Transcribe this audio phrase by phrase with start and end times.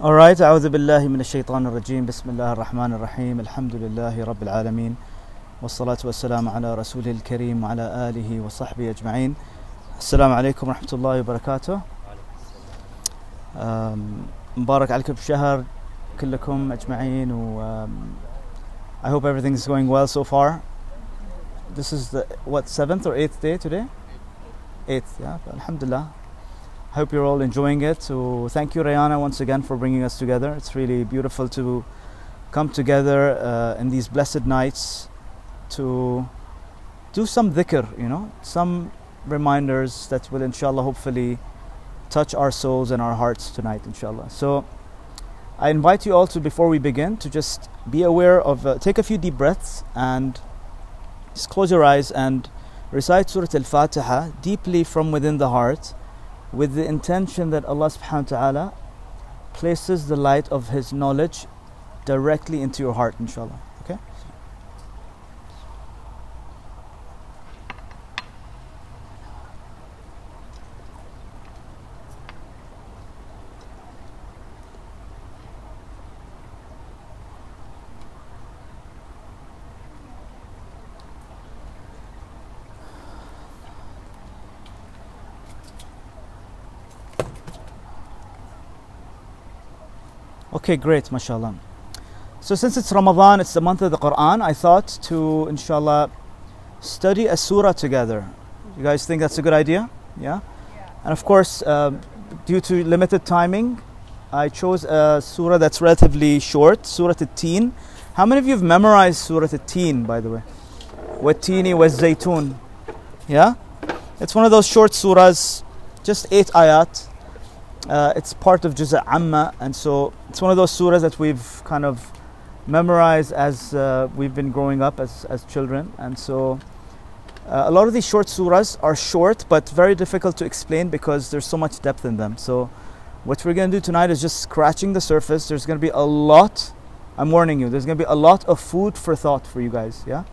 [0.00, 4.96] Alright, أعوذ بالله من الشيطان الرجيم بسم الله الرحمن الرحيم الحمد لله رب العالمين
[5.62, 9.34] والصلاة والسلام على رسوله الكريم وعلى آله وصحبه أجمعين
[9.98, 11.80] السلام عليكم ورحمة الله وبركاته
[14.56, 15.64] مبارك عليكم بشهر
[16.20, 17.86] كلكم أجمعين و
[19.02, 20.60] I hope everything is going well so far
[21.74, 23.84] This is the what seventh or eighth day today?
[24.88, 25.38] Eighth, yeah.
[25.52, 26.12] Alhamdulillah.
[26.96, 28.00] Hope you're all enjoying it.
[28.00, 30.54] So thank you, Rayana, once again for bringing us together.
[30.54, 31.84] It's really beautiful to
[32.52, 35.10] come together uh, in these blessed nights
[35.76, 36.26] to
[37.12, 38.92] do some dhikr, you know, some
[39.26, 41.36] reminders that will, inshallah, hopefully
[42.08, 44.30] touch our souls and our hearts tonight, inshallah.
[44.30, 44.64] So
[45.58, 48.96] I invite you all to, before we begin, to just be aware of, uh, take
[48.96, 50.40] a few deep breaths and
[51.34, 52.48] just close your eyes and
[52.90, 55.92] recite Surah Al Fatiha deeply from within the heart
[56.52, 58.74] with the intention that Allah subhanahu wa ta'ala
[59.52, 61.46] places the light of His knowledge
[62.04, 63.60] directly into your heart, inshallah.
[90.56, 90.76] Okay?
[90.78, 91.54] Great, mashallah.
[92.40, 96.10] So, since it's Ramadan, it's the month of the Quran, I thought to, inshallah,
[96.80, 98.26] study a surah together.
[98.78, 99.90] You guys think that's a good idea?
[100.18, 100.40] Yeah?
[101.04, 101.92] And of course, uh,
[102.46, 103.82] due to limited timing,
[104.32, 107.74] I chose a surah that's relatively short, Surah At-Teen.
[108.14, 110.42] How many of you have memorized Surah At-Teen, by the way?
[111.20, 112.54] Wat-Tini was Zaytun.
[113.28, 113.54] Yeah?
[114.20, 115.62] It's one of those short surahs,
[116.02, 117.08] just eight ayat.
[117.88, 121.62] Uh, it's part of Juz' Amma, and so it's one of those surahs that we've
[121.64, 122.10] kind of
[122.66, 125.92] memorized as uh, we've been growing up as, as children.
[125.98, 126.58] And so
[127.46, 131.30] uh, a lot of these short surahs are short but very difficult to explain because
[131.30, 132.36] there's so much depth in them.
[132.36, 132.68] So
[133.24, 135.46] what we're going to do tonight is just scratching the surface.
[135.46, 136.72] There's going to be a lot,
[137.16, 139.70] I'm warning you, there's going to be a lot of food for thought for you
[139.70, 140.24] guys, yeah?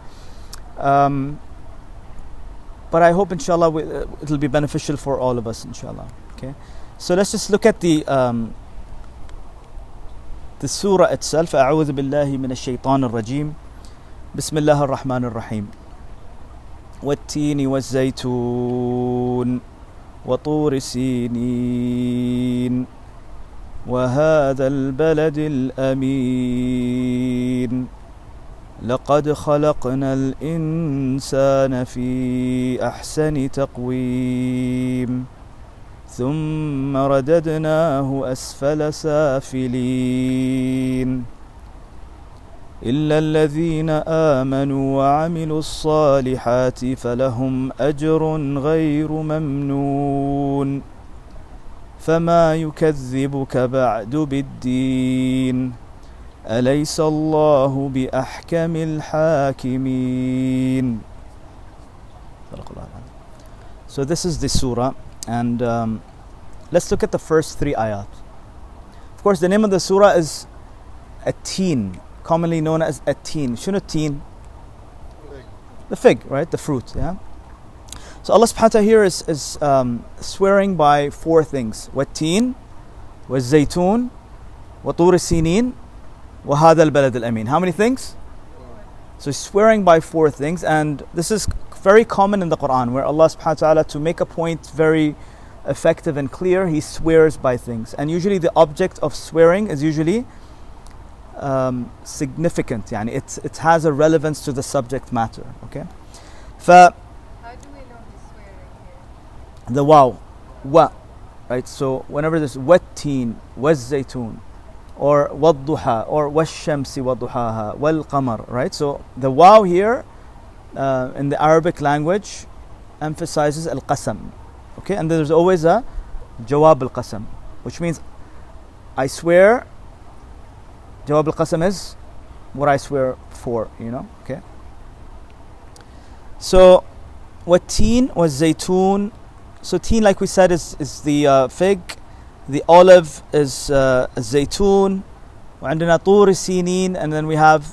[0.78, 1.40] Um,
[2.90, 6.08] but I hope, inshallah, we, uh, it'll be beneficial for all of us, inshallah.
[6.34, 6.54] Okay?
[6.98, 8.54] So let's just look at the um,
[10.60, 11.56] the surah itself.
[11.56, 13.54] أعوذ بالله من الشيطان الرجيم.
[14.36, 15.68] بسم الله الرحمن الرحيم.
[17.04, 19.62] والتين والزيتون
[20.26, 22.74] وطور سينين
[23.88, 25.38] وهذا البلد
[25.76, 26.92] الأمين
[28.88, 32.08] لقد خلقنا الإنسان في
[32.88, 35.26] أحسن تقويم
[36.18, 39.64] ثم رددناه أسفل سافلين.
[42.86, 43.90] إلا الذين
[44.40, 50.82] آمنوا وعملوا الصالحات فلهم أجر غير ممنون.
[52.00, 55.74] فما يكذبك بعد بالدين.
[56.48, 61.00] أليس الله بأحكم الحاكمين؟
[63.88, 64.94] So this is the surah.
[65.28, 66.02] And um,
[66.72, 68.08] let's look at the first three ayat.
[69.16, 70.48] Of course, the name of the surah is
[71.26, 73.56] At-Teen, commonly known as At-Teen.
[73.56, 74.22] Shunu teen?
[75.90, 76.50] The fig, right?
[76.50, 77.16] The fruit, yeah?
[78.24, 81.90] So Allah subhanahu wa ta'ala here is, is um, swearing by four things.
[81.94, 82.56] Wa-Tur
[85.20, 85.74] sinin
[86.44, 87.48] wa-Hada al-Balad al-Amin.
[87.48, 88.16] How many things?
[89.20, 91.48] So swearing by four things, and this is
[91.84, 95.16] very common in the Quran where Allah subhanahu wa ta'ala, to make a point very
[95.68, 97.94] effective and clear, He swears by things.
[97.94, 100.26] And usually the object of swearing is usually
[101.38, 105.46] um, significant, yani it, it has a relevance to the subject matter.
[105.66, 105.86] Okay?
[106.60, 108.60] ف How do we know he's swearing
[109.68, 109.76] here?
[109.76, 110.20] the wow,
[110.64, 110.92] wa,
[111.50, 111.68] right?
[111.68, 114.40] So whenever there's watteen, zaytun,
[114.96, 118.74] or wadduha, or washamsi wadduhaha, wal qamar, right?
[118.74, 120.06] So the wow here
[120.77, 122.47] uh, in the Arabic language
[123.01, 124.31] emphasizes al qasam.
[124.79, 125.85] Okay, and there's always a
[126.45, 127.25] jawab al qasam,
[127.63, 128.01] which means
[128.97, 129.67] I swear.
[131.07, 131.95] Jawab al qasam is
[132.53, 134.09] what I swear for, you know.
[134.23, 134.41] Okay.
[136.39, 136.85] So,
[137.45, 139.13] what teen was zaytun.
[139.63, 141.81] So teen, like we said, is is the uh, fig.
[142.49, 145.03] The olive is uh, zaytun.
[145.63, 147.67] وعندنا طور سينين and then we have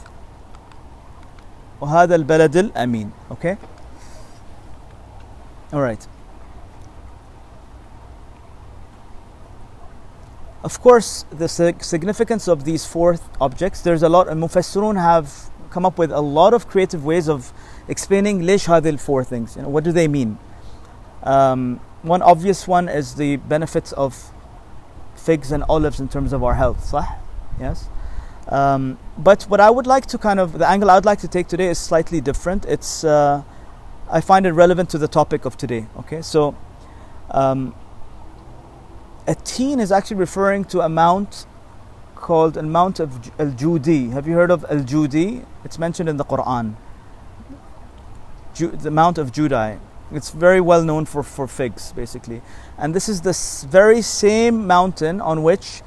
[1.81, 3.57] وهذا البلد الأمين okay
[5.73, 6.07] all right
[10.65, 14.99] Of course, the sig- significance of these four th- objects, there's a lot, and Mufassirun
[14.99, 17.53] have come up with a lot of creative ways of
[17.87, 19.55] explaining ليش هذه four things.
[19.55, 20.39] You know, what do they mean?
[21.21, 24.31] Um, one obvious one is the benefits of
[25.15, 26.79] figs and olives in terms of our health.
[26.91, 27.15] صح?
[27.59, 27.87] Yes.
[28.49, 31.28] Um, but what I would like to kind of the angle I would like to
[31.28, 32.64] take today is slightly different.
[32.66, 33.42] It's uh,
[34.10, 35.86] I find it relevant to the topic of today.
[35.98, 36.56] Okay, so
[37.30, 37.74] um,
[39.26, 41.46] a teen is actually referring to a mount
[42.16, 44.12] called a mount of Al Judi.
[44.12, 45.44] Have you heard of Al Judi?
[45.64, 46.76] It's mentioned in the Quran.
[48.54, 49.78] Ju- the Mount of Judai.
[50.12, 52.42] It's very well known for, for figs, basically.
[52.76, 53.36] And this is the
[53.68, 55.82] very same mountain on which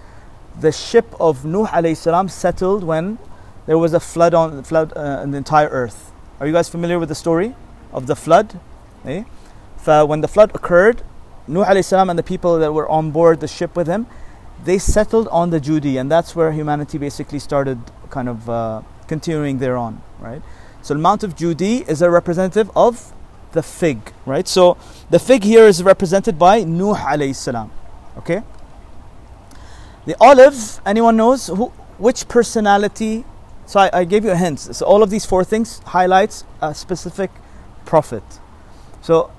[0.60, 3.18] the ship of Nuh alayhi salam settled when
[3.66, 6.12] there was a flood on flood uh, the entire earth.
[6.40, 7.56] Are you guys familiar with the story
[7.92, 8.60] of the flood?
[9.06, 9.24] Eh?
[9.86, 11.02] When the flood occurred,
[11.48, 14.08] Nuh alayhi salam and the people that were on board the ship with him,
[14.64, 17.80] they settled on the Judi, and that's where humanity basically started
[18.10, 20.42] kind of uh, continuing thereon, right?
[20.82, 23.14] So the Mount of Judi is a representative of
[23.52, 24.48] the fig, right?
[24.48, 24.78] So
[25.10, 27.72] the fig here is represented by Nuh alayhi salam,
[28.18, 28.44] okay?
[30.06, 31.68] The olive, anyone knows who,
[31.98, 33.26] which personality?
[33.66, 34.60] So I, I gave you a hint.
[34.60, 37.32] So all of these four things highlights a specific
[37.86, 38.24] prophet.
[39.02, 39.32] So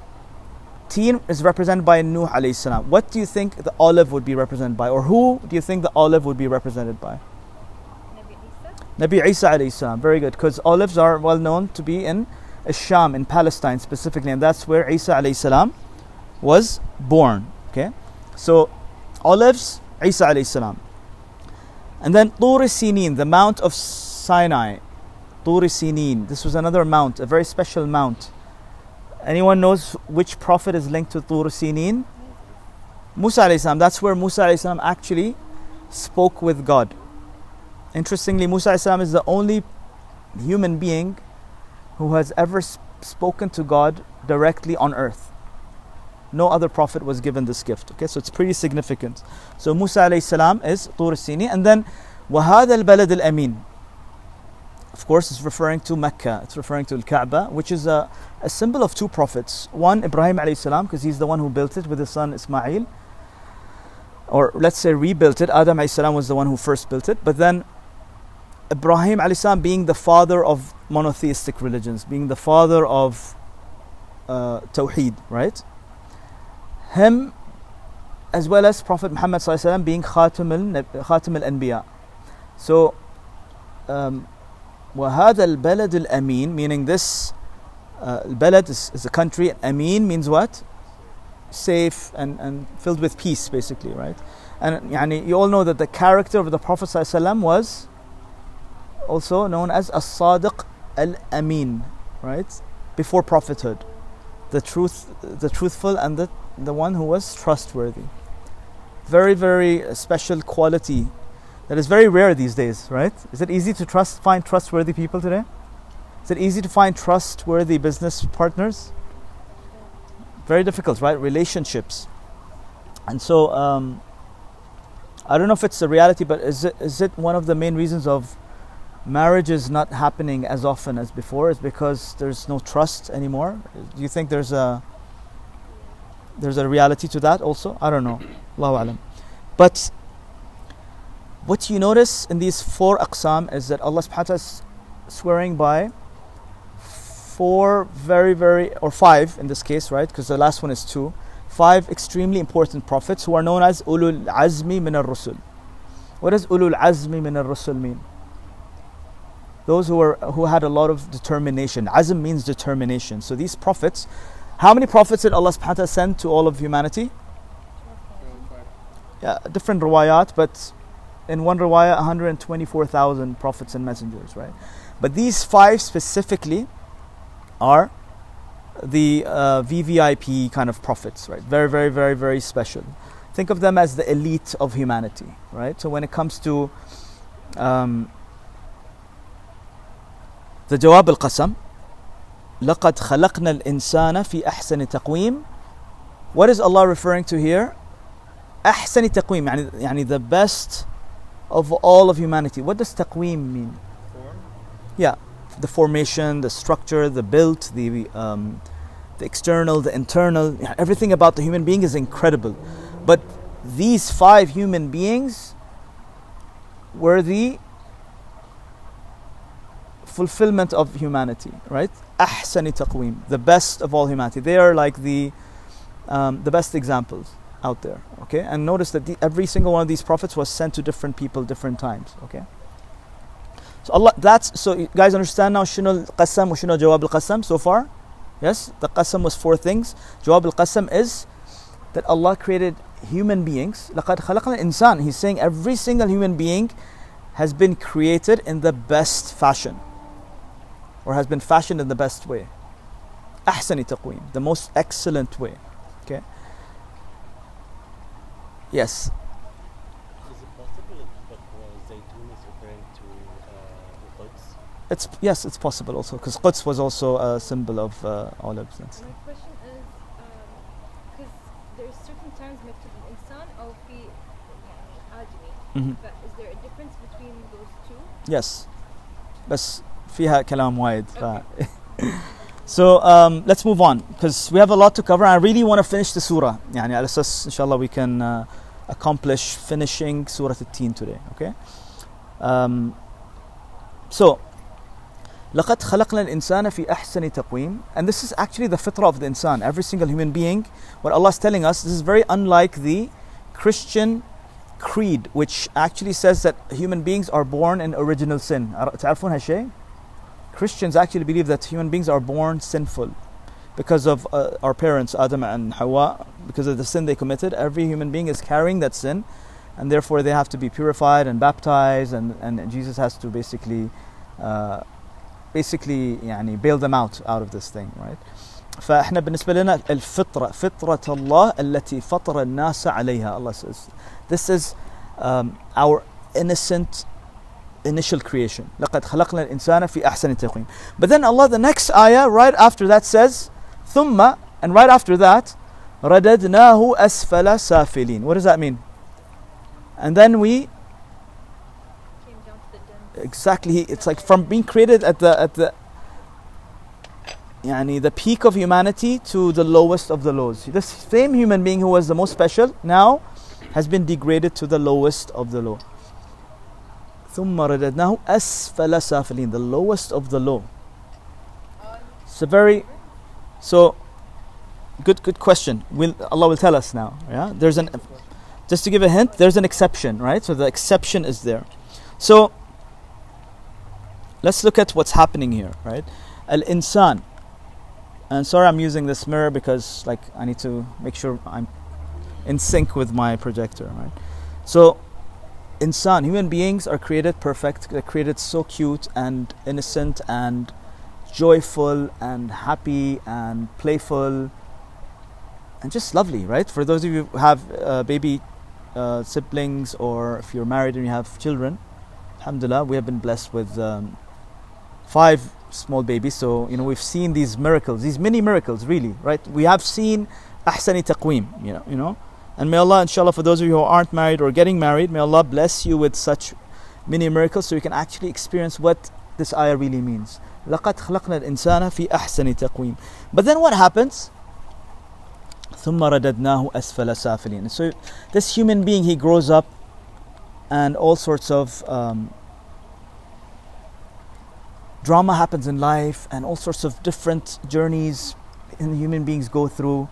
[0.89, 2.89] teen is represented by Nuh alayhi salam.
[2.89, 5.83] What do you think the olive would be represented by, or who do you think
[5.83, 7.19] the olive would be represented by?
[8.17, 8.87] Nabi Isa.
[8.99, 10.01] Nabi Isa alayhi salam.
[10.01, 12.27] Very good, because olives are well known to be in
[12.71, 15.75] Sham, in Palestine specifically, and that's where Isa alayhi salam
[16.41, 17.53] was born.
[17.69, 17.91] Okay,
[18.37, 18.71] so
[19.23, 20.81] olives, Isa alayhi salam,
[22.01, 24.79] and then Tur Sinin, the Mount of Sinai.
[25.45, 26.27] Tur Sinin.
[26.29, 28.31] This was another mount, a very special mount.
[29.23, 32.05] Anyone knows which prophet is linked to Tur Sinin?
[33.15, 33.79] Musa alayhi salam.
[33.79, 35.37] That's where Musa alayhi salam actually
[35.91, 36.95] spoke with God.
[37.95, 39.63] Interestingly, Musa alayhi salam is the only
[40.39, 41.19] human being
[41.99, 45.31] who has ever sp- spoken to God directly on earth.
[46.34, 47.92] No other prophet was given this gift.
[47.92, 49.24] Okay, so it's pretty significant.
[49.58, 51.86] So Musa alayhi salam is Tur Sini, and then
[52.30, 53.56] وهذا البلد الأمين.
[54.94, 56.42] Of course, it's referring to Mecca.
[56.44, 58.10] It's referring to Al Kaaba, which is a,
[58.42, 59.70] a symbol of two prophets.
[59.72, 62.86] One, Ibrahim alayhi salam, because he's the one who built it with his son Ismail,
[64.28, 65.50] or let's say rebuilt it.
[65.50, 67.64] Adam alayhi salam was the one who first built it, but then
[68.72, 73.36] Ibrahim alayhi salam being the father of monotheistic religions, being the father of
[74.28, 75.64] uh, Tawheed, right?
[76.94, 77.34] Him,
[78.34, 81.86] as well as Prophet Muhammad sallallahu alaihi wasallam being Khatam al Khatam al Anbiya.
[82.58, 82.96] So,
[83.88, 84.28] um,
[84.96, 87.34] وهذا البلد الأمين, meaning this
[88.02, 89.54] uh, البلد is, is a country.
[89.64, 90.64] Amin means what?
[91.52, 94.18] Safe and, and filled with peace, basically, right?
[94.60, 97.88] And يعني, you all know that the character of the Prophet sallallahu alaihi wasallam was
[99.08, 100.66] also known as as-sadiq
[100.98, 101.84] al-amin
[102.22, 102.62] right
[102.96, 103.84] before prophethood
[104.52, 108.03] the truth the truthful and the the one who was trustworthy.
[109.07, 111.09] Very very special quality
[111.69, 113.13] that is very rare these days right?
[113.33, 115.45] Is it easy to trust find trustworthy people today?
[116.23, 118.93] Is it easy to find trustworthy business partners?
[120.47, 121.19] Very difficult right?
[121.19, 122.07] Relationships.
[123.07, 124.01] And so um,
[125.27, 127.55] I don't know if it's a reality but is it is it one of the
[127.55, 128.37] main reasons of
[129.07, 131.51] marriage is not happening as often as before?
[131.51, 133.61] Is because there's no trust anymore?
[133.97, 134.83] Do you think there's a
[136.39, 137.79] there's a reality to that also?
[137.81, 138.21] I don't know.
[138.59, 138.99] Allahu alam.
[139.57, 139.91] But
[141.47, 144.63] what you notice in these four aqsam is that Allah subhanahu wa ta'ala is
[145.09, 145.91] swearing by
[146.79, 150.09] four very very or five in this case right?
[150.09, 151.13] Because the last one is two.
[151.49, 155.37] Five extremely important prophets who are known as ulul azmi min ar-rusul.
[156.21, 158.01] What does ulul azmi min ar-rusul mean?
[159.67, 161.87] Those who were who had a lot of determination.
[161.87, 163.21] Azm means determination.
[163.21, 164.07] So these prophets,
[164.65, 167.11] how many prophets did Allah subhanahu wa ta'ala send to all of humanity?
[169.23, 170.73] Yeah, different riwayat, but
[171.29, 174.55] in one riwayat, 124,000 prophets and messengers, right?
[175.03, 176.67] But these five specifically
[177.61, 177.91] are
[178.83, 181.43] the uh, VVIP kind of prophets, right?
[181.43, 182.87] Very, very, very, very special.
[183.35, 185.79] Think of them as the elite of humanity, right?
[185.79, 186.71] So when it comes to
[187.59, 188.11] um,
[190.69, 191.55] the Jawab al Qasam,
[192.64, 195.44] لقد خلقنا الإنسان في أحسن تقويم
[196.34, 197.76] What is Allah referring to here?
[198.66, 200.86] أحسن تقويم يعني يعني the best
[201.50, 202.62] of all of humanity.
[202.62, 203.80] What does تقويم mean?
[204.14, 204.38] Form?
[204.98, 205.16] Yeah,
[205.60, 208.62] the formation, the structure, the build, the um,
[209.18, 212.56] the external, the internal, yeah, everything about the human being is incredible.
[213.06, 213.20] But
[213.64, 215.56] these five human beings
[216.96, 217.60] were the
[220.14, 221.92] fulfillment of humanity, right?
[222.20, 224.40] أحسن تقويم, the best of all humanity.
[224.40, 225.32] They are like the
[226.08, 227.32] um, the best examples
[227.64, 228.02] out there.
[228.24, 231.18] Okay, and notice that the, every single one of these prophets was sent to different
[231.18, 232.16] people, different times.
[232.24, 232.44] Okay.
[233.84, 235.64] So Allah, that's so you guys understand now.
[235.64, 237.90] Shino al-qasam wa shino jawab al-qasam so far.
[238.42, 239.96] Yes, the qasam was four things.
[240.24, 241.28] Jawab al-qasam is
[241.94, 242.76] that Allah created
[243.10, 243.92] human beings.
[243.96, 245.02] لقد خلقنا الإنسان.
[245.02, 246.72] He's saying every single human being
[247.36, 249.80] has been created in the best fashion,
[251.06, 252.48] or has been fashioned in the best way.
[253.48, 255.56] أحسن تقويم, the most excellent way.
[256.04, 256.22] Okay.
[258.72, 259.10] Yes.
[260.32, 263.06] Is it possible that uh, Zaytun is referring to
[263.50, 263.58] uh,
[264.04, 264.42] the Quds?
[264.92, 268.80] It's yes, it's possible also because Quds was also a symbol of uh, olives.
[268.80, 269.08] And stuff.
[269.08, 269.82] My question is,
[271.12, 271.34] because
[271.78, 273.94] there's certain terms مكتوب الإنسان أو في
[274.70, 275.52] يعني آدمي.
[275.76, 275.96] Mhm.
[276.04, 278.32] But is there a difference between those two?
[278.32, 278.68] Yes.
[279.50, 279.82] بس
[280.18, 281.06] فيها كلام وايد.
[281.10, 281.26] ف...
[282.66, 285.26] so um, let's move on because we have a lot to cover.
[285.26, 286.58] I really want to finish the surah.
[286.74, 288.46] يعني على أساس إن شاء الله we can uh,
[288.88, 291.20] accomplish finishing surah 13 today.
[291.34, 291.54] Okay.
[292.40, 292.94] Um,
[294.10, 294.40] so
[295.54, 299.62] لقد خلقنا الإنسان في أحسن تقويم and this is actually the fitrah of the insan
[299.64, 300.66] every single human being
[301.02, 303.10] what Allah is telling us this is very unlike the
[303.54, 304.22] Christian
[304.78, 309.70] creed which actually says that human beings are born in original sin تعرفون هالشيء
[310.54, 313.16] Christians actually believe that human beings are born sinful
[313.76, 317.86] because of uh, our parents Adam and Hawa because of the sin they committed every
[317.86, 319.24] human being is carrying that sin
[319.78, 323.90] and therefore they have to be purified and baptized and, and Jesus has to basically
[324.42, 324.82] uh,
[325.54, 328.18] basically يعني bail them out out of this thing right
[328.82, 333.90] فاحنا بالنسبه لنا الفطره فطره الله التي فطر الناس عليها Allah says
[334.28, 334.76] this is
[335.18, 336.04] um, our
[336.36, 337.06] innocent
[337.86, 340.66] initial creation لقد خلقنا الانسان في احسن تقويم
[341.02, 343.50] but then Allah the next ayah right after that says
[343.94, 345.56] ثم and right after that
[346.04, 348.78] رددناه اسفل سافلين what does that mean
[349.98, 350.68] and then we
[352.26, 352.80] Came down to the
[353.20, 353.26] den.
[353.26, 355.74] exactly it's like from being created at the at the
[357.66, 361.80] يعني the peak of humanity to the lowest of the lows this same human being
[361.82, 363.22] who was the most special now
[363.74, 365.78] has been degraded to the lowest of the low
[367.34, 370.64] ثم رددناه أسفل سافلين the lowest of the low
[372.26, 372.86] it's a very
[373.60, 373.96] so
[375.04, 377.90] good good question will Allah will tell us now yeah there's an
[378.68, 381.66] just to give a hint there's an exception right so the exception is there
[382.18, 382.52] so
[384.42, 386.06] let's look at what's happening here, right?
[386.48, 387.22] Al insan.
[388.30, 391.68] And sorry, I'm using this mirror because, like, I need to make sure I'm
[392.46, 394.12] in sync with my projector, right?
[394.66, 394.98] So,
[395.85, 397.91] insan, human beings are created perfect.
[397.91, 400.73] They're created so cute and innocent and
[401.33, 404.51] joyful and happy and playful
[405.83, 406.69] and just lovely, right?
[406.71, 408.41] For those of you who have uh, baby
[408.95, 411.79] uh, siblings or if you're married and you have children,
[412.39, 414.17] alhamdulillah, we have been blessed with um,
[415.07, 416.35] five small babies.
[416.35, 419.47] So, you know, we've seen these miracles, these mini miracles, really, right?
[419.49, 420.29] We have seen
[420.67, 422.17] ahsani taqweem, you know, you know.
[422.58, 425.20] And may Allah, inshallah, for those of you who aren't married or getting married, may
[425.20, 426.54] Allah bless you with such
[427.08, 430.40] mini miracles so you can actually experience what this ayah really means.
[430.68, 432.96] لقد خلقنا الإنسان في أحسن تقويم.
[433.34, 434.30] But then what happens?
[435.78, 437.70] ثم رددناه أسفل سافلين.
[437.72, 437.92] So
[438.34, 439.66] this human being, he grows up
[440.70, 442.34] and all sorts of um,
[445.04, 448.36] drama happens in life and all sorts of different journeys
[448.80, 450.10] in human beings go through.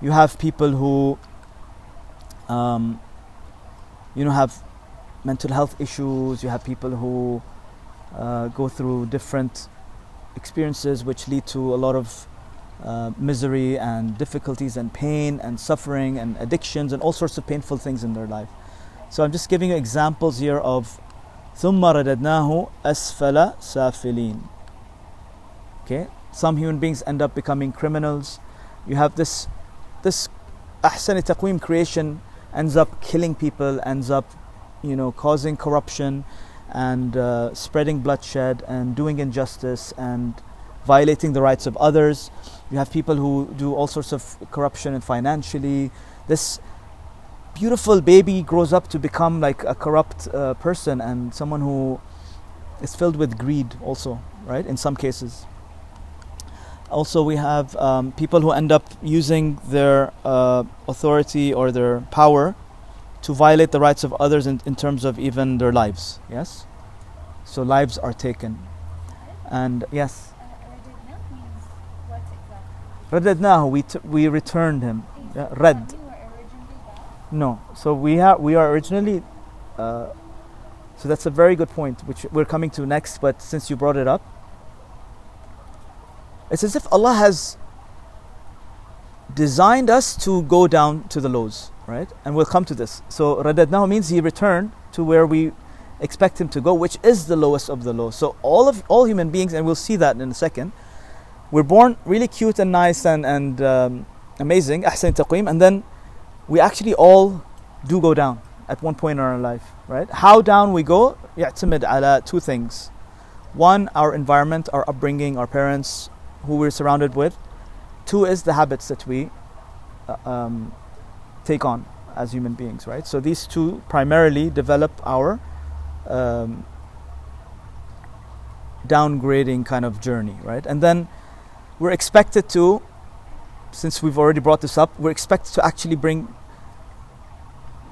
[0.00, 1.18] You have people who,
[2.50, 3.00] um,
[4.14, 4.62] you know, have
[5.24, 6.42] mental health issues.
[6.42, 7.42] You have people who
[8.14, 9.68] uh, go through different
[10.36, 12.26] experiences which lead to a lot of
[12.84, 17.78] uh, misery and difficulties and pain and suffering and addictions and all sorts of painful
[17.78, 18.48] things in their life.
[19.10, 21.00] So I'm just giving you examples here of
[21.56, 24.40] ثم رددناه أسفل سافلين.
[25.84, 28.40] Okay, some human beings end up becoming criminals.
[28.86, 29.48] You have this,
[30.02, 30.28] this
[30.84, 32.20] أحسن تقويم creation
[32.53, 34.29] ends up killing people, ends up,
[34.83, 36.25] you know, causing corruption
[36.69, 40.33] and uh, spreading bloodshed and doing injustice and
[40.85, 42.31] violating the rights of others.
[42.71, 45.91] You have people who do all sorts of corruption and financially.
[46.27, 46.59] This
[47.53, 51.99] beautiful baby grows up to become like a corrupt uh, person and someone who
[52.81, 54.65] is filled with greed, also, right?
[54.65, 55.45] In some cases.
[56.91, 62.53] Also, we have um, people who end up using their uh, authority or their power
[63.21, 66.19] to violate the rights of others in, in terms of even their lives.
[66.29, 66.65] Yes?
[67.45, 68.59] So, lives are taken.
[69.49, 70.33] And yes?
[73.11, 75.03] Radadnahu, we, t- we returned him.
[75.33, 75.93] Red.
[77.31, 77.61] No.
[77.75, 79.23] So we are we are originally.
[79.77, 80.07] Uh,
[80.97, 83.19] so that's a very good point, which we're coming to next.
[83.19, 84.21] But since you brought it up,
[86.51, 87.57] it's as if Allah has
[89.33, 92.09] designed us to go down to the lows, right?
[92.25, 93.01] And we'll come to this.
[93.09, 95.53] So now means he returned to where we
[96.01, 98.11] expect him to go, which is the lowest of the low.
[98.11, 100.73] So all of all human beings, and we'll see that in a second,
[101.51, 104.05] we're born really cute and nice and and um,
[104.39, 105.83] amazing, ahsan taqweem, and then
[106.47, 107.43] we actually all
[107.87, 110.09] do go down at one point in our life, right?
[110.11, 112.89] How down we go, Yatimid ala two things.
[113.53, 116.09] One, our environment, our upbringing, our parents,
[116.43, 117.37] who we're surrounded with.
[118.05, 119.29] Two is the habits that we
[120.07, 120.73] uh, um,
[121.45, 123.05] take on as human beings, right?
[123.07, 125.39] So these two primarily develop our
[126.07, 126.65] um,
[128.87, 130.65] downgrading kind of journey, right?
[130.65, 131.07] And then
[131.79, 132.81] we're expected to,
[133.71, 136.33] since we've already brought this up, we're expected to actually bring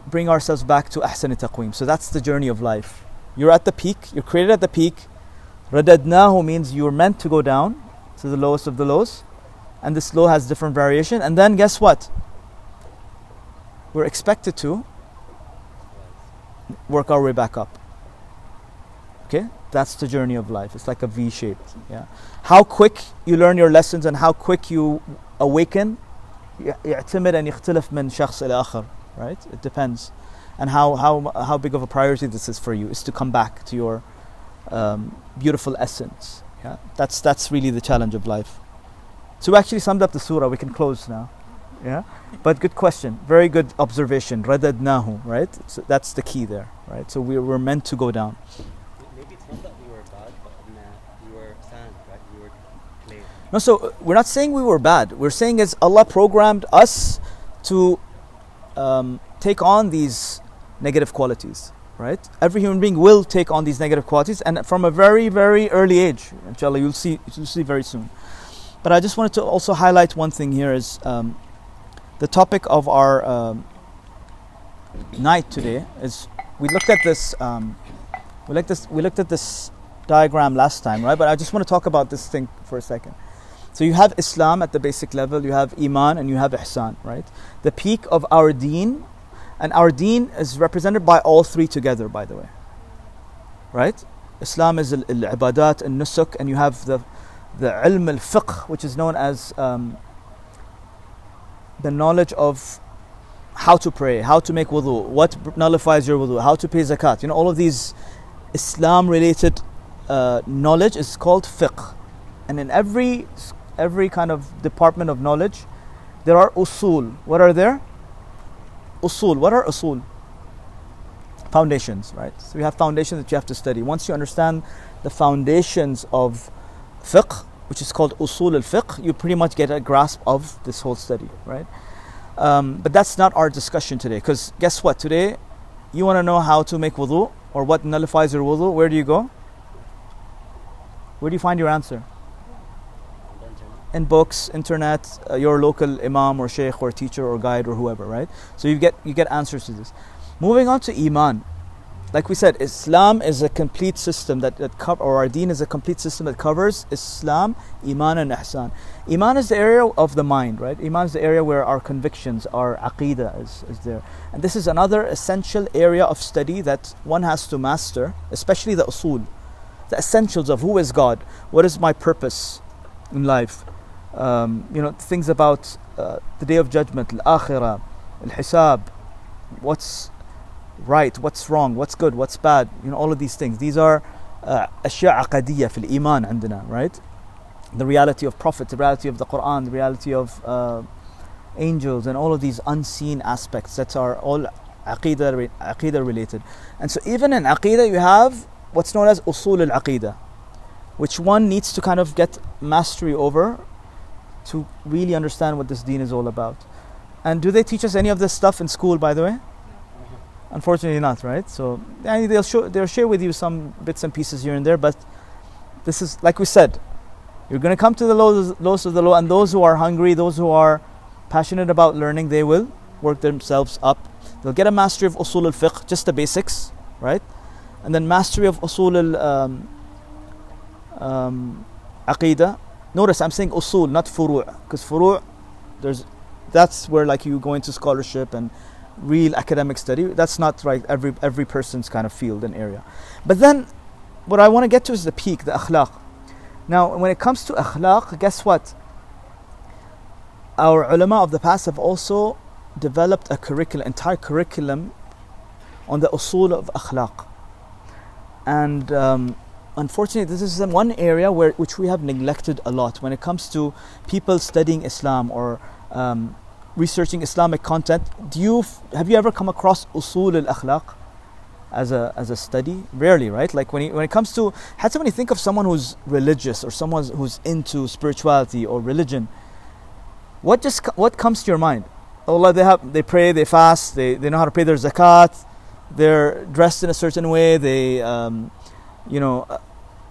[0.07, 1.73] bring ourselves back to ahsan taqweem.
[1.73, 3.05] So that's the journey of life.
[3.35, 4.95] You're at the peak, you're created at the peak.
[5.71, 7.79] Radadnahu means you're meant to go down
[8.18, 9.22] to the lowest of the lows.
[9.82, 11.20] And this low has different variation.
[11.20, 12.10] And then guess what?
[13.92, 14.84] We're expected to
[16.88, 17.78] work our way back up.
[19.26, 19.46] Okay?
[19.70, 20.74] That's the journey of life.
[20.74, 21.74] It's like a V shaped.
[21.90, 22.06] Yeah.
[22.44, 25.02] How quick you learn your lessons and how quick you
[25.40, 25.98] awaken
[26.60, 28.84] ي- يعتمد أن يختلف من شخص إلى آخر
[29.16, 30.12] right it depends
[30.58, 33.32] and how, how, how big of a priority this is for you is to come
[33.32, 34.02] back to your
[34.70, 36.77] um, beautiful essence yeah?
[36.95, 38.59] That's that's really the challenge of life.
[39.39, 40.47] So we actually summed up the surah.
[40.47, 41.29] We can close now.
[41.83, 42.03] Yeah?
[42.43, 43.19] But good question.
[43.27, 44.43] Very good observation.
[44.43, 45.49] Radadnahu right?
[45.69, 47.09] So that's the key there right?
[47.09, 48.35] So we were meant to go down.
[49.15, 50.51] Maybe it's not that we were bad, but
[51.25, 52.19] we were sand, right?
[52.33, 52.51] We were
[53.05, 53.17] clay.
[53.53, 55.13] No, so uh, we're not saying we were bad.
[55.13, 57.19] We're saying is Allah programmed us
[57.63, 57.99] to
[58.75, 60.41] um, take on these
[60.81, 62.19] negative qualities, right?
[62.41, 65.99] Every human being will take on these negative qualities, and from a very, very early
[65.99, 66.31] age.
[66.47, 67.19] Inshallah, you'll see.
[67.35, 68.09] You'll see very soon.
[68.81, 71.35] But I just wanted to also highlight one thing here is um,
[72.19, 73.65] the topic of our um,
[75.17, 76.27] night today is
[76.59, 77.35] we looked at this.
[77.41, 77.75] Um,
[78.47, 78.89] we looked this.
[78.89, 79.71] We looked at this
[80.07, 81.17] diagram last time, right?
[81.17, 83.13] But I just want to talk about this thing for a second.
[83.73, 86.97] So you have Islam at the basic level, you have Iman, and you have Ihsan,
[87.03, 87.25] right?
[87.61, 89.05] The peak of our deen,
[89.59, 92.49] and our deen is represented by all three together, by the way.
[93.73, 94.03] Right?
[94.41, 96.99] Islam is al-ibadat and nusuk, and you have the
[97.59, 99.97] the ilm al-fiqh, which is known as um,
[101.81, 102.79] the knowledge of
[103.53, 107.21] how to pray, how to make wudu, what nullifies your wudu, how to pay zakat.
[107.21, 107.93] You know, all of these
[108.53, 109.61] Islam-related
[110.07, 111.93] uh, knowledge is called fiqh,
[112.47, 113.27] and in every
[113.77, 115.65] every kind of department of knowledge,
[116.25, 117.15] there are usul.
[117.25, 117.81] What are there?
[119.01, 119.37] Usul.
[119.37, 120.03] What are usul?
[121.51, 122.39] Foundations, right?
[122.41, 123.81] So you have foundations that you have to study.
[123.81, 124.63] Once you understand
[125.03, 126.51] the foundations of
[127.01, 130.81] fiqh, which is called usul al fiqh, you pretty much get a grasp of this
[130.81, 131.65] whole study, right?
[132.37, 134.99] Um, but that's not our discussion today, because guess what?
[134.99, 135.37] Today,
[135.91, 138.71] you want to know how to make wudu or what nullifies your wudu.
[138.73, 139.29] Where do you go?
[141.19, 142.03] Where do you find your answer?
[143.93, 148.05] In books, internet, uh, your local imam or sheikh or teacher or guide or whoever,
[148.05, 148.29] right?
[148.55, 149.93] So you get you get answers to this.
[150.39, 151.43] Moving on to iman,
[152.11, 155.61] like we said, Islam is a complete system that that cover, or our deen is
[155.61, 157.55] a complete system that covers Islam,
[157.87, 158.71] iman, and ihsan.
[159.09, 160.79] Iman is the area of the mind, right?
[160.79, 164.01] Iman is the area where our convictions, our aqidah is, is there,
[164.33, 168.85] and this is another essential area of study that one has to master, especially the
[168.85, 169.27] usul,
[169.89, 171.19] the essentials of who is God,
[171.51, 172.61] what is my purpose
[173.11, 173.65] in life,
[174.18, 177.80] um, you know, things about uh, the day of judgment, al-akhirah,
[178.22, 178.88] al-hisab,
[179.60, 180.10] what's
[180.86, 183.58] right, what's wrong, what's good, what's bad, you know, all of these things.
[183.58, 184.02] These are
[184.42, 187.00] uh, أشياء عقدية في الإيمان عندنا, right?
[187.72, 190.82] The reality of Prophet, the reality of the Quran, the reality of uh,
[191.56, 194.46] angels, and all of these unseen aspects that are all
[194.86, 196.42] aqidah, re- aqidah related.
[196.78, 200.14] And so even in aqidah you have what's known as usul al-aqidah,
[200.98, 203.58] which one needs to kind of get mastery over
[204.49, 206.57] to really understand what this deen is all about.
[207.23, 209.39] And do they teach us any of this stuff in school, by the way?
[210.51, 211.49] Unfortunately, not, right?
[211.49, 214.95] So they'll show, they'll share with you some bits and pieces here and there, but
[215.85, 216.79] this is like we said,
[217.49, 219.75] you're going to come to the lowest, lowest of the low, and those who are
[219.75, 220.81] hungry, those who are
[221.29, 224.09] passionate about learning, they will work themselves up
[224.41, 227.21] They'll get a mastery of usul al fiqh, just the basics, right?
[227.83, 229.67] And then mastery of usul al um,
[230.97, 231.65] um,
[232.07, 232.57] aqidah.
[232.93, 235.23] Notice I'm saying usul, not furu', because furu'
[235.81, 236.05] there's
[236.51, 238.49] that's where like you go into scholarship and
[238.97, 240.03] real academic study.
[240.05, 240.83] That's not right.
[240.89, 242.83] Every every person's kind of field and area.
[243.25, 243.67] But then,
[244.25, 245.91] what I want to get to is the peak, the akhlaq.
[246.67, 248.73] Now, when it comes to akhlaq, guess what?
[250.57, 252.37] Our ulama of the past have also
[252.77, 254.91] developed a curriculum, entire curriculum,
[255.87, 257.25] on the usul of akhlaq.
[258.45, 259.35] And um,
[259.79, 263.49] unfortunately, this is one area where which we have neglected a lot when it comes
[263.49, 263.73] to
[264.07, 265.59] people studying Islam or
[265.91, 266.35] um,
[266.75, 268.03] researching Islamic content.
[268.29, 268.63] Do you
[268.93, 270.95] have you ever come across usul al akhlaq
[271.71, 272.83] as a as a study?
[272.93, 273.53] Rarely, right?
[273.53, 276.71] Like when you, when it comes to had somebody think of someone who's religious or
[276.71, 279.27] someone who's into spirituality or religion.
[280.41, 281.85] What just what comes to your mind?
[282.27, 285.33] Allah, they have they pray, they fast, they, they know how to pay their zakat,
[285.89, 288.51] they're dressed in a certain way, they um,
[289.09, 289.47] you know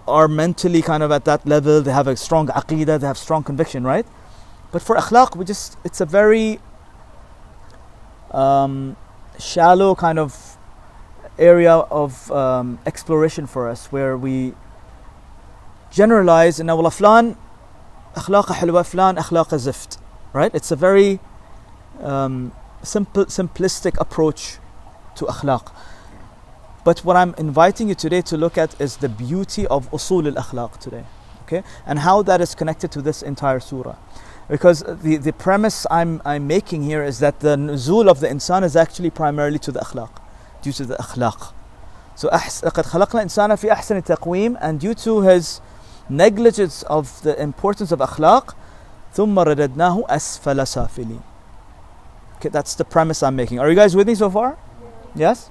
[0.09, 3.43] are mentally kind of at that level, they have a strong aqidah, they have strong
[3.43, 4.05] conviction, right?
[4.71, 6.59] But for akhlaq, we just, it's a very
[8.31, 8.95] um,
[9.39, 10.57] shallow kind of
[11.37, 14.53] area of um, exploration for us where we
[15.91, 17.37] generalize and well, flan,
[18.15, 19.97] akhlaq halwa, flan, akhlaq zift,
[20.33, 20.53] right?
[20.53, 21.19] It's a very
[22.01, 22.51] um,
[22.83, 24.57] simple, simplistic approach
[25.15, 25.71] to akhlaq.
[26.84, 30.78] but what I'm inviting you today to look at is the beauty of usul al-akhlaq
[30.78, 31.04] today
[31.42, 33.96] okay and how that is connected to this entire surah
[34.48, 38.62] because the, the premise I'm, I'm making here is that the nuzul of the insan
[38.62, 40.10] is actually primarily to the akhlaq,
[40.62, 41.52] due to the akhlaq.
[42.16, 45.60] So أحس, لقد خلقنا الإنسان في أحسن تقويم and due to his
[46.08, 48.54] negligence of the importance of akhlaq
[49.14, 51.20] ثم رددناه أسفل سافلين.
[52.36, 53.58] Okay, that's the premise I'm making.
[53.58, 54.58] Are you guys with me so far?
[55.14, 55.50] Yes?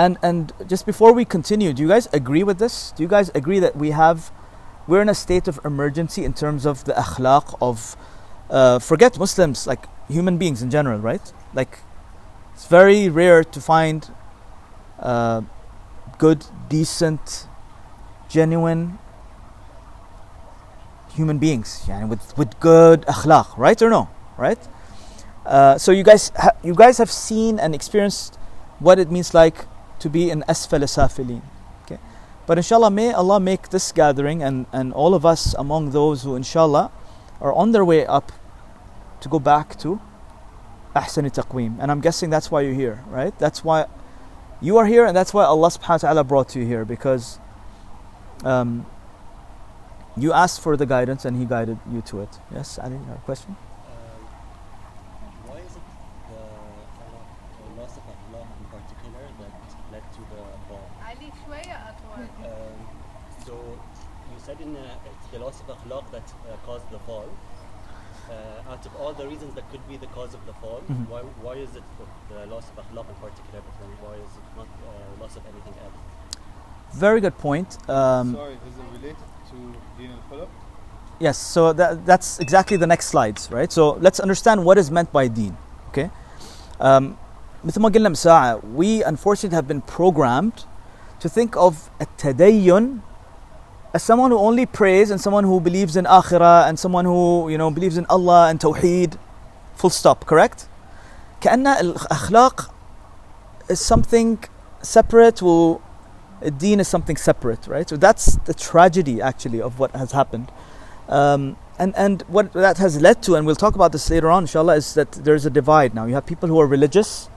[0.00, 2.92] And and just before we continue, do you guys agree with this?
[2.96, 4.32] Do you guys agree that we have
[4.86, 7.96] we're in a state of emergency in terms of the akhlaq of
[8.48, 11.78] uh, forget Muslims like human beings in general right like
[12.54, 14.10] it's very rare to find
[15.00, 15.42] uh,
[16.18, 17.46] good decent
[18.28, 18.98] genuine
[21.14, 24.08] human beings yeah, with, with good akhlaq right or no
[24.38, 24.62] right
[25.46, 28.36] uh, so you guys ha- you guys have seen and experienced
[28.80, 29.66] what it means like
[30.00, 31.42] to be in asfal safilin
[32.50, 36.34] but inshallah, may Allah make this gathering and, and all of us among those who
[36.34, 36.90] inshallah
[37.40, 38.32] are on their way up
[39.20, 40.00] to go back to
[40.96, 41.78] Ahsan Taqweem.
[41.80, 43.38] And I'm guessing that's why you're here, right?
[43.38, 43.86] That's why
[44.60, 47.38] you are here and that's why Allah subhanahu wa ta'ala brought you here because
[48.44, 48.84] um,
[50.16, 52.40] you asked for the guidance and He guided you to it.
[52.52, 53.56] Yes, Ali, your question?
[68.79, 71.07] out of all the reasons that could be the cause of the fall, Mhm.
[71.11, 74.31] why, why is it the, the loss of akhlaq in particular, but then why is
[74.39, 75.97] it not uh, loss of anything else?
[76.93, 77.69] Very good point.
[77.89, 79.57] Um, Sorry, is it related to
[79.97, 80.47] Deen al-Khulq?
[81.19, 83.71] Yes, so that, that's exactly the next slides, right?
[83.71, 85.55] So let's understand what is meant by deen,
[85.89, 86.09] okay?
[86.79, 87.17] Um,
[87.65, 90.65] مثل ما قلنا من ساعة, we unfortunately have been programmed
[91.19, 92.99] to think of التدين
[93.93, 97.57] as someone who only prays and someone who believes in akhirah and someone who, you
[97.57, 99.17] know, believes in Allah and tawheed,
[99.75, 100.67] full stop, correct?
[101.41, 102.69] كأن الأخلاق
[103.69, 104.37] is something
[104.81, 105.79] separate و
[106.41, 107.87] الدين is something separate, right?
[107.87, 110.51] So that's the tragedy actually of what has happened.
[111.07, 114.43] Um, and, and what that has led to, and we'll talk about this later on,
[114.43, 116.05] inshallah, is that there's a divide now.
[116.05, 117.29] You have people who are religious,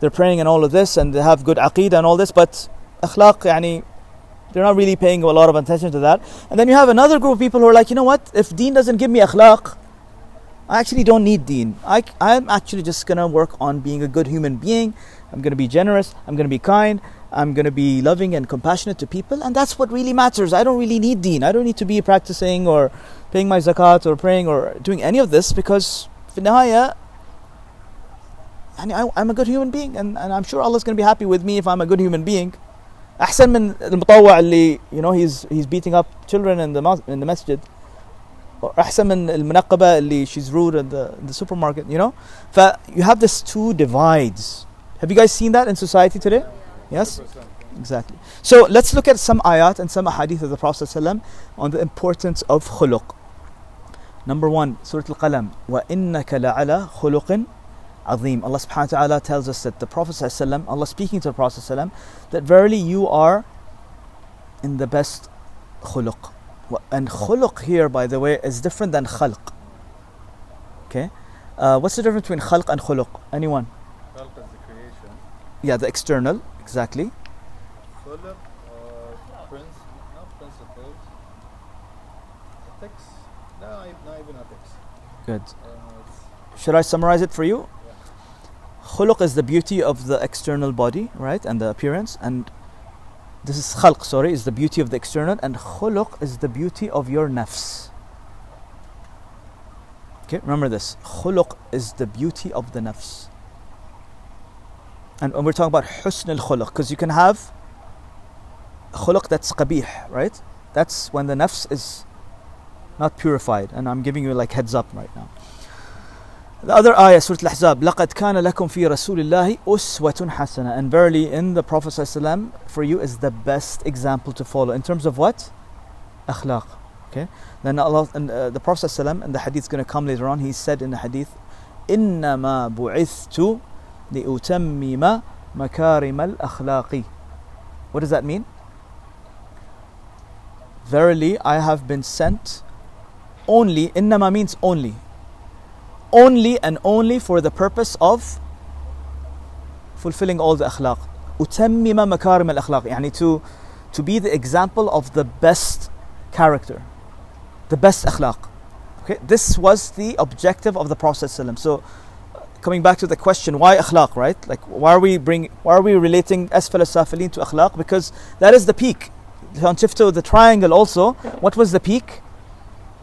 [0.00, 2.68] they're praying and all of this, and they have good aqeedah and all this, but
[3.02, 3.84] akhlaq, yani,
[4.55, 6.21] they're not really paying a lot of attention to that.
[6.49, 8.31] And then you have another group of people who are like, you know what?
[8.33, 9.77] If deen doesn't give me akhlaq,
[10.69, 11.75] I actually don't need deen.
[11.85, 14.93] I, I'm actually just going to work on being a good human being.
[15.33, 16.15] I'm going to be generous.
[16.25, 17.01] I'm going to be kind.
[17.33, 19.43] I'm going to be loving and compassionate to people.
[19.43, 20.53] And that's what really matters.
[20.53, 21.43] I don't really need deen.
[21.43, 22.93] I don't need to be practicing or
[23.33, 26.95] paying my zakat or praying or doing any of this because, finaya,
[28.77, 29.97] I, I'm a good human being.
[29.97, 31.99] And, and I'm sure Allah's going to be happy with me if I'm a good
[31.99, 32.53] human being.
[33.20, 37.20] أحسن من المطوع اللي you know he's he's beating up children in the mos- in
[37.20, 37.58] the masjid.
[38.62, 42.12] Or أحسن من المنقبة اللي she's rude in the, in the supermarket, you know?
[42.52, 44.66] ف you have this two divides.
[45.00, 46.44] Have you guys seen that in society today?
[46.90, 47.20] Yes?
[47.20, 47.60] 100%.
[47.78, 48.18] Exactly.
[48.42, 51.20] So let's look at some ayat and some hadith of the Prophet ﷺ
[51.56, 53.14] on the importance of khuluq.
[54.26, 55.52] Number one, Surah Al-Qalam.
[55.68, 57.46] وَإِنَّكَ لَعَلَى خُلُقٍ
[58.05, 58.43] Azim.
[58.43, 61.91] Allah subhanahu wa ta'ala tells us that the Prophet ﷺ, Allah speaking to the Prophet
[62.31, 63.45] that verily you are
[64.63, 65.29] in the best
[65.81, 66.31] khuluq.
[66.91, 69.53] And khuluq here, by the way, is different than khalq.
[70.85, 71.09] Okay?
[71.57, 73.07] Uh, what's the difference between khalq and khuluq?
[73.33, 73.67] Anyone?
[74.15, 75.17] Khalq is the creation.
[75.63, 77.11] Yeah, the external, exactly.
[78.03, 79.75] Khuluq, uh, prince,
[80.15, 80.95] not principles.
[82.77, 83.03] Ethics?
[83.61, 83.67] No,
[84.05, 84.69] not even ethics.
[85.25, 85.41] Good.
[85.41, 87.67] Uh, Should I summarize it for you?
[88.85, 92.51] Khuluq is the beauty of the external body, right, and the appearance, and
[93.43, 96.89] this is khalq, sorry, is the beauty of the external, and khuluq is the beauty
[96.89, 97.89] of your nafs.
[100.23, 100.97] Okay, remember this.
[101.03, 103.27] Khuluq is the beauty of the nafs.
[105.19, 107.51] And when we're talking about husn al khuluq, because you can have
[108.93, 110.39] khuluq that's qabih, right?
[110.73, 112.05] That's when the nafs is
[112.99, 115.29] not purified, and I'm giving you like heads up right now.
[116.64, 121.32] The other ayah, Surah Al-Ahzab, لَقَدْ كَانَ لَكُمْ فِي رَسُولِ اللَّهِ أُسْوَةٌ حَسَنَةٌ And verily
[121.32, 124.74] in the Prophet ﷺ for you is the best example to follow.
[124.74, 125.50] In terms of what?
[126.28, 126.66] Akhlaq.
[127.08, 127.28] Okay?
[127.62, 130.28] Then Allah, and, uh, the Prophet ﷺ, and the hadith is going to come later
[130.28, 131.34] on, he said in the hadith,
[131.88, 133.60] إِنَّمَا بُعِثْتُ
[134.12, 135.22] لِأُتَمِّمَ
[135.56, 137.04] مَكَارِمَ الْأَخْلَاقِ
[137.92, 138.44] What does that mean?
[140.84, 142.62] Verily, I have been sent
[143.48, 144.94] only, إِنَّمَا means only
[146.14, 148.40] only and only for the purpose of
[149.96, 150.98] fulfilling all the akhlaq.
[151.40, 153.42] أتمم مكارم الأخلاق يعني to
[153.92, 155.90] to be the example of the best
[156.32, 156.82] character,
[157.68, 158.36] the best akhlaq.
[159.02, 161.58] Okay, this was the objective of the Prophet ﷺ.
[161.58, 161.82] So,
[162.34, 164.36] uh, coming back to the question, why akhlaq, right?
[164.46, 167.76] Like, why are we bring, why are we relating asfal safilin to akhlaq?
[167.76, 169.10] Because that is the peak.
[169.64, 172.20] On Shifto, the triangle also, what was the peak?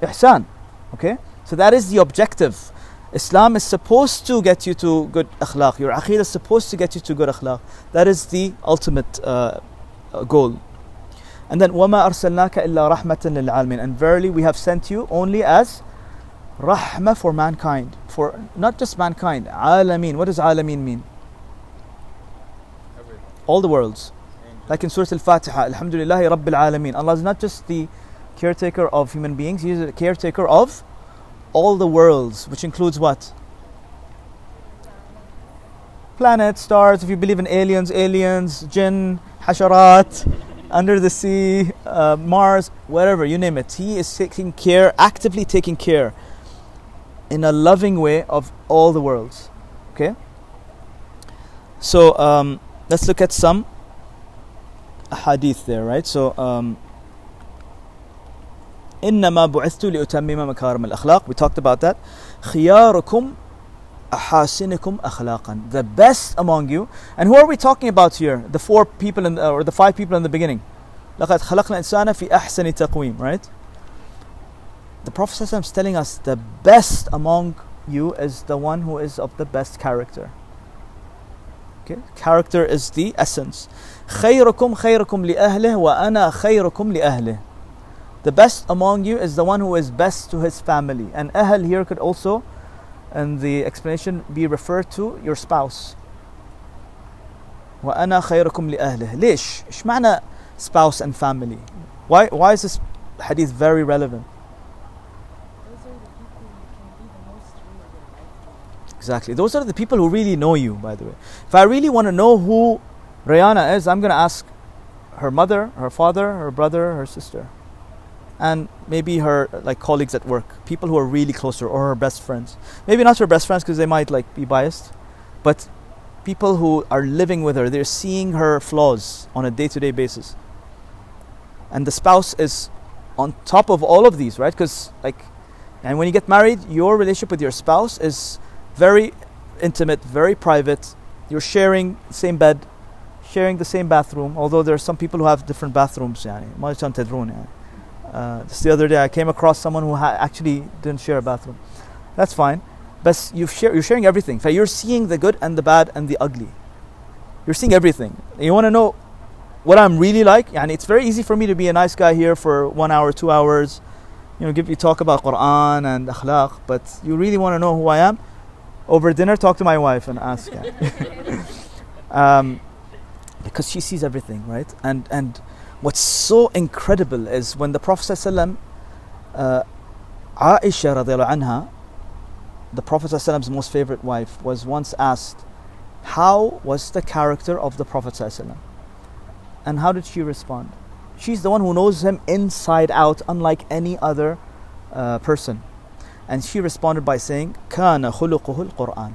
[0.01, 0.45] Ihsan.
[0.93, 2.70] Okay, so that is the objective.
[3.13, 5.80] Islam is supposed to get you to good akhlaq.
[5.80, 7.62] Your aqidah is supposed to get you to good akhlaq.
[7.93, 9.60] That is the ultimate uh,
[10.13, 10.60] uh, goal.
[11.49, 15.82] And then وَمَا أَرْسَلْنَاكَ إِلَّا رَحْمَةً لِلْعَالَمِينَ And verily we have sent you only as
[16.60, 17.95] rahmah for mankind.
[18.08, 20.15] For not just mankind, alameen.
[20.15, 21.03] What does alameen mean?
[22.99, 23.23] everything.
[23.45, 24.12] All the worlds.
[24.45, 24.69] Angels.
[24.69, 26.95] Like in Surah Al-Fatiha, Alhamdulillahi Rabbil Alameen.
[26.95, 27.88] Allah is not just the
[28.36, 30.84] caretaker of human beings, He is the caretaker of
[31.52, 33.32] all the worlds, which includes what?
[36.16, 40.30] Planets, stars, if you believe in aliens, aliens, jinn, hasharat,
[40.70, 43.72] under the sea, uh, Mars, whatever, you name it.
[43.72, 46.14] He is taking care, actively taking care
[47.30, 49.50] in a loving way of all the worlds.
[49.92, 50.14] Okay?
[51.80, 53.66] So um, let's look at some
[55.24, 56.06] hadith there, right?
[56.06, 56.76] So, um,
[59.03, 61.27] إنما بعثت لأتمم مكارم الأخلاق.
[61.27, 61.97] We talked about that.
[62.41, 63.34] خياركم
[64.13, 65.60] أحاسنكم أخلاقا.
[65.71, 66.88] The best among you.
[67.17, 68.43] And who are we talking about here?
[68.51, 70.62] The four people in the, or the five people in the beginning.
[71.19, 73.49] لقد خلقنا الإنسان في أحسن تقويم, right?
[75.06, 77.56] The Prophet ﷺ is telling us the best among
[77.88, 80.30] you is the one who is of the best character.
[81.84, 82.01] Okay?
[82.15, 83.69] Character is the essence.
[84.08, 87.39] خيركم خيركم لأهله وأنا خيركم لأهله.
[88.23, 91.08] The best among you is the one who is best to his family.
[91.13, 92.43] And ahl here could also,
[93.15, 95.95] in the explanation, be referred to your spouse.
[97.84, 99.15] وأنا خيركم لأهله.
[99.15, 100.19] ليش؟ إيش معنى
[100.58, 101.60] spouse and family?
[102.08, 102.80] Why, why is this
[103.21, 104.25] hadith very relevant?
[105.69, 108.97] Those are the people you can be the most real with life with.
[108.97, 109.34] Exactly.
[109.36, 111.15] Those are the people who really know you, by the way.
[111.47, 112.82] If I really want to know who
[113.25, 114.45] Rayana is, I'm going to ask
[115.17, 117.47] her mother, her father, her brother, her sister,
[118.41, 121.88] and maybe her like colleagues at work, people who are really close to her, or
[121.89, 122.58] her best friends.
[122.86, 124.93] Maybe not her best friends because they might like be biased,
[125.43, 125.67] but
[126.23, 130.36] people who are living with her, they're seeing her flaws on a day-to-day basis.
[131.71, 132.69] And the spouse is
[133.17, 134.53] on top of all of these, right?
[134.53, 135.19] Because like,
[135.84, 138.39] and when you get married, your relationship with your spouse is
[138.75, 139.13] very
[139.62, 140.95] intimate, very private.
[141.30, 142.65] You're sharing the same bed,
[143.30, 144.38] sharing the same bathroom.
[144.38, 146.25] Although there are some people who have different bathrooms.
[146.25, 146.47] يعني.
[146.60, 147.47] ما كان تدرون يعني.
[148.12, 151.22] Uh, just the other day, I came across someone who ha- actually didn't share a
[151.22, 151.59] bathroom.
[152.14, 152.61] That's fine,
[153.03, 154.40] but you share, you're sharing everything.
[154.44, 156.48] You're seeing the good and the bad and the ugly.
[157.46, 158.20] You're seeing everything.
[158.38, 158.94] You want to know
[159.64, 160.55] what I'm really like?
[160.55, 163.12] And it's very easy for me to be a nice guy here for one hour,
[163.12, 163.81] two hours.
[164.38, 167.77] You know, give you talk about Quran and akhlaq, but you really want to know
[167.77, 168.18] who I am?
[168.88, 170.53] Over dinner, talk to my wife and ask.
[172.11, 172.61] um,
[173.44, 174.72] because she sees everything, right?
[174.83, 175.40] And and
[175.82, 178.58] what's so incredible is when the Prophet ﷺ,
[179.36, 179.63] uh,
[180.36, 181.69] Aisha radiallahu anha,
[182.73, 185.45] the Prophet ﷺ's most favorite wife, was once asked,
[186.03, 188.13] How was the character of the Prophet?
[188.13, 188.58] ﷺ?
[189.65, 190.71] And how did she respond?
[191.19, 194.38] She's the one who knows him inside out, unlike any other
[194.93, 195.63] uh, person.
[196.27, 199.13] And she responded by saying, كان خلقه القرآن.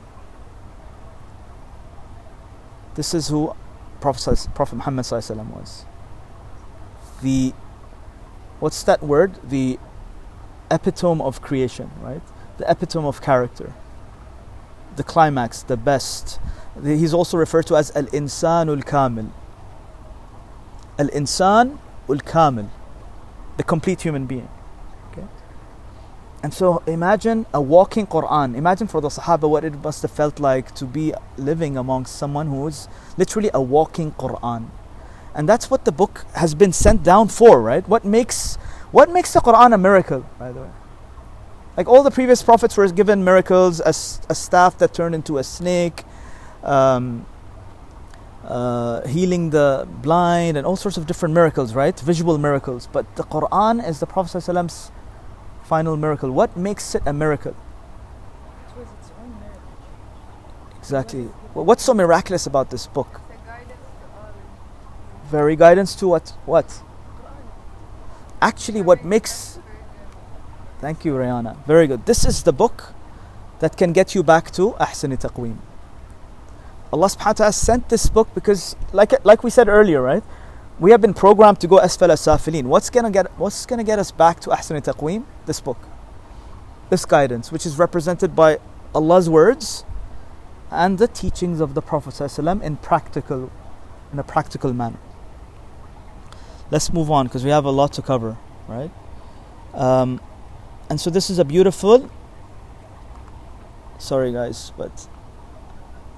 [2.94, 3.54] This is who
[4.00, 5.84] Prophet, Prophet Muhammad ﷺ was.
[7.21, 7.53] The,
[8.59, 9.39] what's that word?
[9.49, 9.79] The
[10.69, 12.21] epitome of creation, right?
[12.57, 13.73] The epitome of character.
[14.95, 16.39] The climax, the best.
[16.83, 19.31] He's also referred to as Al-Insan Al-Kamil.
[20.99, 22.69] Al-Insan Al-Kamil.
[23.57, 24.49] The complete human being.
[25.11, 25.25] Okay?
[26.43, 28.55] And so imagine a walking Quran.
[28.55, 32.47] Imagine for the Sahaba what it must have felt like to be living amongst someone
[32.47, 34.67] who is literally a walking Quran.
[35.37, 37.87] And that's what the book has been sent down for, right?
[37.87, 38.55] What makes
[38.91, 40.69] what makes the Quran a miracle, by the way?
[41.77, 46.03] Like all the previous prophets were given miracles, a staff that turned into a snake,
[46.63, 47.25] um,
[48.43, 51.97] uh, healing the blind, and all sorts of different miracles, right?
[51.99, 52.89] Visual miracles.
[52.91, 54.91] But the Quran is the Prophet ﷺ's
[55.63, 56.31] final miracle.
[56.31, 57.51] What makes it a miracle?
[57.51, 59.61] It was its own miracle.
[60.79, 61.23] Exactly.
[61.53, 63.21] Wh- What's so miraculous about this book?
[63.29, 63.69] The guidance
[63.99, 64.33] to all.
[65.29, 66.33] Very guidance to what?
[66.45, 66.81] What?
[68.41, 69.59] Actually, what makes
[70.79, 71.57] Thank you, Rayana.
[71.65, 72.05] Very good.
[72.05, 72.93] This is the book
[73.59, 75.57] that can get you back to Ahsani Taqweem.
[76.93, 80.23] Allah subhanahu wa ta'ala sent this book because, like, like we said earlier, right?
[80.79, 82.65] We have been programmed to go Asfala Safilin.
[82.65, 85.25] What's gonna get what's gonna get us back to Ahsani Taqweem?
[85.47, 85.79] This book.
[86.91, 88.59] This guidance, which is represented by
[88.93, 89.83] Allah's words
[90.69, 93.49] and the teachings of the Prophet ﷺ in practical
[94.13, 94.99] in a practical manner.
[96.69, 98.91] Let's move on because we have a lot to cover, right?
[99.73, 100.19] Um,
[100.89, 102.09] and so this is a beautiful
[103.99, 105.07] sorry guys but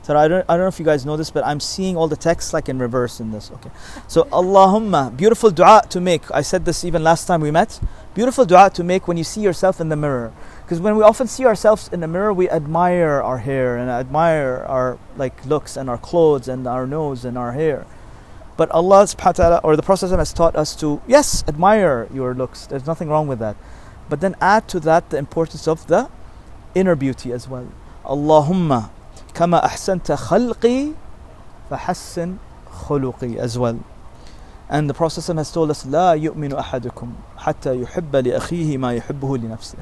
[0.01, 2.07] so I don't, I don't know if you guys know this but i'm seeing all
[2.07, 3.69] the texts like in reverse in this okay.
[4.07, 6.29] So allahumma beautiful dua to make.
[6.31, 7.79] I said this even last time we met.
[8.15, 10.33] Beautiful dua to make when you see yourself in the mirror.
[10.63, 14.65] Because when we often see ourselves in the mirror we admire our hair and admire
[14.67, 17.85] our like looks and our clothes and our nose and our hair
[18.58, 22.34] but allah subhanahu wa ta'ala or the prophet has taught us to yes admire your
[22.34, 23.56] looks there's nothing wrong with that
[24.08, 26.08] but then add to that the importance of the
[26.74, 27.68] inner beauty as well.
[28.04, 28.90] Allahumma
[29.32, 30.94] kama ahsanta khalqi
[31.70, 33.82] fahassin khuluqi as well.
[34.68, 39.38] And the Prophet ﷺ has told us, لا يؤمن أحدكم حتى يحب لأخيه ما يحبه
[39.38, 39.78] لنفسه.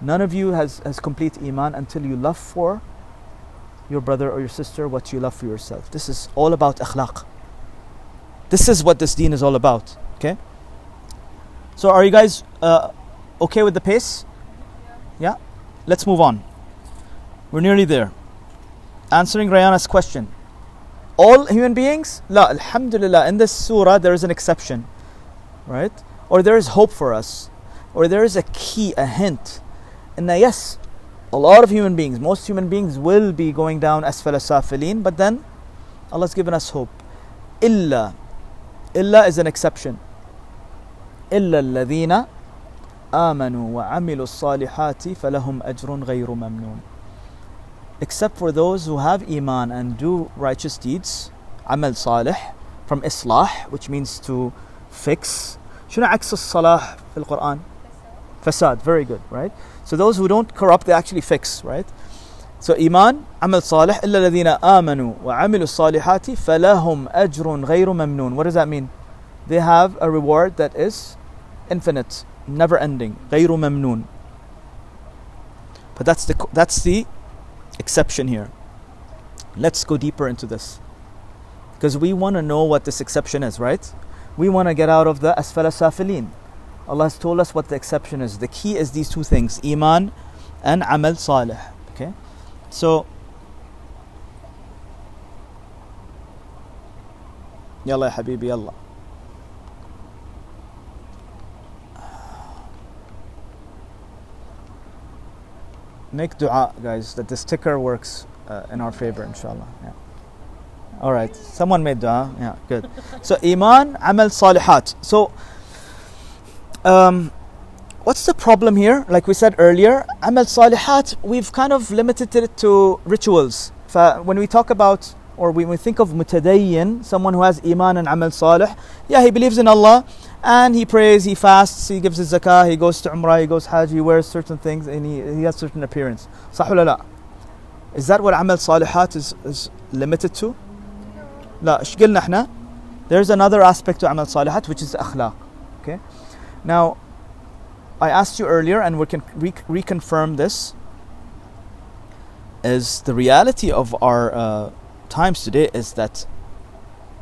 [0.00, 2.80] None of you has, has complete iman until you love for
[3.90, 5.90] your brother or your sister what you love for yourself.
[5.90, 7.24] This is all about akhlaq.
[8.53, 9.97] This is what this deen is all about.
[10.17, 10.37] Okay?
[11.75, 12.91] So are you guys uh,
[13.41, 14.25] okay with the pace?
[15.19, 15.37] Yeah?
[15.87, 16.43] Let's move on.
[17.51, 18.11] We're nearly there.
[19.11, 20.27] Answering Rayana's question.
[21.17, 22.21] All human beings?
[22.29, 23.27] La, alhamdulillah.
[23.27, 24.85] In this surah, there is an exception.
[25.65, 26.03] Right?
[26.29, 27.49] Or there is hope for us.
[27.95, 29.61] Or there is a key, a hint.
[30.15, 30.77] And now, yes,
[31.31, 35.17] a lot of human beings, most human beings will be going down as safilin, but
[35.17, 35.43] then
[36.11, 36.89] Allah's given us hope.
[37.59, 38.13] Illa.
[38.94, 39.98] Illa is an exception.
[41.32, 42.24] إلا الذين
[43.14, 46.80] آمنوا وعملوا الصالحات فلهم أجر غير ممنون
[48.00, 51.30] except for those who have iman and do righteous deeds
[51.66, 52.52] عمل صالح
[52.86, 54.52] from إصلاح which means to
[54.90, 57.58] fix شنو عكس الصلاح في القرآن
[58.44, 59.52] فساد very good right
[59.84, 61.86] so those who don't corrupt they actually fix right
[62.63, 68.35] So iman, amal salih, illa ladina amanu wa amilu salihati falahum ajrun ghayru mamnoon.
[68.35, 68.89] What does that mean?
[69.47, 71.17] They have a reward that is
[71.69, 74.05] infinite, never ending, ghayru mamnoon.
[75.95, 77.05] But that's the that's the
[77.79, 78.49] exception here.
[79.57, 80.79] Let's go deeper into this.
[81.75, 83.93] Because we want to know what this exception is, right?
[84.37, 86.29] We want to get out of the asfala safilin.
[86.87, 88.37] Allah has told us what the exception is.
[88.37, 90.13] The key is these two things, iman
[90.63, 91.59] and amal salih.
[92.72, 92.72] Okay?
[92.72, 93.06] So
[97.86, 98.72] يلا يا حبيبي يلا
[106.12, 109.92] make dua guys that the sticker works uh, in our favor inshallah yeah.
[111.00, 112.88] all right someone made dua yeah good
[113.22, 115.30] so iman amal salihat so
[116.84, 117.30] um,
[118.04, 122.56] what's the problem here like we said earlier amal salihat we've kind of limited it
[122.56, 127.42] to rituals Fa- when we talk about or when we think of mutadayyin, someone who
[127.42, 128.74] has iman and amal salih,
[129.08, 130.04] yeah, he believes in Allah
[130.42, 133.66] and he prays, he fasts, he gives his zakah, he goes to umrah, he goes
[133.66, 136.28] hajj, he wears certain things and he, he has certain appearance.
[136.52, 137.04] صح ولا لا?
[137.94, 140.54] Is that what amal salihat is, is limited to?
[141.62, 142.48] لا ايش قلنا احنا؟
[143.08, 145.34] There's another aspect to amal salihat which is akhlaq.
[145.80, 145.98] Okay?
[146.64, 146.98] Now,
[148.03, 150.73] I asked you earlier and we can re- reconfirm this
[152.61, 154.71] is the reality of our uh,
[155.07, 156.25] times today is that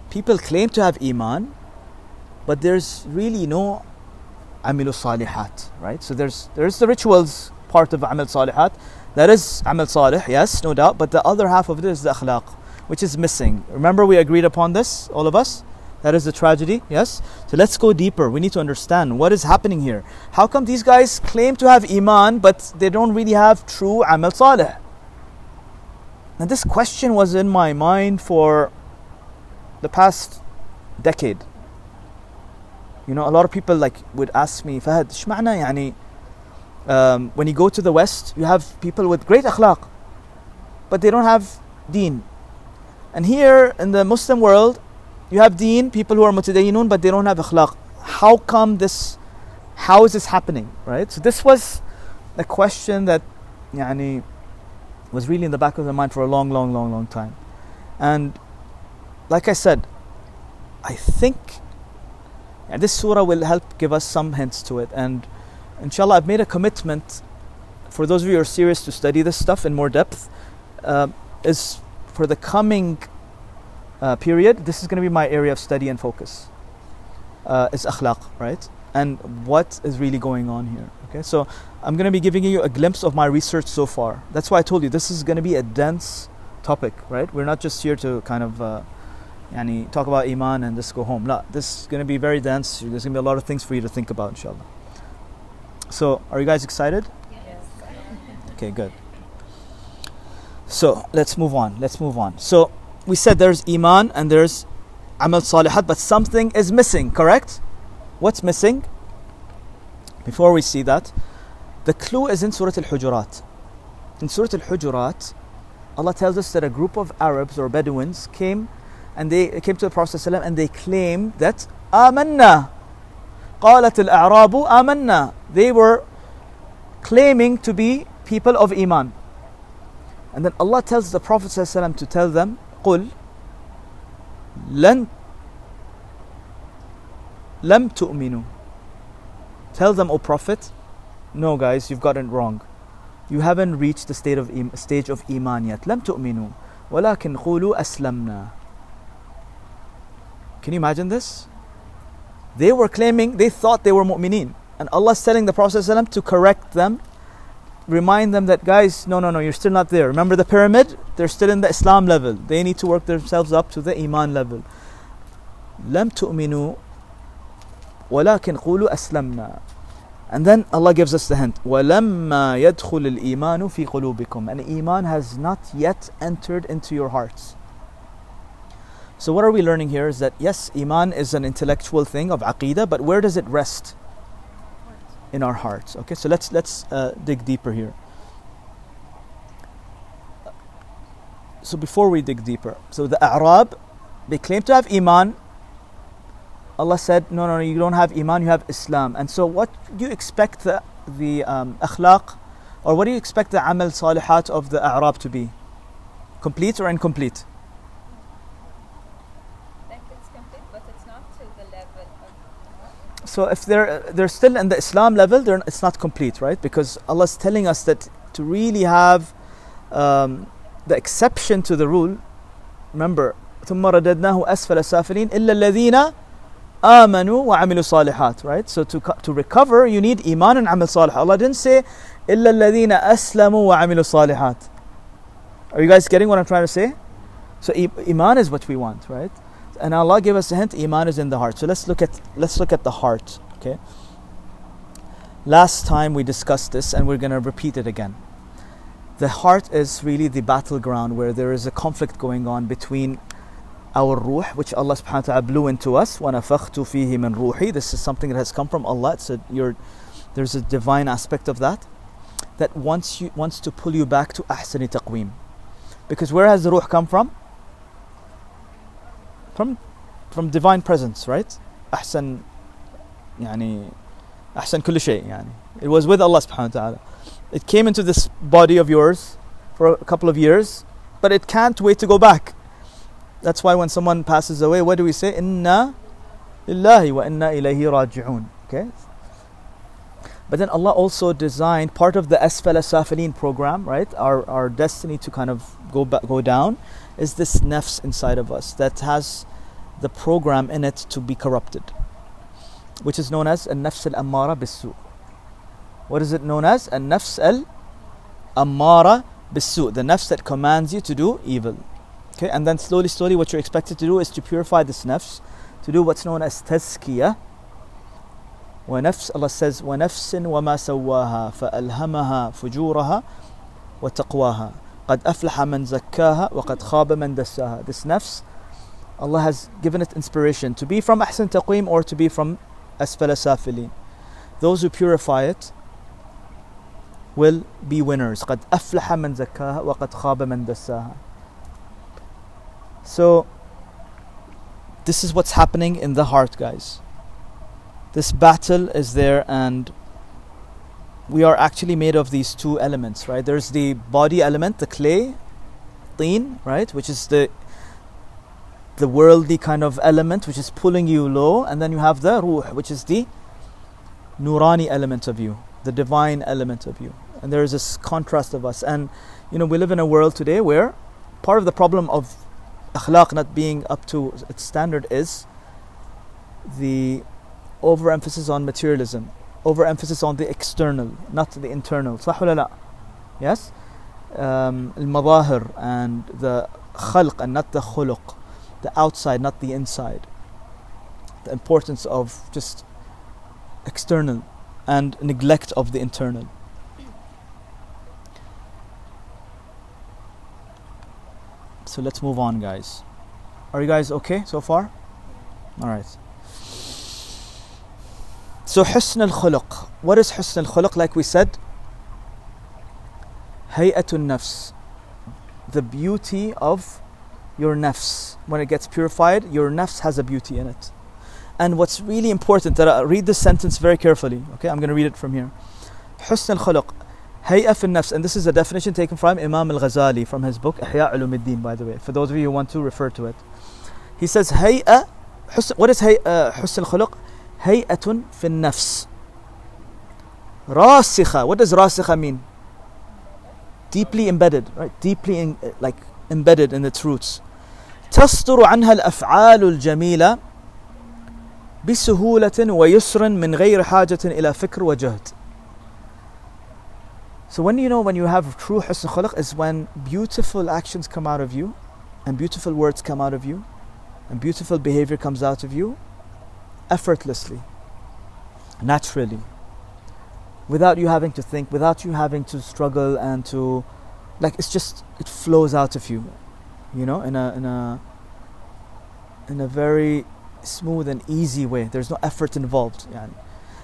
[0.09, 1.53] people claim to have iman
[2.47, 3.85] but there's really no
[4.65, 6.01] amilu salihat right?
[6.01, 8.73] So there's there's the rituals part of amal salihat.
[9.13, 12.13] That is amal salih yes no doubt but the other half of it is the
[12.13, 12.55] akhlaq
[12.87, 13.63] which is missing.
[13.69, 15.63] Remember we agreed upon this all of us
[16.01, 17.21] that is a tragedy, yes?
[17.47, 18.29] So let's go deeper.
[18.29, 20.03] We need to understand what is happening here.
[20.31, 24.31] How come these guys claim to have Iman, but they don't really have true Amal
[24.31, 24.77] Saleh?
[26.39, 28.71] Now, this question was in my mind for
[29.81, 30.41] the past
[30.99, 31.37] decade.
[33.07, 35.93] You know, a lot of people like would ask me, Fahad, shma'na yani,
[36.87, 39.87] um, when you go to the West, you have people with great akhlaq,
[40.89, 41.59] but they don't have
[41.91, 42.23] deen.
[43.13, 44.79] And here in the Muslim world,
[45.31, 47.75] you have deen, people who are mutadayyinun, but they don't have akhlaq.
[48.01, 49.17] How come this,
[49.75, 51.11] how is this happening, right?
[51.11, 51.81] So this was
[52.37, 53.21] a question that
[53.73, 54.23] yani,
[55.11, 57.35] was really in the back of their mind for a long, long, long, long time.
[57.97, 58.37] And
[59.29, 59.87] like I said,
[60.83, 61.37] I think
[62.71, 64.89] and this surah will help give us some hints to it.
[64.95, 65.27] And
[65.81, 67.21] inshallah, I've made a commitment
[67.89, 70.29] for those of you who are serious to study this stuff in more depth,
[70.85, 71.09] uh,
[71.43, 71.79] is
[72.13, 72.97] for the coming
[74.01, 76.47] uh, period, this is going to be my area of study and focus.
[77.45, 78.67] Uh, is akhlaq, right?
[78.93, 80.89] And what is really going on here?
[81.09, 81.47] Okay, so
[81.83, 84.23] I'm going to be giving you a glimpse of my research so far.
[84.31, 86.29] That's why I told you this is going to be a dense
[86.63, 87.31] topic, right?
[87.33, 88.81] We're not just here to kind of uh,
[89.53, 91.25] yani, talk about Iman and just go home.
[91.25, 92.79] No, this is going to be very dense.
[92.79, 94.65] There's going to be a lot of things for you to think about, inshallah.
[95.89, 97.05] So, are you guys excited?
[97.31, 97.63] Yes.
[98.53, 98.93] Okay, good.
[100.67, 101.79] So, let's move on.
[101.79, 102.37] Let's move on.
[102.37, 102.71] So,
[103.06, 104.66] we said there's Iman and there's
[105.20, 107.60] Amal Salihat, but something is missing, correct?
[108.18, 108.84] What's missing?
[110.24, 111.12] Before we see that,
[111.84, 113.42] the clue is in Surah Al Hujurat.
[114.20, 115.34] In Surah Al Hujurat,
[115.96, 118.68] Allah tells us that a group of Arabs or Bedouins came
[119.16, 122.68] and they came to the Prophet ﷺ and they claimed that آمنا
[123.60, 126.04] قالت الأعراب آمنا They were
[127.00, 129.12] claiming to be people of Iman.
[130.34, 133.06] And then Allah tells the Prophet ﷺ to tell them قل
[134.70, 135.06] لن
[137.62, 138.42] لم تؤمنوا
[139.74, 140.70] Tell them, O Prophet,
[141.34, 142.62] no, guys, you've gotten it wrong.
[143.28, 145.82] You haven't reached the state of im- stage of iman yet.
[145.86, 146.48] لم تؤمنوا
[146.90, 148.46] ولكن قولوا أسلمنا.
[150.62, 151.46] Can you imagine this?
[152.56, 154.54] They were claiming, they thought they were mu'mineen.
[154.78, 157.00] And Allah is telling the Prophet ﷺ to correct them,
[157.90, 160.08] remind them that, guys, no, no, no, you're still not there.
[160.08, 160.98] Remember the pyramid?
[161.16, 162.34] They're still in the Islam level.
[162.34, 164.62] They need to work themselves up to the iman level.
[165.84, 166.74] لم تؤمنوا
[168.10, 169.58] ولكن قولوا أسلمنا
[170.28, 175.38] and then Allah gives us the hint ولما يدخل الإيمان في قلوبكم and iman has
[175.38, 177.54] not yet entered into your hearts
[179.18, 182.40] so what are we learning here is that yes iman is an intellectual thing of
[182.40, 183.94] aqidah but where does it rest
[185.31, 187.93] In our hearts okay so let's let's uh, dig deeper here
[191.61, 193.77] so before we dig deeper so the A'rab
[194.27, 195.35] they claim to have iman
[196.81, 199.15] Allah said, no, no, no, you don't have Iman, you have Islam.
[199.15, 202.37] And so, what do you expect the, the um, akhlaq,
[202.83, 205.51] or what do you expect the amal salihat of the Arab to be?
[206.41, 207.45] Complete or incomplete?
[209.91, 212.01] Like it's complete, but it's not to the level
[213.20, 213.20] of.
[213.30, 216.60] So, if they're, they're still in the Islam level, they're, it's not complete, right?
[216.60, 219.34] Because Allah is telling us that to really have
[219.90, 220.46] um,
[220.86, 222.18] the exception to the rule,
[222.92, 223.34] remember,
[223.66, 226.12] ثم رددناه أسفل سافلين إلا الذين
[226.84, 231.12] آمنوا وعملوا صالحات right so to, co- to recover you need iman and amal salih
[231.16, 231.82] Allah didn't say
[232.28, 234.56] إلا الذين أسلموا وعملوا صالحات
[235.72, 236.94] are you guys getting what I'm trying to say
[237.60, 239.32] so i- iman is what we want right
[239.80, 242.20] and Allah gave us a hint iman is in the heart so let's look at
[242.36, 243.78] let's look at the heart okay
[245.44, 248.14] last time we discussed this and we're going to repeat it again
[249.18, 253.18] the heart is really the battleground where there is a conflict going on between
[253.94, 256.18] our ruh, which Allah subhanahu wa ta'ala blew into us.
[256.18, 257.72] وَنَفَخْتُ فِيهِ مِنْ ruhi.
[257.72, 259.14] This is something that has come from Allah.
[259.14, 259.74] It's a, your,
[260.34, 261.86] there's a divine aspect of that
[262.58, 265.30] that wants, you, wants to pull you back to ahsani taqweem.
[266.08, 267.34] Because where has the ruh come from?
[269.54, 269.78] from
[270.30, 271.58] from divine presence right
[271.94, 272.38] أحسن
[273.40, 273.88] يعني
[274.56, 275.48] أحسن كل شيء يعني
[275.80, 277.00] it was with Allah subhanahu wa ta'ala
[277.52, 279.38] it came into this body of yours
[279.76, 280.84] for a couple of years
[281.20, 282.54] but it can't wait to go back
[283.42, 285.94] that's why when someone passes away what do we say inna
[286.66, 288.90] lillahi wa inna ilayhi raji'un okay
[290.48, 294.06] but then Allah also designed part of the Asfala Safilin program, right?
[294.14, 296.76] Our, our destiny to kind of go back, go down
[297.18, 299.46] is this nafs inside of us that has
[300.00, 301.82] the program in it to be corrupted,
[303.02, 304.94] which is known as an-nafs al-ammara bisu.
[306.08, 306.88] What is it known as?
[306.88, 311.76] An-nafs al-ammara bisu, the nafs that commands you to do evil.
[312.36, 315.40] Okay, and then slowly, slowly, what you're expected to do is to purify this nafs,
[315.84, 317.36] to do what's known as tazkiyah,
[318.88, 323.22] ونفس Allah says ونفس وما سواها فألهمها فجورها
[324.02, 324.72] وتقواها
[325.10, 328.42] قد أفلح من زكاها وقد خاب من دساها This nafs
[329.18, 332.58] Allah has given it inspiration to be from أحسن تقويم or to be from
[333.00, 333.90] أسفل سافلين
[334.60, 335.72] Those who purify it
[337.36, 341.14] will be winners قد أفلح من زكاها وقد خاب من دساها
[343.04, 343.46] So
[345.04, 347.00] this is what's happening in the heart guys
[348.12, 349.92] this battle is there and
[351.31, 353.45] we are actually made of these two elements right?
[353.45, 355.35] There's the body element the clay
[356.17, 356.93] teen right?
[356.93, 357.49] Which is the
[358.97, 361.63] the worldly kind of element which is pulling you low.
[361.63, 363.25] And then you have the ruh which is the
[364.39, 367.13] nurani element of you the divine element of you.
[367.41, 368.83] And there is this contrast of us.
[368.83, 369.09] And
[369.51, 370.93] you know we live in a world today where
[371.41, 372.35] part of the problem of
[372.93, 375.45] akhlaq not being up to its standard is
[376.77, 377.23] the
[377.81, 379.31] overemphasis on materialism,
[379.64, 382.18] overemphasis on the external, not the internal.
[382.18, 382.68] صح ولا لا?
[383.40, 383.72] Yes?
[384.34, 388.34] Um, المظاهر and the خلق and not the خلق.
[388.82, 390.26] The outside, not the inside.
[391.44, 392.84] The importance of just
[393.86, 394.42] external
[394.86, 396.46] and neglect of the internal.
[401.86, 403.02] So let's move on, guys.
[403.72, 404.90] Are you guys okay so far?
[405.80, 406.06] All right.
[408.65, 409.89] So حسن al-khuluq.
[410.01, 410.95] What is حسن al-khuluq?
[410.95, 411.57] Like we said,
[413.73, 414.73] هيئة nafs.
[415.71, 417.01] The beauty of
[417.57, 418.35] your nafs.
[418.45, 420.91] When it gets purified, your nafs has a beauty in it.
[421.59, 424.43] And what's really important, that I read this sentence very carefully.
[424.55, 425.51] Okay, I'm going to read it from here.
[426.19, 426.93] حسن al-khuluq.
[427.45, 428.11] Hay'a fil nafs.
[428.11, 431.61] And this is a definition taken from Imam al-Ghazali from his book Ihya الدين.
[431.61, 431.97] by the way.
[431.97, 433.35] For those of you who want to refer to it.
[434.19, 435.07] He says hay'a
[435.75, 437.17] what is hay'a husn al-khuluq?
[437.62, 439.08] هيئة في النفس
[440.68, 442.38] راسخة what does راسخة mean
[443.90, 445.96] deeply embedded right deeply in, like
[446.30, 447.40] embedded in its roots
[448.10, 450.38] تصدر عنها الأفعال الجميلة
[451.84, 455.28] بسهولة ويسر من غير حاجة إلى فكر وجهد
[457.48, 461.26] So when you know when you have true حسن خلق is when beautiful actions come
[461.26, 461.74] out of you
[462.26, 463.64] and beautiful words come out of you
[464.28, 465.96] and beautiful behavior comes out of you
[466.91, 467.59] effortlessly,
[468.81, 469.39] naturally,
[470.67, 473.83] without you having to think, without you having to struggle and to,
[474.39, 476.23] like, it's just, it flows out of you,
[476.93, 477.99] you know, in a, in a,
[479.47, 480.25] in a very
[480.61, 481.85] smooth and easy way.
[481.85, 483.07] There's no effort involved.
[483.11, 483.33] Yani.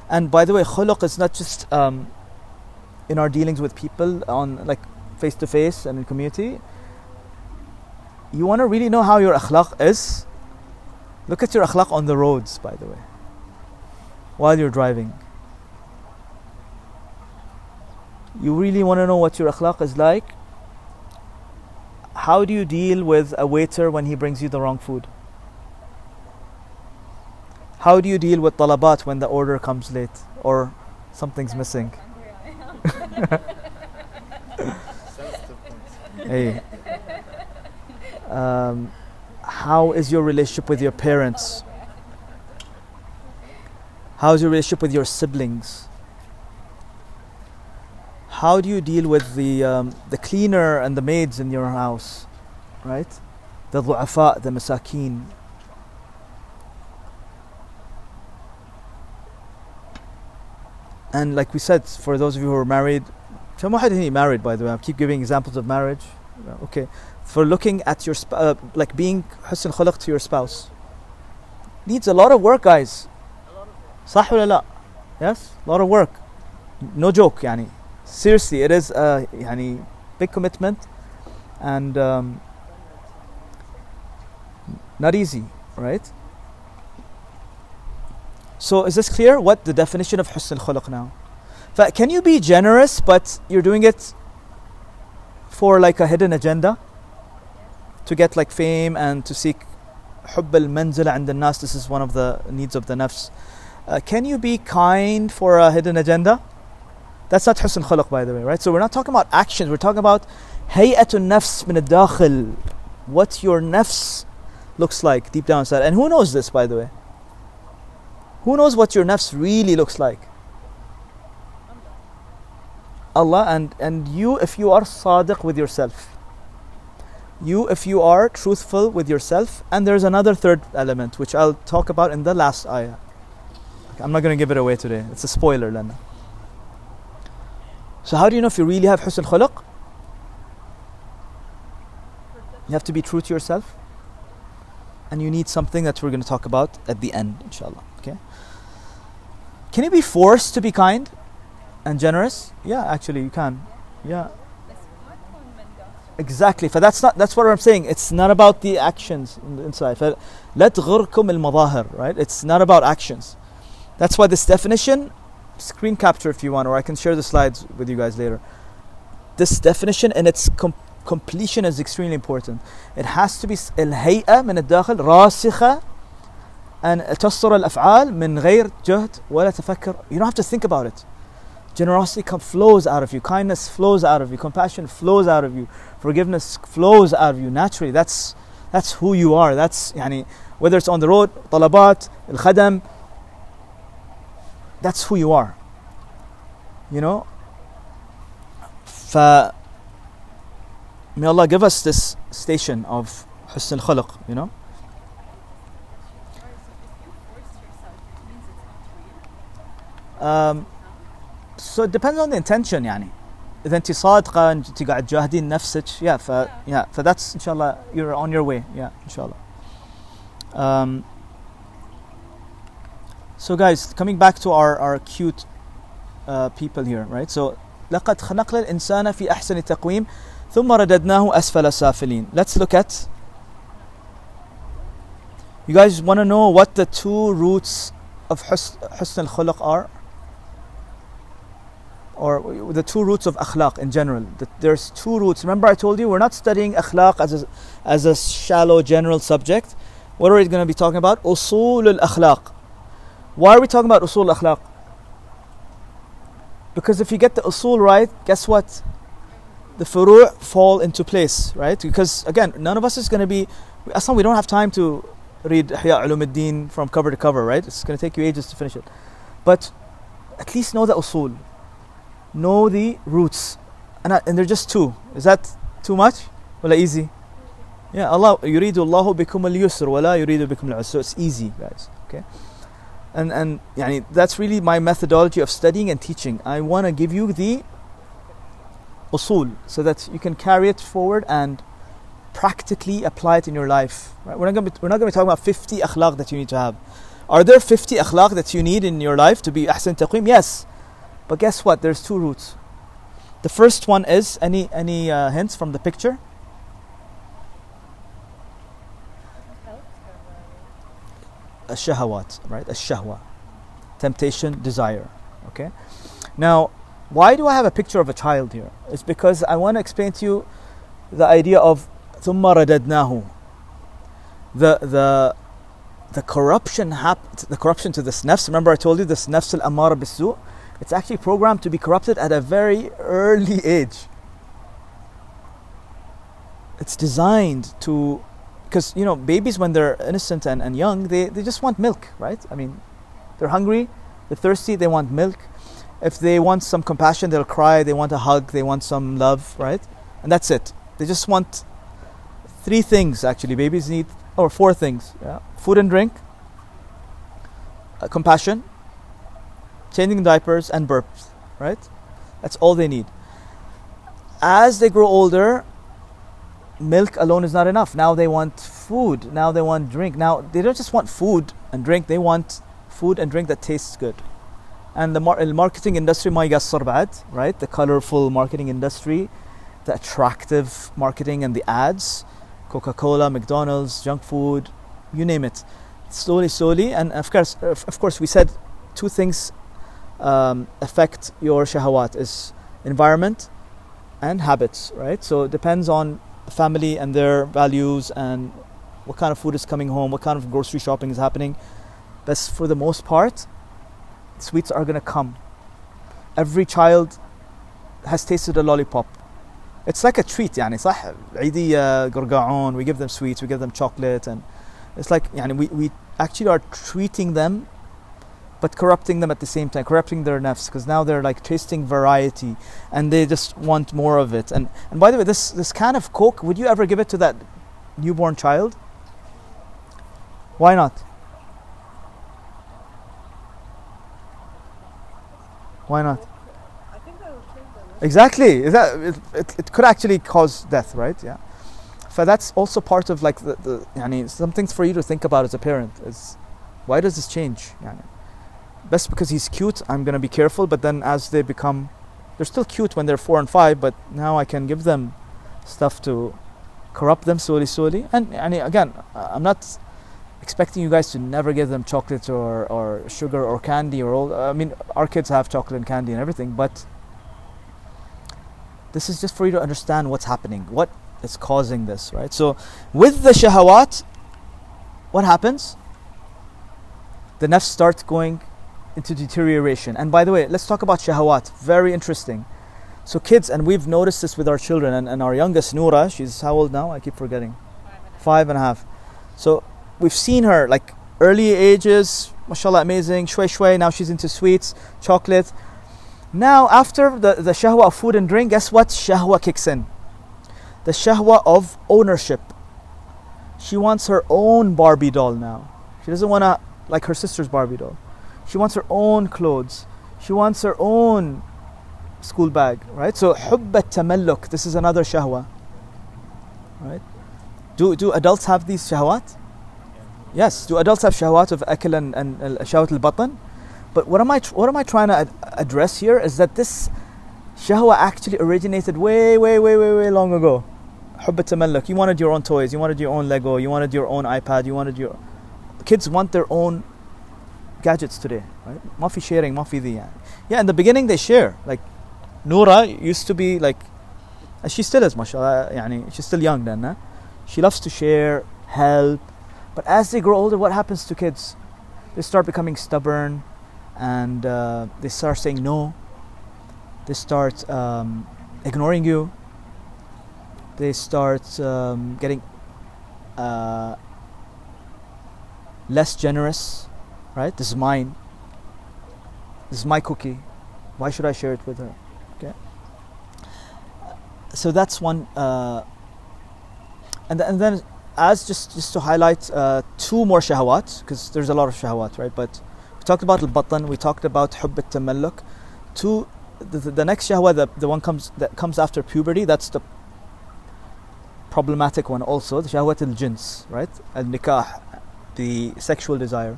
[0.10, 2.08] And by the way, khuluq is not just um,
[3.10, 4.80] in our dealings with people on like
[5.18, 6.62] face to face and in community.
[8.32, 10.27] You want to really know how your akhlaq is?
[11.28, 12.98] Look at your akhlaq on the roads, by the way,
[14.38, 15.14] while you're driving.
[18.42, 20.24] You really want to know what your akhlaq is like?
[22.16, 25.08] How do you deal with a waiter when he brings you the wrong food?
[27.80, 30.74] How do you deal with talabat when the order comes late or
[31.14, 31.92] something's missing?
[36.28, 36.62] Hey.
[38.28, 38.92] Um,
[39.58, 41.64] how is your relationship with your parents?
[44.18, 45.88] How is your relationship with your siblings?
[48.30, 52.28] How do you deal with the, um, the cleaner and the maids in your house?
[52.86, 53.08] Right?
[53.72, 55.26] The du'afa, the masakeen,
[61.12, 63.04] and like we said, for those of you who are married,
[63.58, 66.06] Shamuhadini married by the way, I keep giving examples of marriage.
[66.66, 66.88] Okay
[67.27, 70.71] for looking at your sp- uh, like being حسن خلق to your spouse
[71.87, 73.09] needs a lot of work, guys.
[74.07, 74.63] صح ولا لا?
[75.21, 76.11] Yes, a lot of work.
[76.97, 77.67] No joke, يعني.
[78.05, 79.79] Seriously, it is a يعني
[80.19, 80.79] big commitment
[81.61, 82.41] and um,
[84.99, 85.45] not easy.
[85.77, 86.13] right?
[88.59, 89.41] So is this clear?
[89.41, 91.11] What the definition of husn al-khuluq now?
[91.75, 94.15] Fa- Can you be generous, but you're doing it
[95.49, 96.79] for like a hidden agenda?
[98.07, 99.57] To get like fame and to seek
[100.25, 101.61] حب المنزلة عند الناس.
[101.61, 103.31] This is one of the needs of the nafs.
[103.87, 106.41] Uh, can you be kind for a hidden agenda?
[107.29, 108.61] That's not husn khuluq, by the way, right?
[108.61, 109.71] So we're not talking about actions.
[109.71, 110.27] We're talking about
[110.71, 112.55] hay'atun nafs min al-dakhil.
[113.07, 114.25] What your nafs
[114.79, 115.83] looks like deep down inside.
[115.83, 116.91] And who knows this, by the way?
[118.43, 120.21] Who knows what your nafs really looks like?
[123.15, 126.16] Allah and, and you if you are sadiq with yourself.
[127.42, 129.64] you if you are truthful with yourself.
[129.72, 132.96] And there's another third element which I'll talk about in the last ayah.
[134.00, 135.06] I'm not going to give it away today.
[135.12, 135.96] It's a spoiler, Lena.
[138.04, 139.64] So how do you know if you really have husn khuluq?
[142.68, 143.76] You have to be true to yourself.
[145.10, 147.84] And you need something that we're going to talk about at the end, inshallah.
[148.00, 148.18] Okay?
[149.72, 151.10] Can you be forced to be kind
[151.86, 152.52] and generous?
[152.66, 153.66] Yeah, actually you can.
[154.04, 154.30] Yeah.
[156.19, 156.69] Exactly.
[156.69, 157.87] For that's not that's what I'm saying.
[157.87, 159.97] It's not about the actions in the inside.
[160.57, 162.19] لا تغركم المظاهر, right?
[162.19, 163.37] It's not about actions.
[163.99, 165.11] That's why this definition,
[165.59, 168.41] screen capture if you want, or I can share the slides with you guys later.
[169.37, 170.75] This definition and its com-
[171.07, 172.61] completion is extremely important.
[172.97, 175.81] It has to be س- الهيئة من الداخل راسخة
[176.85, 179.95] أن تصدر الأفعال من غير جهد ولا تفكر.
[180.11, 181.05] You don't have to think about it.
[181.78, 185.68] Generosity flows out of you, kindness flows out of you, compassion flows out of you,
[186.00, 187.92] forgiveness flows out of you naturally.
[187.92, 188.34] That's,
[188.72, 189.54] that's who you are.
[189.54, 190.26] That's, yani,
[190.58, 192.82] whether it's on the road, talabat, al khadam,
[194.82, 195.56] that's who you are.
[196.90, 197.28] You know?
[198.86, 199.54] Fa,
[201.16, 204.50] may Allah give us this station of husn al you know?
[210.20, 210.66] Um,
[211.57, 213.09] so it depends on the intention يعني
[213.67, 216.31] اذا انت صادقه انت قاعد تجاهدين نفسك yeah ف
[216.69, 219.37] yeah ف that's ان شاء الله you're on your way yeah ان شاء الله
[220.55, 221.05] um,
[223.39, 225.45] so guys coming back to our our cute
[226.29, 227.57] uh, people here right so
[227.91, 230.07] لقد خلقنا الانسان في احسن تقويم
[230.53, 232.93] ثم رددناه اسفل سافلين let's look at
[235.69, 237.93] you guys want to know what the two roots
[238.31, 239.96] of حسن, حسن الخلق are
[242.18, 244.26] Or the two roots of akhlaq in general.
[244.60, 245.44] There's two roots.
[245.44, 247.48] Remember, I told you we're not studying akhlaq as a,
[247.86, 249.76] as a shallow general subject.
[250.18, 251.22] What are we going to be talking about?
[251.24, 252.52] Usul al akhlaq.
[253.36, 254.60] Why are we talking about usul al akhlaq?
[256.74, 258.82] Because if you get the usul right, guess what?
[259.78, 261.80] The furu' fall into place, right?
[261.80, 263.48] Because again, none of us is going to be.
[263.94, 265.06] Aslan, we don't have time to
[265.44, 267.66] read Ihya Ulumuddin from cover to cover, right?
[267.66, 268.84] It's going to take you ages to finish it.
[269.46, 269.72] But
[270.40, 271.38] at least know the usul
[272.38, 273.58] know the roots.
[274.04, 274.96] And, and they're just two.
[275.16, 275.52] Is that
[275.84, 276.26] too much?
[276.62, 277.10] Well, easy.
[277.94, 280.84] Yeah, Allah يريد الله بكم اليسر ولا يريد بكم العسر.
[280.84, 281.90] So it's easy, guys.
[282.08, 282.24] Okay.
[283.14, 286.40] And and يعني, that's really my methodology of studying and teaching.
[286.46, 287.64] I want to give you the
[289.12, 291.64] usul so that you can carry it forward and
[292.34, 294.14] practically apply it in your life.
[294.26, 294.38] Right?
[294.38, 294.72] We're not going to
[295.06, 296.76] be talking about 50 akhlaq that you need to have.
[297.30, 300.28] Are there 50 akhlaq that you need in your life to be ahsan taqweem?
[300.28, 300.66] Yes.
[301.29, 301.83] but guess what?
[301.83, 302.57] There's two roots.
[303.43, 306.19] The first one is any any uh, hints from the picture?
[311.69, 312.69] A shahawat, right?
[312.69, 313.19] A shahwa,
[313.99, 315.09] temptation, desire.
[315.49, 315.71] Okay.
[316.37, 316.71] Now,
[317.11, 318.71] why do I have a picture of a child here?
[318.91, 320.47] It's because I want to explain to you
[321.11, 321.89] the idea of
[322.21, 323.25] ثم رددناه.
[324.55, 325.35] The the
[326.13, 328.47] the corruption hap- the corruption to this nafs.
[328.49, 330.39] Remember, I told you this nafs al amara bisu.
[330.80, 334.06] it's actually programmed to be corrupted at a very early age.
[336.80, 338.24] It's designed to,
[338.66, 342.10] because you know, babies when they're innocent and, and young, they, they just want milk,
[342.20, 342.40] right?
[342.52, 342.80] I mean,
[343.40, 343.90] they're hungry,
[344.30, 345.40] they're thirsty, they want milk.
[346.02, 349.56] If they want some compassion, they'll cry, they want a hug, they want some love,
[349.58, 349.82] right?
[350.22, 350.74] And that's it.
[351.00, 351.64] They just want
[352.64, 353.56] three things actually.
[353.56, 354.06] Babies need,
[354.36, 355.40] or four things yeah?
[355.58, 356.14] food and drink,
[358.00, 358.64] uh, compassion,
[359.92, 361.28] changing diapers, and burps,
[361.60, 361.80] right?
[362.42, 363.06] That's all they need.
[364.42, 365.66] As they grow older,
[366.80, 367.96] milk alone is not enough.
[367.96, 369.34] Now they want food.
[369.34, 370.16] Now they want drink.
[370.16, 373.98] Now they don't just want food and drink, they want food and drink that tastes
[373.98, 374.16] good.
[374.96, 377.58] And the mar- marketing industry, my bad, right?
[377.60, 379.30] The colorful marketing industry,
[379.86, 382.26] the attractive marketing and the ads,
[382.70, 384.70] Coca Cola, McDonald's, junk food,
[385.14, 385.64] you name it.
[386.10, 386.94] Slowly, slowly.
[386.94, 388.52] And of course, of course, we said
[388.96, 389.52] two things
[390.21, 392.53] um, affect your shahawat is
[392.85, 393.51] environment
[394.21, 395.23] and habits, right?
[395.23, 398.53] So it depends on the family and their values and
[399.05, 401.57] what kind of food is coming home, what kind of grocery shopping is happening.
[402.25, 403.47] But for the most part,
[404.39, 405.37] sweets are gonna come.
[406.37, 407.19] Every child
[408.07, 409.07] has tasted a lollipop.
[409.87, 411.07] It's like a treat يعني صح
[411.37, 414.43] عيدية قرقاعون we give them sweets we give them chocolate and
[414.97, 415.91] it's like يعني we, we
[416.21, 417.67] actually are treating them
[418.60, 421.86] but corrupting them at the same time, corrupting their nafs, because now they're like tasting
[421.86, 422.56] variety
[422.92, 424.52] and they just want more of it.
[424.52, 427.10] And and by the way, this this can of Coke, would you ever give it
[427.10, 427.36] to that
[427.98, 428.76] newborn child?
[430.58, 431.04] Why not?
[435.88, 436.28] Why not?
[438.02, 438.64] Exactly.
[438.64, 441.22] Is that it, it, it could actually cause death, right?
[441.24, 441.38] Yeah.
[442.10, 445.04] So that's also part of like the, the I mean, some things for you to
[445.04, 446.38] think about as a parent is
[446.86, 447.72] why does this change?
[447.82, 447.96] Yeah
[448.90, 451.90] best because he's cute, I'm gonna be careful, but then as they become
[452.38, 455.14] they're still cute when they're four and five, but now I can give them
[455.66, 456.38] stuff to
[456.94, 458.06] corrupt them slowly, slowly.
[458.12, 459.80] And, and again, I'm not
[460.42, 464.34] expecting you guys to never give them chocolate or, or sugar or candy or all.
[464.34, 466.86] I mean, our kids have chocolate and candy and everything, but
[468.94, 470.90] this is just for you to understand what's happening, what
[471.24, 472.34] is causing this, right?
[472.34, 472.56] So,
[472.94, 474.04] with the shahawat,
[475.12, 475.76] what happens?
[477.40, 478.42] The nafs starts going
[478.98, 479.96] into deterioration.
[479.96, 481.54] And by the way, let's talk about shahawat.
[481.60, 482.46] Very interesting.
[483.06, 486.42] So, kids, and we've noticed this with our children, and, and our youngest, Noura, she's
[486.42, 486.92] how old now?
[486.92, 487.56] I keep forgetting.
[488.18, 488.86] Five and a half.
[489.38, 489.64] So,
[490.00, 493.78] we've seen her like early ages, mashallah, amazing, shway shway.
[493.78, 495.54] Now she's into sweets, chocolate.
[496.34, 498.90] Now, after the, the shahwa of food and drink, guess what?
[498.90, 499.86] Shahwa kicks in.
[500.86, 502.42] The shahwa of ownership.
[503.60, 505.72] She wants her own Barbie doll now.
[506.04, 507.96] She doesn't want to like her sister's Barbie doll.
[508.48, 509.86] She wants her own clothes.
[510.22, 511.44] She wants her own
[512.22, 513.16] school bag, right?
[513.16, 515.46] So hubbat tamalluk, this is another shahwa.
[516.80, 517.02] Right?
[517.76, 519.38] Do, do adults have these shahwat?
[520.34, 520.66] Yes.
[520.66, 523.38] Do adults have shahwat of akil and, and uh, shahwat al-batn?
[523.94, 526.90] But what am I what am I trying to ad- address here is that this
[527.58, 530.64] shahwa actually originated way way way way way long ago.
[531.22, 531.90] Hubbat tamalluk.
[531.90, 532.72] You wanted your own toys.
[532.72, 533.58] You wanted your own Lego.
[533.58, 534.66] You wanted your own iPad.
[534.66, 535.18] You wanted your
[535.86, 536.84] kids want their own
[537.87, 538.81] gadgets today, right?
[538.99, 540.11] ما في sharing, ما في ذي يعني.
[540.49, 541.57] Yeah, in the beginning they share.
[541.67, 541.81] Like
[542.45, 543.79] Noura used to be like
[544.63, 546.95] and she still is mashallah يعني she's still young then, huh?
[547.47, 549.21] She loves to share, help.
[549.75, 551.57] But as they grow older, what happens to kids?
[552.15, 553.43] They start becoming stubborn
[553.99, 555.95] and uh, they start saying no.
[557.07, 558.27] They start um,
[558.65, 559.33] ignoring you.
[560.77, 562.43] They start um, getting
[563.37, 563.97] uh,
[565.89, 566.86] less generous,
[567.38, 567.56] right?
[567.56, 568.16] This is mine.
[569.70, 570.40] This is my cookie.
[570.98, 571.94] Why should I share it with her?
[572.36, 572.54] Okay.
[574.54, 575.28] So that's one.
[575.36, 575.84] Uh,
[577.30, 577.82] and, and then,
[578.18, 582.18] as just just to highlight uh, two more shahawat, because there's a lot of shahawat,
[582.18, 582.34] right?
[582.34, 582.60] But
[582.98, 585.44] we talked about al-batan, we talked about hubb al-tamalluk.
[585.94, 586.28] Two,
[586.60, 589.82] the, the, the next shahwa, the, the one comes that comes after puberty, that's the
[591.52, 593.90] problematic one also, the shahwat al-jins, right?
[594.16, 594.82] Al-nikah,
[595.36, 596.58] the sexual desire.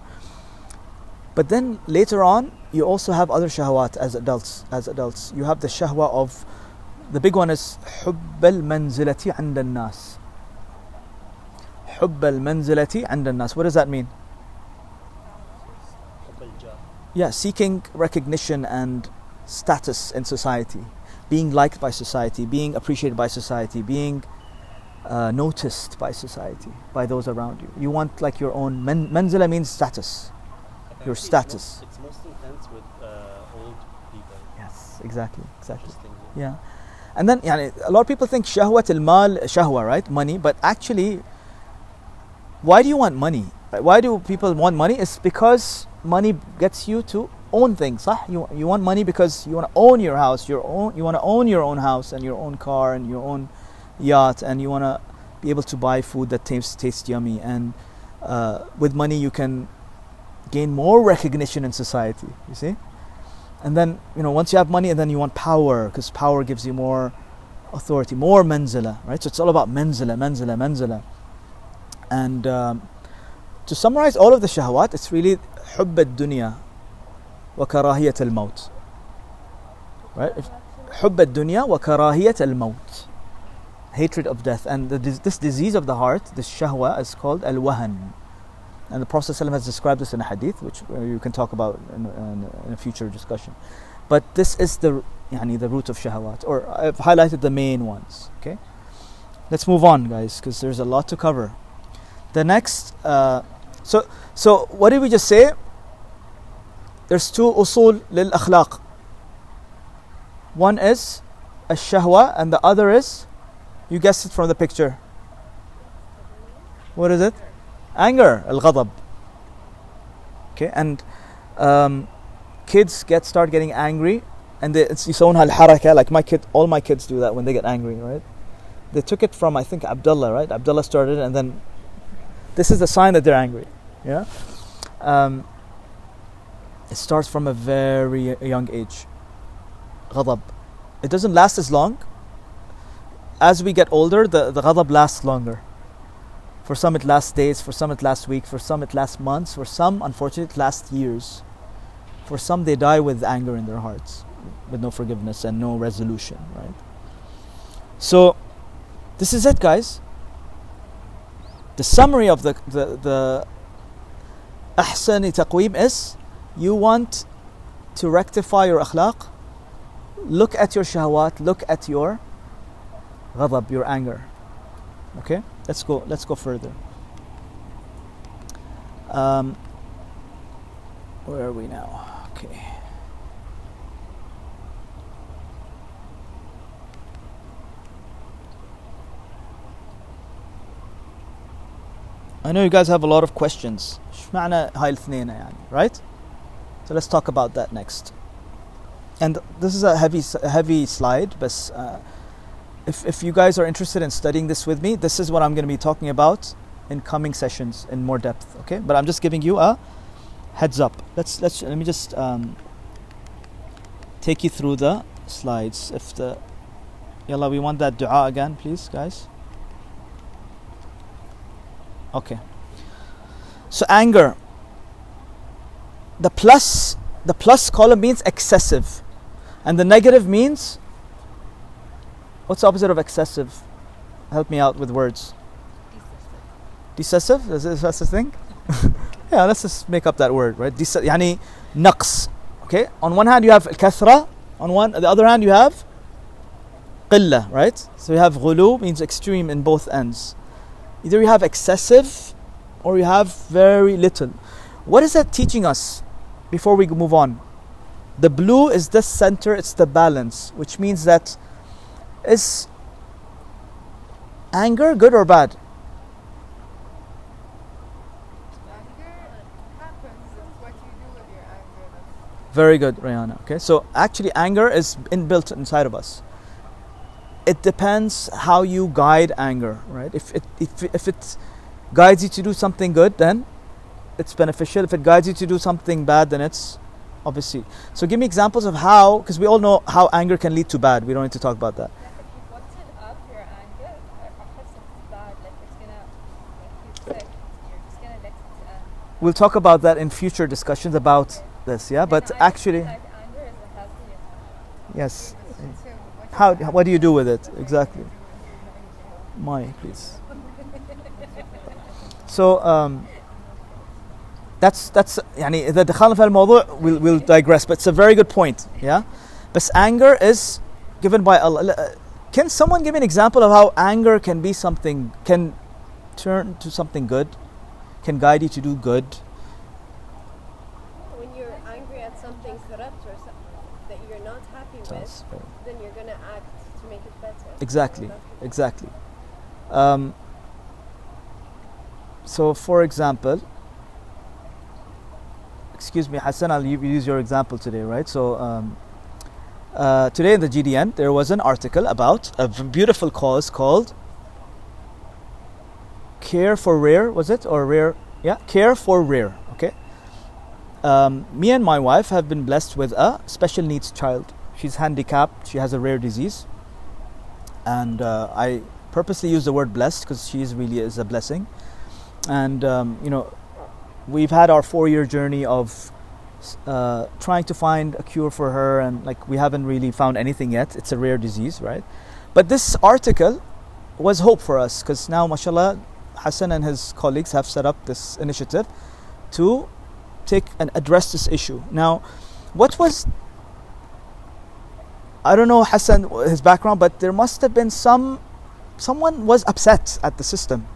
[1.38, 4.64] But then later on, you also have other shahwat as adults.
[4.70, 6.44] As adults, you have the shahwa of,
[7.12, 10.18] the big one is حب المنزلة عند الناس.
[11.86, 13.56] حب المنزلة عند الناس.
[13.56, 14.06] What does that mean?
[16.28, 16.76] حب الجاه.
[17.14, 19.10] Yeah, seeking recognition and
[19.46, 20.84] status in society,
[21.28, 24.24] being liked by society, being appreciated by society, being
[25.04, 27.70] uh, noticed by society, by those around you.
[27.78, 28.84] You want like your own.
[28.84, 30.30] Men, manzila means status.
[30.98, 31.80] Apparently Your it's status.
[31.80, 33.76] Most, it's most intense with uh, old
[34.12, 34.36] people.
[34.58, 35.90] Yes, exactly, exactly.
[35.90, 36.12] Interesting.
[36.36, 36.54] Yeah.
[37.16, 40.10] And then يعني, a lot of people think shahwat al-mal shahwa, right?
[40.10, 41.22] Money, but actually
[42.64, 43.44] why do you want money?
[43.70, 43.84] Right?
[43.84, 44.94] Why do people want money?
[44.94, 48.04] It's because money gets you to own things.
[48.04, 48.28] صح?
[48.28, 51.16] You you want money because you want to own your house, your own you want
[51.16, 53.48] to own your own house and your own car and your own
[54.00, 55.00] yacht and you want to
[55.42, 57.74] be able to buy food that tastes tastes yummy and
[58.22, 59.68] uh, with money you can
[60.51, 62.75] gain more recognition in society, you see?
[63.63, 66.43] And then, you know, once you have money and then you want power, because power
[66.43, 67.11] gives you more
[67.73, 69.21] authority, more manzila, right?
[69.21, 71.03] So it's all about manzila, manzila, manzila.
[72.09, 72.87] And um,
[73.65, 75.37] to summarize all of the shahwat, it's really
[75.75, 76.57] hubb dunya
[77.55, 78.69] wa karahiyat al maut.
[80.15, 80.33] Right?
[81.01, 83.05] Hubb dunya wa karahiyat al maut.
[83.93, 84.65] Hatred of death.
[84.65, 88.13] And the, this disease of the heart, this shahwa, is called al wahan.
[88.91, 91.53] And the Prophet ﷺ has described this in a hadith, which uh, you can talk
[91.53, 93.53] about in, in, in a future discussion.
[94.07, 98.31] But this is the yani, the root of shahawat, or I've highlighted the main ones.
[98.39, 98.57] Okay,
[99.51, 101.53] let's move on, guys, because there's a lot to cover.
[102.33, 103.43] The next, uh,
[103.83, 105.51] so so what did we just say?
[107.07, 108.79] There's two usul lil akhlaq.
[110.55, 111.21] One is
[111.69, 113.27] a shahwa, and the other is,
[113.89, 114.97] you guessed it from the picture.
[116.95, 117.35] What is it?
[117.98, 118.88] Anger, al ghadab.
[120.52, 121.02] Okay, and
[121.58, 122.08] um,
[122.66, 124.22] kids get start getting angry,
[124.60, 125.94] and they it's يسوونها الحركة.
[125.94, 128.22] Like my kid, all my kids do that when they get angry, right?
[128.92, 130.50] They took it from I think Abdullah, right?
[130.50, 131.60] Abdullah started, and then
[132.54, 133.66] this is the sign that they're angry.
[134.04, 134.26] Yeah.
[135.00, 135.46] Um,
[136.90, 139.06] it starts from a very young age.
[140.10, 140.40] غضب.
[141.02, 141.98] It doesn't last as long.
[143.40, 145.60] As we get older, the, the ghadab lasts longer.
[146.69, 147.61] For some, it lasts days.
[147.61, 148.47] For some, it lasts weeks.
[148.47, 149.55] For some, it lasts months.
[149.55, 151.41] For some, unfortunately, it lasts years.
[152.27, 154.23] For some, they die with anger in their hearts,
[154.69, 156.75] with no forgiveness and no resolution, right?
[157.97, 158.35] So,
[159.17, 159.99] this is it, guys.
[161.77, 163.47] The summary of the the, the
[164.77, 166.17] ahsani taqweem is
[166.55, 167.25] you want
[167.95, 169.25] to rectify your akhlaq,
[170.23, 172.19] look at your shahwat, look at your
[173.35, 174.25] ghadab, your anger.
[175.17, 176.02] Okay, let's go.
[176.06, 176.72] Let's go further.
[179.10, 179.56] Um,
[181.26, 182.28] where are we now?
[182.32, 182.60] Okay.
[192.46, 193.98] I know you guys have a lot of questions.
[194.12, 196.00] اشمعنى هاي الاثنين يعني, right?
[196.84, 198.12] So let's talk about that next.
[199.20, 201.98] And this is a heavy, a heavy slide, but uh,
[202.89, 205.53] if, if you guys are interested in studying this with me, this is what I'm
[205.53, 206.55] going to be talking about
[206.89, 208.57] in coming sessions in more depth.
[208.61, 209.79] Okay, but I'm just giving you a
[210.55, 211.03] heads up.
[211.15, 212.55] Let's let's let me just um,
[214.21, 215.91] take you through the slides.
[215.91, 216.39] If the
[217.27, 219.27] yalla, we want that du'a again, please, guys.
[222.13, 222.39] Okay.
[223.69, 224.35] So anger.
[226.19, 229.03] The plus the plus column means excessive,
[229.63, 230.79] and the negative means
[232.49, 233.61] What's the opposite of excessive?
[234.31, 235.35] Help me out with words.
[236.95, 237.43] Decessive.
[237.43, 237.73] Decessive?
[237.73, 238.33] Is this the thing?
[239.31, 240.73] yeah, let's just make up that word, right?
[240.73, 241.37] Dece- yani
[241.75, 242.27] naqs.
[242.63, 242.87] Okay?
[243.03, 244.27] On one hand you have kathra,
[244.59, 245.83] on one on the other hand you have
[247.11, 247.87] qilla, right?
[247.97, 250.33] So you have ghulu means extreme in both ends.
[251.03, 252.33] Either you have excessive
[252.83, 254.29] or you have very little.
[254.85, 256.01] What is that teaching us
[256.49, 257.39] before we move on?
[258.17, 261.37] The blue is the center, it's the balance, which means that
[262.25, 262.67] is
[264.53, 265.55] anger good or bad?
[272.51, 273.39] Very good, Rihanna.
[273.41, 276.23] Okay, so actually, anger is inbuilt inside of us.
[277.45, 280.13] It depends how you guide anger, right?
[280.13, 281.37] If it if, if it
[281.93, 283.45] guides you to do something good, then
[284.17, 284.83] it's beneficial.
[284.83, 286.79] If it guides you to do something bad, then it's
[287.25, 287.63] obviously.
[287.93, 290.79] So give me examples of how, because we all know how anger can lead to
[290.79, 291.05] bad.
[291.05, 291.91] We don't need to talk about that.
[291.91, 292.65] Like if you bottle
[293.01, 296.01] up your anger, or perhaps it's bad, like it's gonna,
[296.59, 297.27] like you said,
[297.69, 298.37] you're just gonna let it.
[298.67, 298.81] Uh,
[299.20, 301.90] We'll talk about that in future discussions about this.
[301.90, 305.34] Yeah, but and I actually, think that anger is a healthy yes.
[306.32, 306.54] How?
[306.54, 308.04] What do you do with it exactly?
[309.38, 310.18] My, please.
[312.26, 313.06] So um,
[314.60, 318.28] that's that's يعني إذا دخلنا في الموضوع we'll, we'll digress but it's a very good
[318.28, 319.02] point yeah
[319.52, 320.60] but anger is
[321.00, 321.88] given by Allah Uh,
[322.32, 325.54] can someone give me an example of how anger can be something can
[326.16, 327.28] turn to something good
[328.03, 329.05] can guide you to do good
[331.17, 333.35] When you're angry at something corrupt or something
[333.89, 335.23] that you're not happy with,
[335.65, 337.49] then you're gonna act to make it better.
[337.59, 338.09] Exactly.
[338.41, 338.89] Exactly
[339.71, 340.13] um,
[342.25, 343.41] so for example
[345.73, 348.77] excuse me Hassan I'll use your example today right so um,
[349.75, 353.93] uh, today in the GDN there was an article about a beautiful cause called
[356.21, 359.73] care for rare was it or rare yeah care for rare okay
[360.83, 365.47] um, me and my wife have been blessed with a special needs child she's handicapped
[365.47, 366.45] she has a rare disease
[367.65, 368.61] and uh, I
[368.91, 371.47] purposely use the word blessed because she is really is a blessing.
[372.27, 373.33] And um, you know,
[374.07, 375.91] we've had our four-year journey of
[376.65, 380.51] uh, trying to find a cure for her, and like we haven't really found anything
[380.51, 380.75] yet.
[380.75, 381.83] It's a rare disease, right?
[382.33, 383.41] But this article
[383.97, 385.79] was hope for us because now, mashallah,
[386.19, 388.67] Hassan and his colleagues have set up this initiative
[389.31, 389.67] to
[390.25, 391.61] take and address this issue.
[391.71, 392.01] Now,
[392.53, 393.05] what was
[395.23, 398.19] I don't know Hassan his background, but there must have been some
[398.77, 400.67] someone was upset at the system.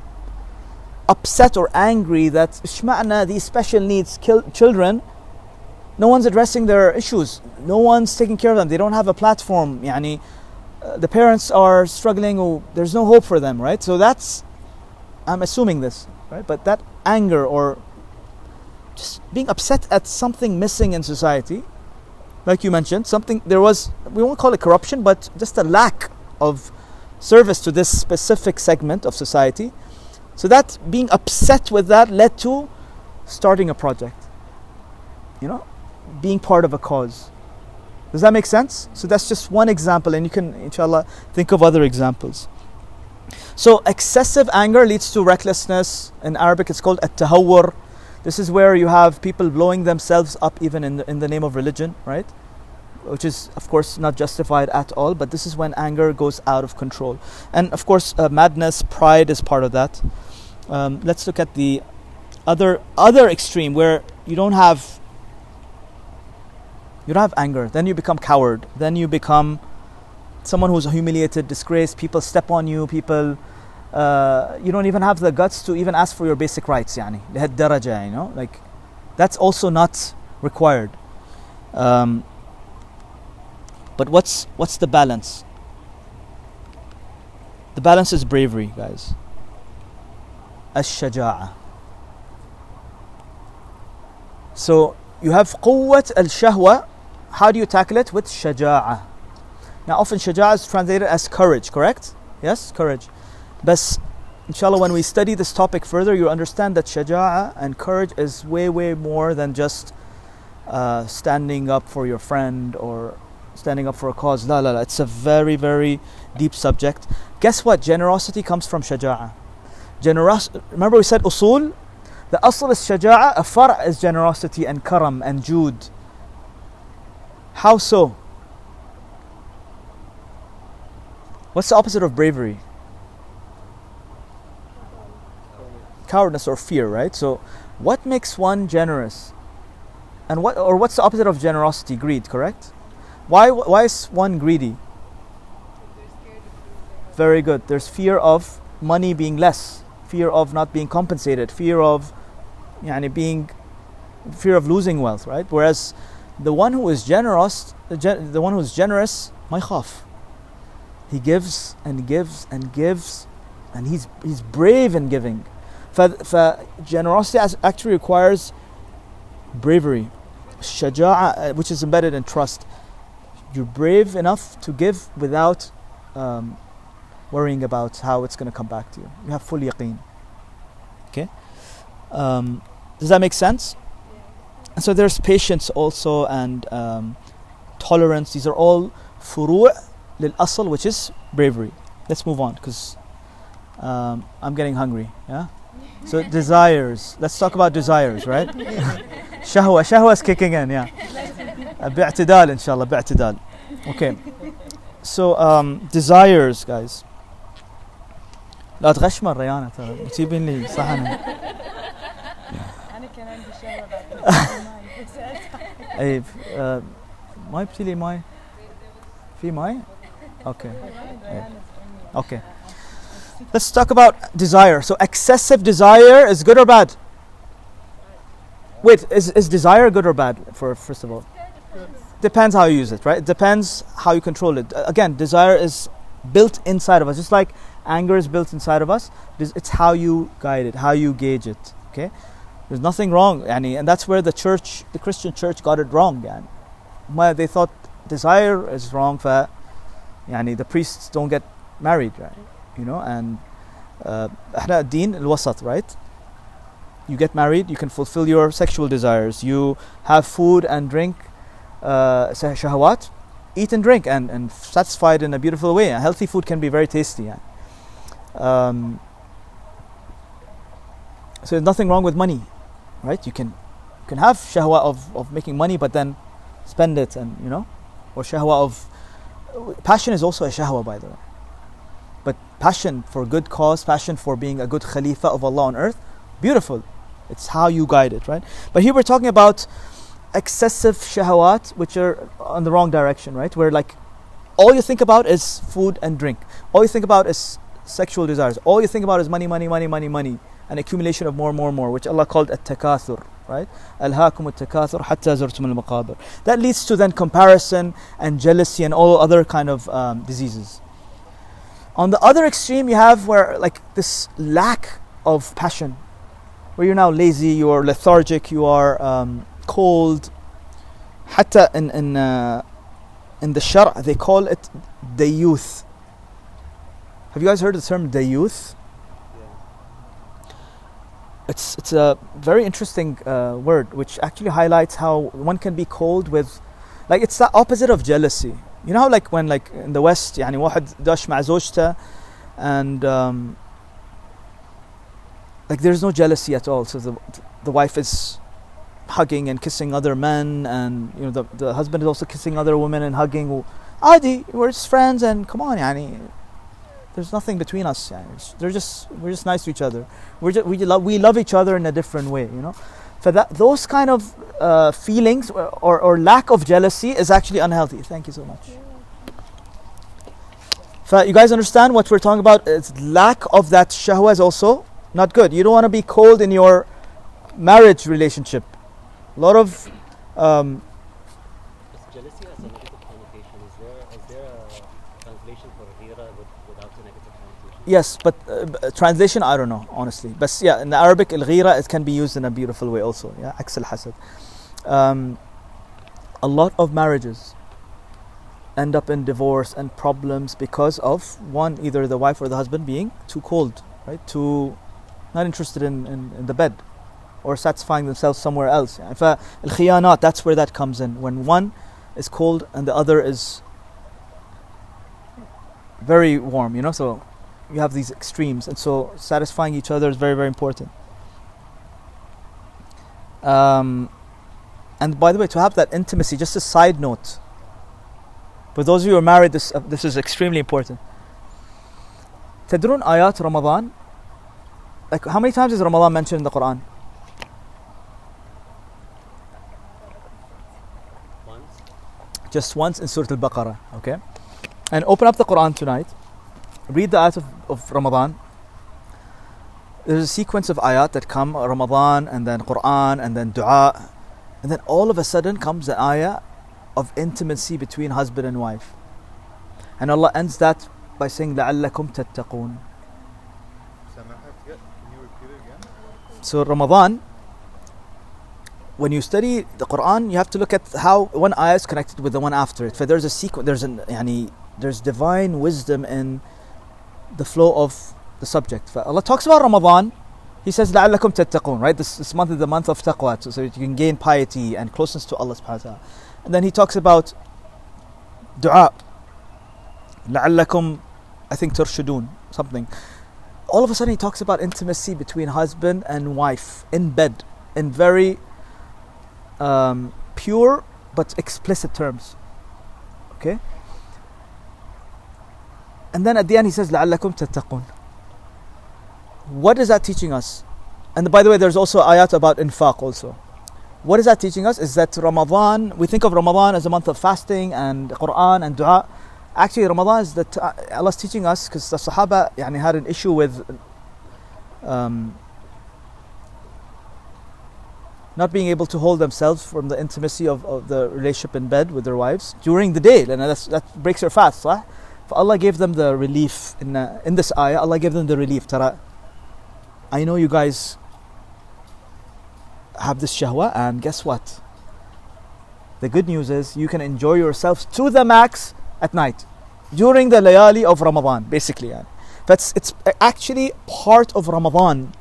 [1.07, 4.17] Upset or angry that ishma'na these special needs
[4.53, 5.01] children
[5.97, 7.41] no one's addressing their issues.
[7.59, 8.67] No one's taking care of them.
[8.67, 9.81] They don't have a platform.
[9.81, 10.19] Yani,
[10.81, 12.39] uh, the parents are struggling.
[12.39, 13.81] Or there's no hope for them, right?
[13.81, 14.43] So that's,
[15.25, 16.45] I'm assuming this, right?
[16.45, 17.77] But that anger or
[18.95, 21.63] just being upset at something missing in society,
[22.45, 23.91] like you mentioned, something there was.
[24.11, 26.11] We won't call it corruption, but just a lack
[26.41, 26.71] of
[27.19, 29.71] service to this specific segment of society.
[30.35, 32.69] So that being upset with that led to
[33.25, 34.25] starting a project.
[35.41, 35.65] You know,
[36.21, 37.29] being part of a cause.
[38.11, 38.89] Does that make sense?
[38.93, 42.47] So that's just one example, and you can, inshallah, think of other examples.
[43.55, 46.11] So excessive anger leads to recklessness.
[46.23, 47.73] In Arabic, it's called at-tahawwur.
[48.23, 51.43] This is where you have people blowing themselves up even in the, in the name
[51.43, 52.25] of religion, right?
[53.03, 55.13] Which is, of course, not justified at all.
[55.13, 57.19] But this is when anger goes out of control,
[57.51, 60.01] and of course, uh, madness, pride is part of that.
[60.69, 61.83] Um, let's look at the
[62.47, 64.99] other other extreme where you don't have
[67.05, 67.67] you don't have anger.
[67.67, 68.65] Then you become coward.
[68.77, 69.59] Then you become
[70.42, 71.96] someone who's humiliated, disgraced.
[71.96, 72.86] People step on you.
[72.86, 73.38] People,
[73.92, 76.96] uh, you don't even have the guts to even ask for your basic rights.
[76.96, 78.60] Yani, لهاد daraja, you know, like
[79.16, 80.90] that's also not required.
[81.74, 82.24] Um,
[83.96, 85.44] but what's what's the balance?
[87.74, 89.14] The balance is bravery, guys.
[90.76, 91.50] الشجاعة.
[94.54, 96.84] So you have قوة الشهوة
[97.30, 98.12] how do you tackle it?
[98.12, 99.02] With shaja'a.
[99.87, 102.13] Now, often shaja'a is translated as courage, correct?
[102.41, 103.07] Yes, courage.
[103.63, 103.97] But
[104.47, 108.69] inshallah, when we study this topic further, you understand that shaja'a and courage is way,
[108.69, 109.93] way more than just
[110.67, 113.17] uh, standing up for your friend or
[113.55, 114.47] standing up for a cause.
[114.47, 114.79] La, la, la.
[114.81, 115.99] It's a very, very
[116.37, 117.05] deep subject.
[117.41, 117.81] Guess what?
[117.81, 119.31] Generosity comes from shaja'a.
[120.01, 121.73] Generos- Remember, we said usul?
[122.31, 125.89] The asl is shaja'a, a far' is generosity and karam and jude.
[127.53, 128.15] How so?
[131.53, 132.57] What's the opposite of bravery?
[136.07, 137.15] Cowardness or fear, right?
[137.15, 137.39] So,
[137.79, 139.33] what makes one generous?
[140.29, 141.95] And what or what's the opposite of generosity?
[141.95, 142.65] Greed, correct?
[143.27, 144.77] Why why is one greedy?
[147.15, 147.67] Very good.
[147.67, 152.11] There's fear of money being less, fear of not being compensated, fear of
[152.83, 153.49] yani being
[154.31, 155.45] fear of losing wealth, right?
[155.49, 155.93] Whereas
[156.39, 160.03] the one who is generous, the, gen- the one who is generous, my khaf.
[161.13, 163.27] He gives and gives and gives,
[163.71, 165.45] and he's he's brave in giving.
[165.91, 168.51] For, for generosity actually requires
[169.53, 170.09] bravery,
[170.59, 172.65] shaja'a, uh, which is embedded in trust.
[173.53, 175.69] You're brave enough to give without
[176.15, 176.57] um,
[177.29, 179.11] worrying about how it's going to come back to you.
[179.25, 179.99] You have full yaqeen.
[181.09, 181.29] Okay.
[182.09, 182.63] Um,
[182.97, 183.75] does that make sense?
[184.73, 187.17] And so there's patience also and um,
[187.77, 188.33] tolerance.
[188.33, 189.69] These are all furu'
[190.31, 191.71] asl, which is bravery.
[192.09, 192.97] Let's move on because
[193.79, 195.09] um, I'm getting hungry.
[195.29, 195.47] Yeah.
[196.05, 197.17] So desires.
[197.19, 198.47] Let's talk about desires, right?
[199.41, 199.83] shahwa.
[199.83, 200.69] Shahwa is kicking in.
[200.69, 200.87] Yeah.
[201.83, 203.35] باعتدال إن شاء الله باعتدال.
[203.87, 204.15] Okay.
[205.01, 207.03] So um, desires, guys.
[208.81, 211.19] لا تغشمر ريانة ترى تجيبين لي صحن أنا
[213.15, 214.03] كان عندي بعد
[215.99, 216.23] اي
[216.55, 216.81] آه،
[217.51, 218.21] ما يبتي لي ماي
[219.41, 219.77] في ماي
[220.45, 220.71] Okay.
[221.23, 221.49] Yeah.
[222.15, 222.41] Okay.
[223.53, 224.81] Let's talk about desire.
[224.81, 226.95] So excessive desire is good or bad?
[228.83, 231.25] Wait, is, is desire good or bad for first of all?
[232.21, 233.17] Depends how you use it, right?
[233.17, 234.71] It depends how you control it.
[234.75, 235.89] Again, desire is
[236.31, 237.17] built inside of us.
[237.17, 237.53] Just like
[237.85, 241.73] anger is built inside of us, it's how you guide it, how you gauge it.
[241.91, 242.11] Okay?
[242.69, 246.25] There's nothing wrong, Annie, and that's where the church, the Christian church, got it wrong.
[246.25, 247.33] Annie.
[247.33, 247.69] They thought
[248.07, 249.49] desire is wrong, for
[250.28, 251.42] يعني the priests don't get
[251.80, 252.32] married right
[252.78, 253.38] you know and
[254.04, 255.96] uh, احنا الدين الوسط right
[257.08, 261.16] you get married you can fulfill your sexual desires you have food and drink
[261.82, 263.10] uh, shahawat
[263.56, 266.86] eat and drink and, and satisfied in a beautiful way healthy food can be very
[266.86, 267.38] tasty yeah.
[268.34, 269.00] um,
[271.44, 272.42] so there's nothing wrong with money
[273.02, 276.14] right you can you can have shahwa of, of making money but then
[276.66, 277.66] spend it and you know
[278.14, 278.86] or shahwa of
[279.83, 281.15] passion is also a shahwa by the way
[282.23, 285.97] But passion for good cause, passion for being a good Khalifa of Allah on earth,
[286.41, 286.83] beautiful.
[287.29, 288.43] It's how you guide it, right?
[288.71, 289.67] But here we're talking about
[290.33, 293.55] excessive shahawat, which are on the wrong direction, right?
[293.55, 293.95] Where like
[294.57, 296.39] all you think about is food and drink.
[296.73, 298.57] All you think about is sexual desires.
[298.63, 300.39] All you think about is money, money, money, money, money,
[300.69, 303.67] an accumulation of more, more, more, which Allah called at-takathur, right?
[303.99, 306.17] Alhaakum takathur hatta zurtum al-maqabir.
[306.43, 310.81] That leads to then comparison and jealousy and all other kind of um, diseases.
[311.95, 315.95] On the other extreme, you have where like this lack of passion,
[316.75, 320.31] where you're now lazy, you are lethargic, you are um, cold.
[321.25, 322.63] Hatta in in uh,
[323.41, 324.69] in the Shar, they call it
[325.15, 325.83] dayyuth.
[327.31, 328.75] Have you guys heard the term dayyuth?
[331.48, 336.28] It's it's a very interesting uh, word which actually highlights how one can be cold
[336.28, 336.60] with,
[337.08, 338.54] like it's the opposite of jealousy.
[338.84, 341.96] You know how like when like in the West يعني واحد داش مع زوجته
[342.58, 343.56] and um,
[345.68, 346.84] like there's no jealousy at all.
[346.84, 347.16] So the
[347.64, 348.38] the wife is
[349.08, 352.76] hugging and kissing other men, and you know the the husband is also kissing other
[352.76, 353.64] women and hugging.
[354.02, 356.18] عادي, we're just friends, and come on, يعني,
[357.15, 358.11] there's nothing between us.
[358.59, 360.05] They're just we're just nice to each other.
[360.41, 362.73] We're just, we love we love each other in a different way, you know.
[363.21, 368.01] For that those kind of uh, feelings or, or, lack of jealousy is actually unhealthy.
[368.01, 368.69] Thank you so much.
[371.05, 372.67] So you guys understand what we're talking about?
[372.67, 375.53] It's lack of that shahwa is also not good.
[375.53, 376.85] You don't want to be cold in your
[377.55, 378.63] marriage relationship.
[379.37, 379.91] A lot of
[380.35, 380.81] um,
[387.85, 390.33] Yes, but uh, translation, I don't know, honestly.
[390.37, 393.35] But yeah, in Arabic, al it can be used in a beautiful way also.
[393.39, 393.53] Yeah.
[394.85, 395.37] Um,
[396.41, 397.55] a lot of marriages
[398.77, 402.85] end up in divorce and problems because of one, either the wife or the husband
[402.85, 404.25] being too cold, right?
[404.27, 404.77] Too
[405.33, 406.73] not interested in, in, in the bed
[407.43, 408.99] or satisfying themselves somewhere else.
[409.09, 411.21] If al that's where that comes in.
[411.21, 411.73] When one
[412.15, 413.61] is cold and the other is
[416.01, 417.21] very warm, you know, so
[417.72, 420.90] you have these extremes, and so satisfying each other is very very important.
[423.42, 424.08] Um,
[425.00, 427.38] and by the way, to have that intimacy, just a side note.
[428.74, 430.98] For those of you who are married, this uh, this is extremely important.
[432.68, 433.90] تدرون آيات رمضان
[435.10, 436.80] like how many times is Ramadan mentioned in the Quran?
[441.46, 441.64] Once,
[442.50, 444.16] just once in Surah Al-Baqarah, okay?
[444.92, 446.06] And open up the Quran tonight.
[446.88, 448.34] Read the ayat of, of Ramadan.
[450.06, 454.08] There's a sequence of ayat that come Ramadan and then Quran and then dua.
[454.62, 456.40] And then all of a sudden comes the ayah
[456.96, 458.94] of intimacy between husband and wife.
[460.00, 462.78] And Allah ends that by saying لَعَلَّكُمْ تَتَّقُونَ
[464.16, 466.42] Samahat, yeah, can you repeat it again?
[466.42, 467.20] So Ramadan,
[468.96, 472.20] when you study the Quran, you have to look at how one ayah is connected
[472.20, 472.96] with the one after it.
[472.96, 476.40] For there's a sequence, there's an yani, there's divine wisdom in
[477.36, 478.88] the flow of the subject.
[478.88, 480.12] For Allah talks about Ramadan,
[480.64, 483.62] He says لَعَلَّكُمْ تَتَّقُونَ Right, this, this month is the month of taqwa, so, so
[483.62, 486.00] that you can gain piety and closeness to Allah subhanahu wa ta'ala.
[486.44, 487.32] And then He talks about
[488.60, 488.92] dua.
[490.28, 491.00] لَعَلَّكُمْ
[491.50, 492.86] I think ترشدون something.
[493.68, 497.90] All of a sudden He talks about intimacy between husband and wife in bed in
[497.90, 498.38] very
[499.60, 500.84] um, pure
[501.14, 502.36] but explicit terms.
[503.36, 503.58] Okay?
[506.12, 507.82] And then at the end he says لَعَلَّكُمْ تَتَّقُونَ
[509.50, 510.64] What is that teaching us?
[511.16, 513.32] And by the way, there's also ayat about infaq also.
[514.02, 514.78] What is that teaching us?
[514.78, 518.76] Is that Ramadan, we think of Ramadan as a month of fasting and Quran and
[518.76, 519.08] dua.
[519.56, 520.56] Actually, Ramadan is that
[520.92, 523.68] Allah's teaching us because the Sahaba يعني, had an issue with
[524.84, 525.36] um,
[528.36, 531.90] not being able to hold themselves from the intimacy of, of the relationship in bed
[531.90, 533.22] with their wives during the day.
[533.22, 534.62] And that's, that breaks their fast.
[534.62, 534.84] صح?
[535.31, 537.79] Allah gave them the relief in, uh, in this ayah.
[537.79, 538.67] Allah gave them the relief.
[538.67, 538.99] Tara,
[540.11, 540.97] I know you guys
[542.99, 544.61] have this shahwa, and guess what?
[546.01, 549.45] The good news is you can enjoy yourselves to the max at night
[549.95, 551.89] during the layali of Ramadan, basically.
[551.89, 552.03] Yeah.
[552.45, 555.13] That's it's actually part of Ramadan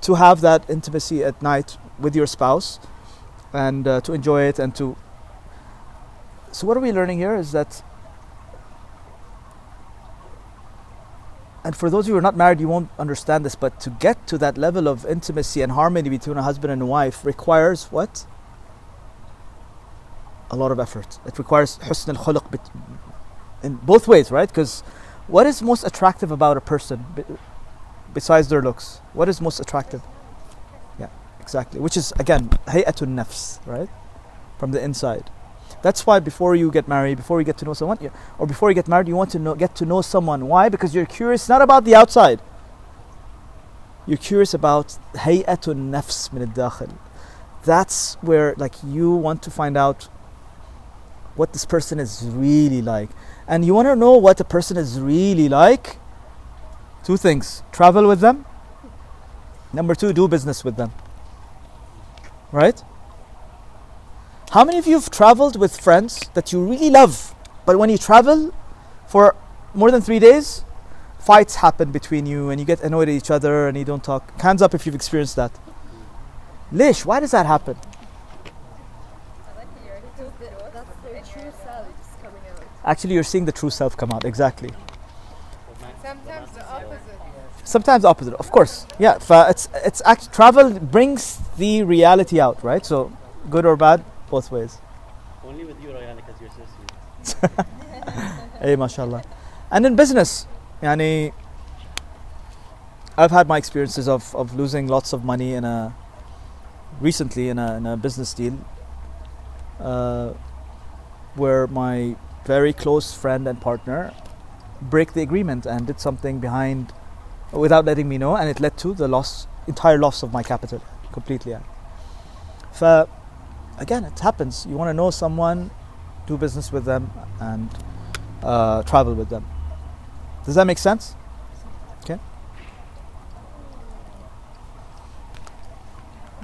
[0.00, 2.80] to have that intimacy at night with your spouse
[3.52, 4.96] and uh, to enjoy it and to.
[6.52, 7.82] So what are we learning here is that
[11.62, 13.90] And for those of you who are not married, you won't understand this, but to
[13.90, 17.84] get to that level of intimacy and harmony between a husband and a wife requires
[17.90, 18.24] what?
[20.50, 21.18] A lot of effort.
[21.26, 22.70] It requires husn al khuluq
[23.62, 24.48] in both ways, right?
[24.48, 24.80] Because
[25.26, 27.04] what is most attractive about a person
[28.14, 29.00] besides their looks?
[29.12, 30.02] What is most attractive?
[30.98, 31.08] Yeah,
[31.40, 31.78] exactly.
[31.78, 33.88] Which is again hay'atun nafs, right?
[34.58, 35.30] From the inside.
[35.82, 38.74] That's why before you get married, before you get to know someone, or before you
[38.74, 40.46] get married, you want to know, get to know someone.
[40.46, 40.68] Why?
[40.68, 42.40] Because you're curious not about the outside.
[44.06, 46.90] You're curious about hay'atun nafs min al-dakhil.
[47.64, 50.08] That's where like you want to find out
[51.36, 53.10] what this person is really like.
[53.46, 55.96] And you want to know what a person is really like?
[57.04, 58.44] Two things travel with them.
[59.72, 60.92] Number two, do business with them.
[62.52, 62.82] Right?
[64.50, 67.34] How many of you have traveled with friends that you really love,
[67.66, 68.52] but when you travel
[69.06, 69.36] for
[69.74, 70.64] more than three days,
[71.20, 74.40] fights happen between you and you get annoyed at each other and you don't talk?
[74.40, 75.52] Hands up if you've experienced that.
[76.72, 77.76] Lish, why does that happen?
[77.76, 82.64] I like that you're Because the, that's their true selves coming out.
[82.84, 84.24] Actually, you're seeing the true self come out.
[84.24, 84.70] Exactly.
[86.02, 87.18] Sometimes the opposite.
[87.62, 89.16] sometimes the opposite of course yeah
[89.48, 93.12] it's it's act- travel brings the reality out right so
[93.48, 94.78] good or bad both ways
[95.44, 96.90] Only with you, Rayana, because you're so sweet.
[98.60, 99.22] hey mashallah
[99.70, 100.46] and in business
[100.82, 101.32] yani
[103.16, 105.94] i've had my experiences of, of losing lots of money in a
[107.00, 108.58] recently in a, in a business deal
[109.80, 110.30] uh,
[111.34, 112.16] where my
[112.46, 114.12] very close friend and partner
[114.80, 116.92] break the agreement and did something behind
[117.52, 120.82] without letting me know and it led to the loss entire loss of my capital
[121.12, 121.60] completely yeah
[123.80, 124.66] again, it happens.
[124.68, 125.70] You want to know someone,
[126.26, 127.68] do business with them, and
[128.42, 129.44] uh, travel with them.
[130.44, 131.16] Does that make sense?
[132.02, 132.18] Okay.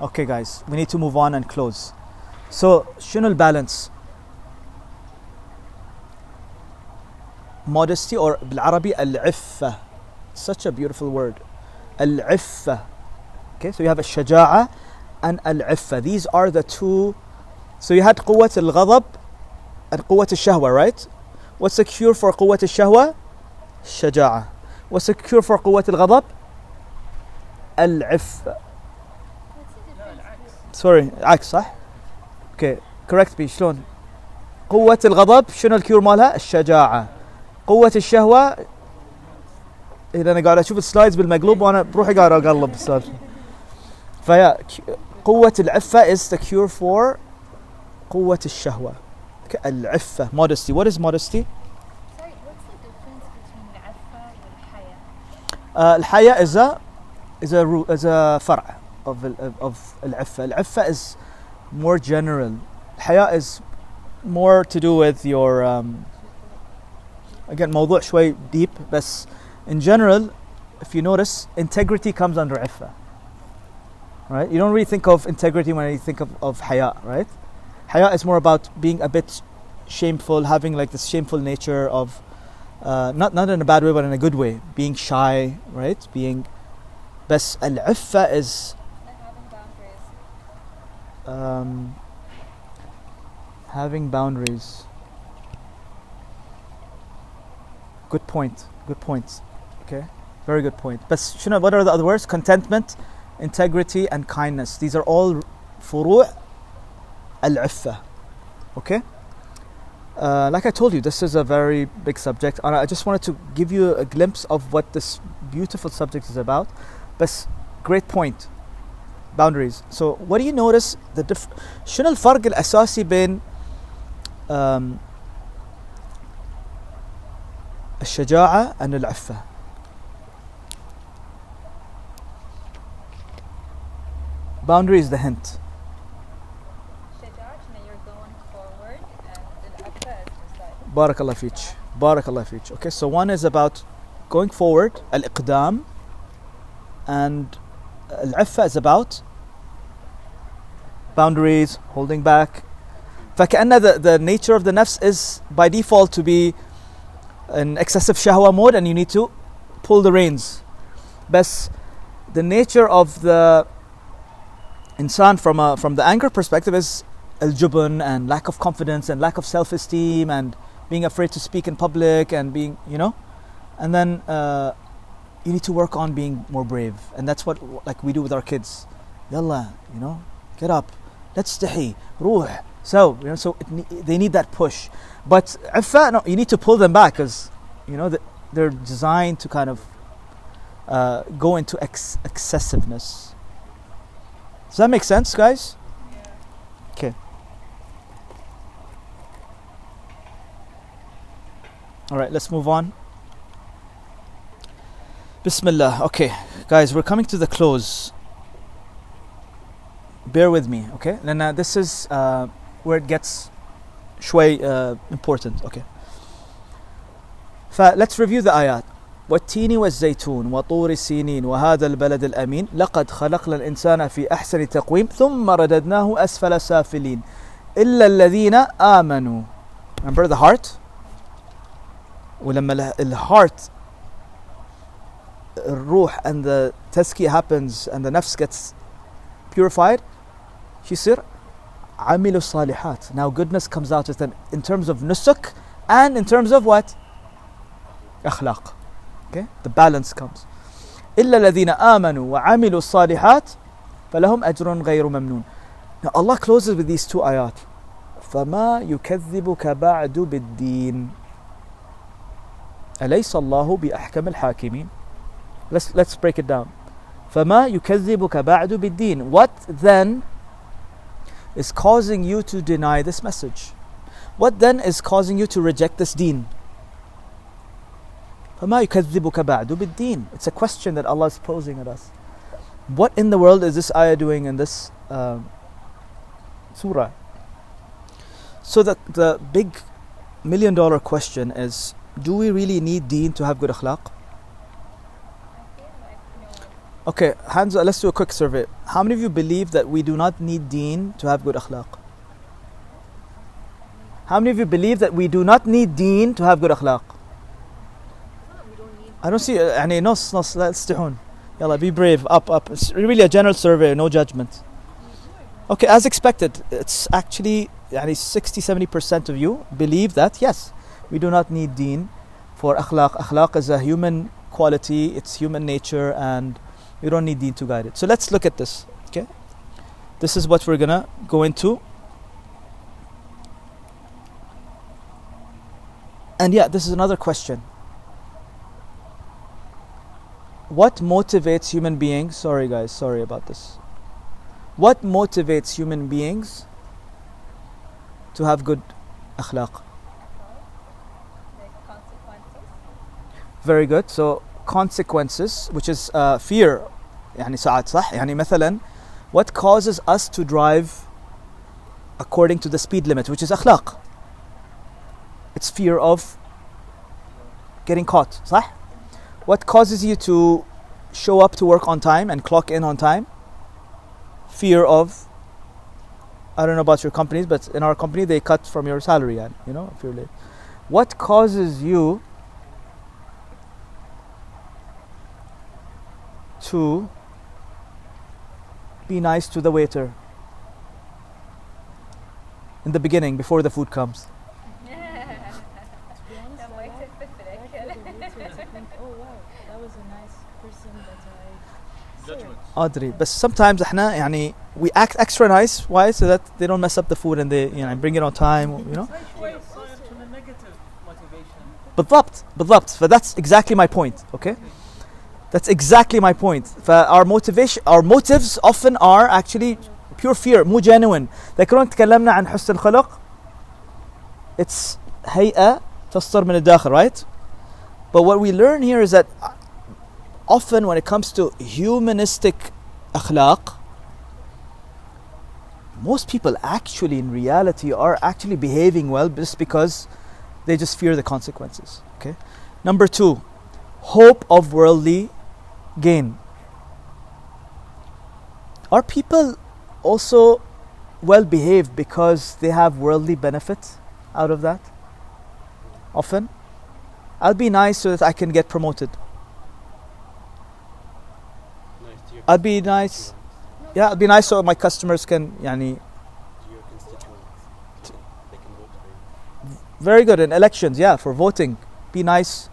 [0.00, 1.92] Okay, guys, we need to move on and close.
[2.50, 3.90] So, shunal balance.
[7.66, 9.78] Modesty or in Arabic, al iffa.
[10.34, 11.40] Such a beautiful word.
[11.98, 12.82] Al iffa.
[13.56, 14.70] Okay, so you have a shaja'a
[15.22, 16.02] and al iffa.
[16.02, 17.14] These are the two
[17.80, 19.04] so you had قوة الغضب
[19.94, 21.06] and قوة الشهوة right?
[21.58, 23.14] What's the cure for قوة الشهوة
[23.84, 24.44] الشجاعة
[24.90, 26.24] what's the cure for قوة الغضب
[27.78, 28.56] العفة
[30.72, 31.74] sorry عكس صح?
[32.56, 32.76] Okay
[33.08, 33.82] correct me شلون؟
[34.70, 37.06] قوة الغضب شنو الكيور مالها؟ الشجاعة.
[37.66, 38.56] قوة الشهوة
[40.14, 43.12] إذا أنا قاعد أشوف السلايدز بالمقلوب وأنا بروحي قاعد أقلب السالفة
[44.22, 44.58] فيا
[45.24, 47.18] قوة العفة is the cure for
[48.09, 48.93] قوة الشهوة
[49.49, 51.45] ك- العفة modesty what is modesty
[52.17, 55.75] Sorry, what's the difference between العفة والحياة?
[55.75, 56.79] uh, الحياة is a
[57.41, 58.75] is a ru- is a فرع
[59.05, 61.15] of ال- of العفة العفة is
[61.71, 62.51] more general
[62.97, 63.61] الحياة is
[64.23, 66.05] more to do with your um,
[67.49, 69.27] again موضوع شوي deep بس
[69.67, 70.29] in general
[70.81, 72.89] if you notice integrity comes under عفة
[74.29, 77.27] right you don't really think of integrity when you think of, of حياء right
[77.88, 79.42] Haya is more about being a bit
[79.88, 82.20] shameful, having like this shameful nature of
[82.82, 86.06] uh, not not in a bad way, but in a good way, being shy, right?
[86.12, 86.46] Being
[87.28, 88.74] best al iffa is
[91.26, 91.94] um,
[93.68, 94.84] having boundaries.
[98.08, 98.66] Good point.
[98.86, 99.40] Good point.
[99.82, 100.04] Okay,
[100.46, 101.00] very good point.
[101.08, 102.26] But Shuna, what are the other words?
[102.26, 102.96] Contentment,
[103.40, 104.76] integrity, and kindness.
[104.76, 105.42] These are all
[105.80, 106.32] furu'
[107.43, 107.97] العفة.
[108.77, 109.01] Okay.
[110.17, 113.21] Uh, like I told you, this is a very big subject, and I just wanted
[113.23, 115.19] to give you a glimpse of what this
[115.51, 116.67] beautiful subject is about.
[117.17, 117.47] But
[117.83, 118.47] great point.
[119.35, 119.83] boundaries.
[119.89, 121.47] So what do you notice the diff-
[121.85, 123.39] شنو الفرق الأساسي بين
[124.49, 124.99] um,
[128.01, 129.35] الشجاعة and العفة؟
[134.63, 135.57] Boundary is the hint.
[140.95, 141.75] just like بارك الله فيك.
[141.99, 142.71] بارك الله فيك.
[142.73, 143.83] Okay, so one is about
[144.29, 145.83] going forward, الإقدام,
[147.07, 147.57] and
[148.09, 149.21] العفة is about
[151.15, 152.63] boundaries, holding back.
[153.37, 156.53] فكأن the, the nature of the nafs is by default to be
[157.53, 159.31] in excessive shahwa mode and you need to
[159.83, 160.61] pull the reins.
[161.29, 161.69] But
[162.33, 163.65] the nature of the
[164.97, 167.03] insan from a, from the anger perspective is
[167.41, 170.55] al-jubn and lack of confidence and lack of self-esteem and
[170.88, 173.14] being afraid to speak in public and being you know?
[173.78, 174.72] And then uh,
[175.44, 176.94] you need to work on being more brave.
[177.16, 178.86] And that's what like we do with our kids.
[179.30, 180.22] Yalla you know
[180.58, 180.92] get up.
[181.34, 182.58] Let's stay, ruh.
[182.82, 184.88] So you know so it, they need that push.
[185.26, 187.50] But ifa uh, no, you need to pull them back cuz
[187.86, 188.08] you know
[188.52, 189.80] they're designed to kind of
[190.88, 193.34] uh, go into ex- excessiveness.
[194.68, 195.76] Does that make sense guys?
[202.11, 202.93] All right, let's move on.
[205.43, 206.01] Bismillah.
[206.03, 206.31] Okay,
[206.67, 208.11] guys, we're coming to the close.
[210.25, 211.17] Bear with me, okay?
[211.23, 212.47] And uh, this is uh,
[212.83, 213.49] where it gets
[214.19, 215.83] شوي uh, important, okay?
[217.71, 218.83] فlet's review the ayat.
[219.29, 226.23] والتين والزيتون وطور السينين وهذا البلد الأمين لقد خلقنا الإنسان في أحسن تقويم ثم رددناه
[226.23, 227.21] أسفل سافلين
[227.77, 229.41] إلا الذين آمنوا
[230.03, 230.77] Remember the heart?
[232.44, 233.60] ولما ال- الheart
[235.58, 238.74] الروح and the تزكية happens and the nafs gets
[239.54, 240.00] purified
[240.84, 241.22] شو يصير؟
[241.98, 245.52] عملوا الصالحات Now goodness comes out with them in terms of nusuk
[245.88, 246.94] and in terms of what?
[248.26, 248.74] أخلاق
[249.30, 249.46] Okay?
[249.64, 250.46] The balance comes
[251.18, 253.50] إلا الذين آمنوا وعملوا الصالحات
[254.12, 255.42] فلهم أجر غير ممنون
[256.04, 257.54] Now Allah closes with these two ayat
[258.32, 261.08] فما يكذبك بعد بالدين
[263.01, 264.87] أليس الله بأحكم الحاكمين
[265.71, 266.67] Let's, let's break it down
[267.29, 270.23] فما يكذبك بعد بالدين What then
[271.55, 273.71] is causing you to deny this message?
[274.37, 276.45] What then is causing you to reject this deen?
[278.61, 282.09] فما يكذبك بعد بالدين It's a question that Allah is posing at us.
[282.87, 285.49] What in the world is this ayah doing in this um,
[286.73, 287.11] surah?
[288.63, 289.77] So the, the big
[290.43, 293.99] million dollar question is do we really need deen to have good akhlaq?
[293.99, 294.11] I
[295.75, 297.11] feel like no.
[297.11, 298.65] Okay, hands let's do a quick survey.
[298.85, 301.87] How many of you believe that we do not need deen to have good akhlaq?
[304.25, 307.01] How many of you believe that we do not need deen to have good akhlaq?
[309.23, 311.15] I don't see يعني نص نص لا تستحون
[311.61, 314.63] يلا be brave up up it's really a general survey no judgment
[315.69, 320.73] okay as expected it's actually يعني 60 70% of you believe that yes
[321.10, 322.08] we do not need deen
[322.54, 323.12] for akhlaq.
[323.12, 325.16] Akhlaq is a human quality.
[325.16, 326.58] It's human nature and
[327.02, 327.96] we don't need deen to guide it.
[327.96, 329.26] So let's look at this okay?
[330.20, 331.80] This is what we're gonna go into.
[336.38, 337.62] And yeah this is another question.
[340.68, 342.36] What motivates human beings?
[342.36, 342.90] Sorry guys.
[342.90, 343.78] Sorry about this.
[344.76, 346.66] What motivates human beings
[348.34, 348.82] to have good
[349.38, 349.82] akhlaq
[351.56, 352.68] The consequences
[353.65, 356.81] very good so consequences which is uh, fear
[357.35, 358.79] يعني ساعات صح يعني مثلا
[359.31, 361.07] what causes us to drive
[362.19, 363.95] according to the speed limit which is akhlaq
[365.55, 366.37] it's fear of
[367.85, 368.73] getting caught صح
[369.45, 370.65] what causes you to
[371.13, 373.25] show up to work on time and clock in on time
[374.49, 375.27] fear of
[376.57, 379.37] I don't know about your companies but in our company they cut from your salary
[379.37, 380.27] and you know if you're late
[380.89, 382.21] what causes you
[386.69, 387.09] to
[389.07, 390.11] be nice to the waiter
[392.85, 394.27] in the beginning before the food comes
[396.59, 398.83] لما يتفت في الأكل.
[398.99, 399.37] oh wow,
[399.67, 402.57] that was a nice person that I Judgment.
[402.77, 406.97] ادري بس sometimes احنا يعني we act extra nice why so that they don't mess
[406.97, 409.07] up the food and they you know bring it on time you know
[411.97, 414.55] بالضبط بالضبط ف that's exactly my point okay
[415.51, 419.77] that's exactly my point ف our motivation our motives often are actually
[420.17, 421.27] pure fear مو genuine
[421.57, 423.19] ذكرون تكلمنا عن حسن الخلق
[424.61, 425.81] it's هيئة
[426.11, 427.25] تصدر من الداخل right
[428.13, 429.27] but what we learn here is that
[430.47, 432.71] often when it comes to humanistic
[433.15, 433.73] akhlaq
[436.01, 440.07] most people actually in reality are actually behaving well just because
[440.65, 442.35] they just fear the consequences okay
[442.83, 443.41] number 2
[444.15, 445.29] hope of worldly
[446.00, 446.38] gain.
[448.90, 449.56] Are people
[450.02, 450.62] also
[451.22, 453.98] well behaved because they have worldly benefit
[454.34, 454.80] out of that?
[456.14, 456.48] Often?
[457.40, 459.10] I'll be nice so that i can get promoted.
[462.02, 463.34] Nice I'll be nice.
[463.94, 465.98] yeah it'd be nice so my customers can yani
[470.00, 471.76] very good in elections yeah for voting.
[472.12, 472.68] Be nice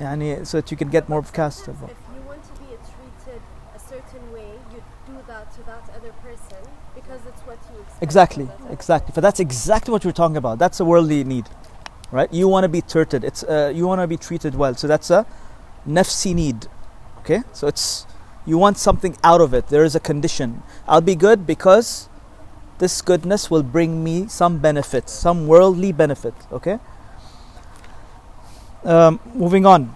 [0.00, 3.42] yani so that you can get more cast If you want to be treated
[3.74, 6.62] a certain way, you do that to that other person
[6.94, 7.83] because it's what you expect.
[8.00, 11.48] Exactly exactly but that's exactly what we're talking about that's a worldly need
[12.14, 12.32] right?
[12.32, 13.24] You want to be treated.
[13.24, 14.74] It's uh, you want to be treated well.
[14.74, 15.26] So that's a
[15.86, 16.68] nafsi need.
[17.18, 18.06] Okay, so it's
[18.46, 19.68] you want something out of it.
[19.68, 20.62] There is a condition.
[20.86, 22.08] I'll be good because
[22.78, 26.34] this goodness will bring me some benefit, some worldly benefit.
[26.52, 26.78] Okay.
[28.84, 29.94] Um, moving on.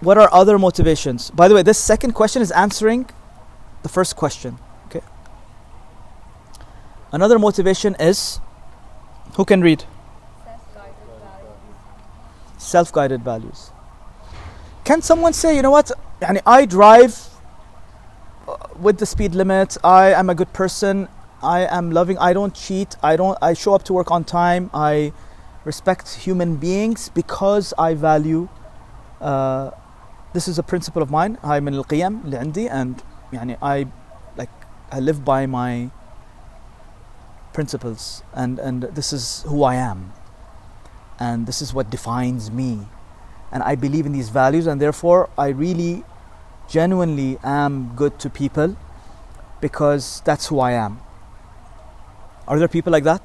[0.00, 1.30] What are other motivations?
[1.30, 3.08] By the way, this second question is answering
[3.82, 4.58] the first question.
[7.09, 7.15] Okay.
[7.15, 8.39] Another motivation is
[9.35, 9.83] who can read?
[10.45, 12.57] Self-guided values.
[12.57, 13.71] Self guided values.
[14.83, 15.91] Can someone say, you know what?
[16.21, 17.27] يعني I drive
[18.47, 19.77] uh, with the speed limit.
[19.83, 21.07] I am a good person.
[21.43, 22.17] I am loving.
[22.17, 22.95] I don't cheat.
[23.03, 23.37] I don't.
[23.41, 24.69] I show up to work on time.
[24.73, 25.11] I
[25.65, 28.47] respect human beings because I value.
[29.19, 29.71] Uh,
[30.33, 31.37] this is a principle of mine.
[31.43, 33.01] هاي من القيم اللي عندي and
[33.33, 33.85] يعني I
[34.39, 34.49] like
[34.91, 35.89] I live by my
[37.60, 38.04] principles
[38.42, 39.98] and and this is who I am
[41.28, 42.70] and this is what defines me
[43.52, 46.04] and I believe in these values and therefore I really
[46.76, 48.76] genuinely am good to people
[49.60, 51.00] because that's who I am.
[52.48, 53.24] Are there people like that?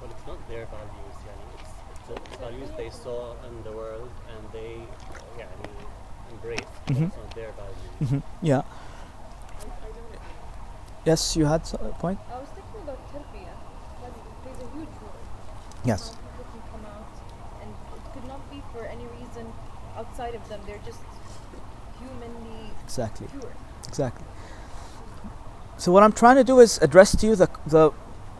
[0.00, 1.46] Well, it's not their values, yani.
[1.60, 3.18] It's, it's, it's values they saw
[3.48, 4.72] in the world and they
[5.42, 5.68] yani,
[6.32, 6.72] embrace.
[6.86, 7.06] Mhm.
[7.08, 7.92] It's not their values.
[8.02, 8.20] Mm-hmm.
[8.52, 8.62] Yeah.
[11.04, 12.18] Yes, you had a point?
[12.32, 13.56] I was thinking about tarbiyah.
[14.00, 14.12] That
[14.42, 15.20] plays a huge role.
[15.84, 16.10] Yes.
[16.10, 17.06] People can come out,
[17.60, 19.52] and it could not be for any reason
[19.96, 20.60] outside of them.
[20.66, 21.00] They're just
[22.00, 23.26] humanly Exactly.
[23.38, 23.52] pure.
[23.88, 24.26] Exactly.
[25.76, 27.90] So what I'm trying to do is address to you the the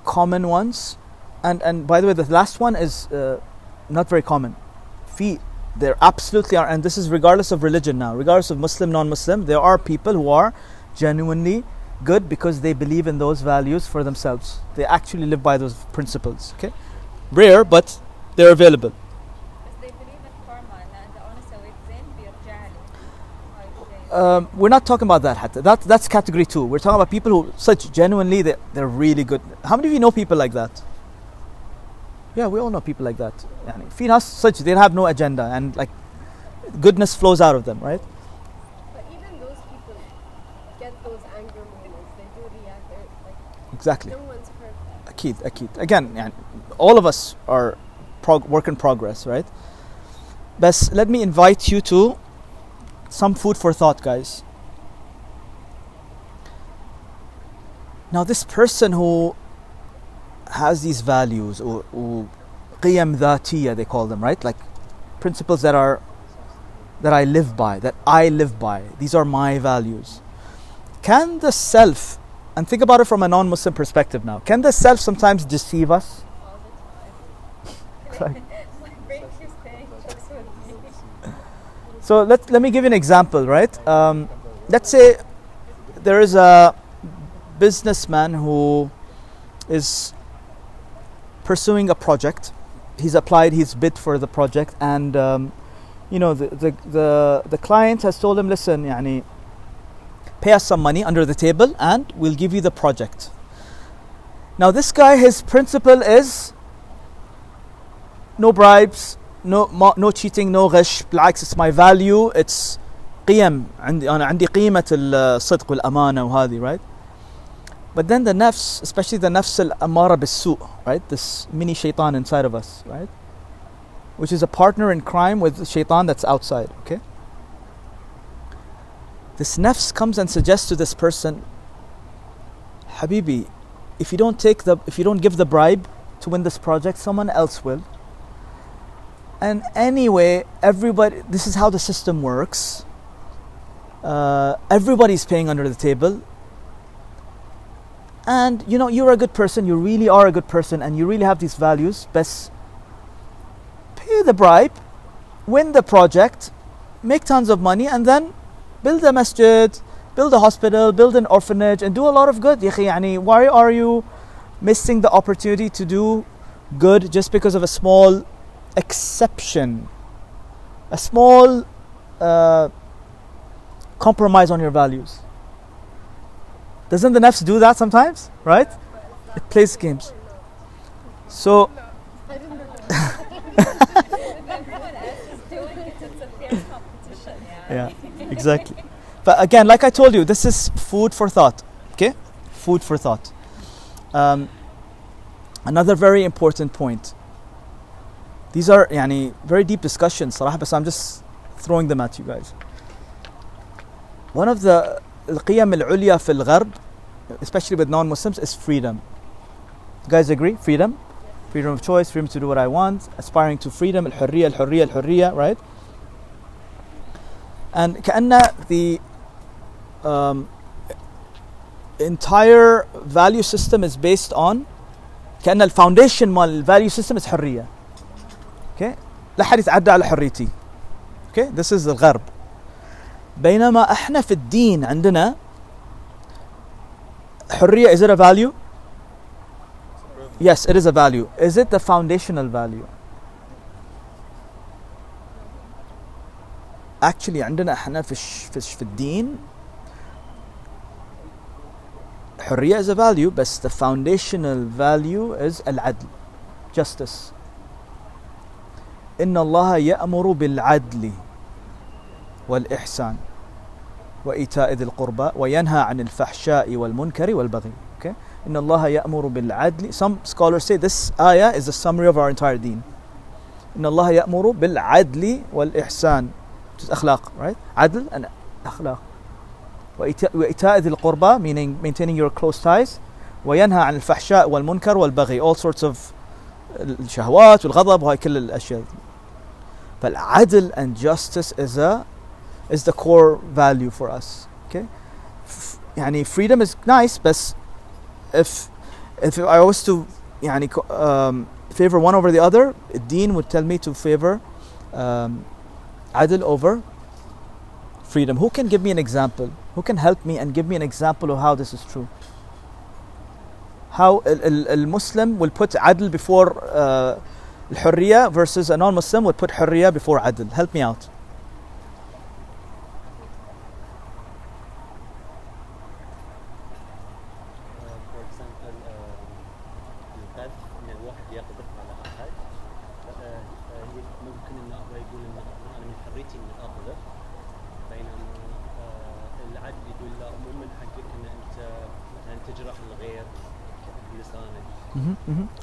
[0.04, 0.96] common ones,
[1.42, 3.40] and and by the way, the last one is uh,
[3.88, 4.56] not very common.
[5.06, 5.38] Fee,
[5.76, 9.46] there absolutely are, and this is regardless of religion now, regardless of Muslim, non-Muslim.
[9.46, 10.54] There are people who are
[10.96, 11.64] genuinely
[12.04, 14.58] good because they believe in those values for themselves.
[14.76, 16.54] They actually live by those principles.
[16.58, 16.72] Okay,
[17.33, 17.99] rare, but
[18.35, 18.91] they're available.
[18.91, 22.79] بس they believe in karma and إذا أنا سويت زين بيرجع لي.
[23.57, 23.67] هاي
[24.11, 24.39] الشيء.
[24.39, 25.61] um, we're not talking about that حتى.
[25.63, 26.63] That that's category two.
[26.65, 29.41] We're talking about people who such genuinely they they're really good.
[29.63, 30.81] How many of you know people like that?
[32.35, 33.33] Yeah, we all know people like that.
[33.67, 35.89] يعني في ناس such they have no agenda and like
[36.81, 38.01] goodness flows out of them, right?
[38.93, 39.95] But even those people
[40.79, 42.11] get those anger moments.
[42.17, 42.83] They do react.
[42.89, 44.11] They're like Exactly.
[44.11, 45.09] no one's perfect.
[45.09, 45.69] أكيد أكيد.
[45.79, 46.31] Again, يعني
[46.78, 47.76] all of us are
[48.22, 49.46] prog- work in progress, right?
[50.58, 52.18] But let me invite you to
[53.08, 54.42] some food for thought, guys.
[58.12, 59.34] Now, this person who
[60.52, 61.84] has these values, or,
[62.80, 64.42] qiyam dhatiya, they call them, right?
[64.44, 64.56] Like
[65.20, 66.00] principles that are
[67.00, 68.82] that I live by, that I live by.
[68.98, 70.20] These are my values.
[71.02, 72.18] Can the self,
[72.56, 76.23] and think about it from a non-Muslim perspective now, can the self sometimes deceive us?
[78.20, 78.42] like
[82.00, 83.86] so let let me give you an example, right?
[83.86, 84.28] Um,
[84.68, 85.16] let's say
[86.02, 86.74] there is a
[87.58, 88.90] businessman who
[89.68, 90.12] is
[91.44, 92.52] pursuing a project.
[92.98, 95.52] He's applied, he's bid for the project, and um,
[96.10, 99.24] you know the, the, the the client has told him, listen, yani,
[100.40, 103.30] pay us some money under the table, and we'll give you the project.
[104.58, 106.52] Now this guy, his principle is
[108.37, 112.79] no bribes, no ما, no cheating no غش بالعكس it's my value it's
[113.27, 116.81] قيم عندي انا عندي قيمة الصدق والأمانة وهذه right
[117.95, 122.55] but then the nafs especially the nafs الأمارة بالسوء right this mini shaitan inside of
[122.55, 123.09] us right
[124.17, 126.99] which is a partner in crime with the shaitan that's outside okay
[129.37, 131.43] this nafs comes and suggests to this person
[132.97, 133.47] Habibi
[133.99, 135.87] if you don't take the if you don't give the bribe
[136.21, 137.83] to win this project someone else will
[139.40, 142.84] And anyway, everybody, this is how the system works.
[144.02, 146.22] Uh, everybody's paying under the table.
[148.26, 151.06] And you know, you're a good person, you really are a good person, and you
[151.06, 152.06] really have these values.
[152.12, 152.50] Best
[153.96, 154.72] pay the bribe,
[155.46, 156.50] win the project,
[157.02, 158.32] make tons of money, and then
[158.82, 159.78] build a masjid,
[160.14, 162.62] build a hospital, build an orphanage, and do a lot of good.
[162.62, 164.04] Why are you
[164.60, 166.24] missing the opportunity to do
[166.78, 168.26] good just because of a small
[168.76, 169.88] exception,
[170.90, 171.66] a small
[172.20, 172.68] uh,
[173.98, 175.18] compromise on your values.
[176.88, 178.30] Doesn't the nafs do that sometimes?
[178.44, 178.68] Right?
[179.36, 180.12] It plays games.
[181.28, 181.70] So,
[187.68, 187.90] yeah,
[188.30, 188.76] exactly.
[189.24, 191.62] But again, like I told you, this is food for thought.
[191.92, 192.12] Okay?
[192.52, 193.32] Food for thought.
[194.12, 194.48] Um,
[195.64, 197.14] another very important point
[198.53, 201.23] These are يعني very deep discussions صراحة بس I'm just
[201.61, 202.53] throwing them at you guys.
[204.33, 206.69] One of the القيم العليا في الغرب
[207.41, 209.01] especially with non-Muslims is freedom.
[210.03, 210.55] You guys agree?
[210.55, 210.97] Freedom?
[211.51, 215.35] Freedom of choice, freedom to do what I want, aspiring to freedom, الحرية الحرية الحرية,
[215.35, 215.57] right?
[217.73, 218.99] And كأن the
[220.03, 220.49] um,
[221.99, 224.65] entire value system is based on
[225.43, 227.65] كأن الفاونديشن مال الفاليو سيستم is حرية.
[228.74, 228.94] Okay?
[229.38, 230.48] لا حد يتعدى على حريتي.
[231.32, 231.46] Okay?
[231.56, 232.20] This is الغرب.
[233.36, 235.34] بينما إحنا في الدين عندنا
[237.50, 238.52] is it a value?
[240.40, 241.28] Yes, it is a value.
[241.38, 242.86] Is it the foundational value?
[247.02, 249.36] Actually عندنا إحنا في في, في الدين
[252.40, 256.06] حرية is a value بس the foundational value is العدل
[256.76, 257.32] justice
[259.20, 261.10] إن الله يأمر بالعدل
[262.48, 263.16] والإحسان
[264.24, 267.72] وإيتاء ذي القربى وينهى عن الفحشاء والمنكر والبغي.
[267.98, 268.14] Okay?
[268.46, 269.92] إن الله يأمر بالعدل.
[269.92, 272.82] Some scholars say this ayah is a summary of our entire deen.
[273.76, 276.28] إن الله يأمر بالعدل والإحسان.
[276.74, 277.56] Which is أخلاق right?
[277.76, 278.26] عدل and
[278.66, 278.98] أخلاق.
[279.98, 282.98] وإيتاء ذي القربى meaning maintaining your close ties.
[283.44, 285.40] وينهى عن الفحشاء والمنكر والبغي.
[285.40, 286.12] All sorts of
[286.80, 288.82] الشهوات والغضب وهاي كل الأشياء
[290.02, 292.06] فالعدل and justice is a
[292.70, 294.86] is the core value for us okay
[295.96, 297.54] يعني freedom is nice بس
[298.34, 298.68] if
[299.22, 300.06] if I was to
[300.42, 304.40] يعني um, favor one over the other الدين would tell me to favor
[304.92, 305.44] um,
[306.14, 306.82] عدل over
[308.04, 310.82] freedom who can give me an example who can help me and give me an
[310.82, 312.08] example of how this is true
[313.98, 317.18] how ال- ال- المسلم will put عدل before uh,
[317.72, 321.08] الحرية versus a non-Muslim would put حرية before عدل help me out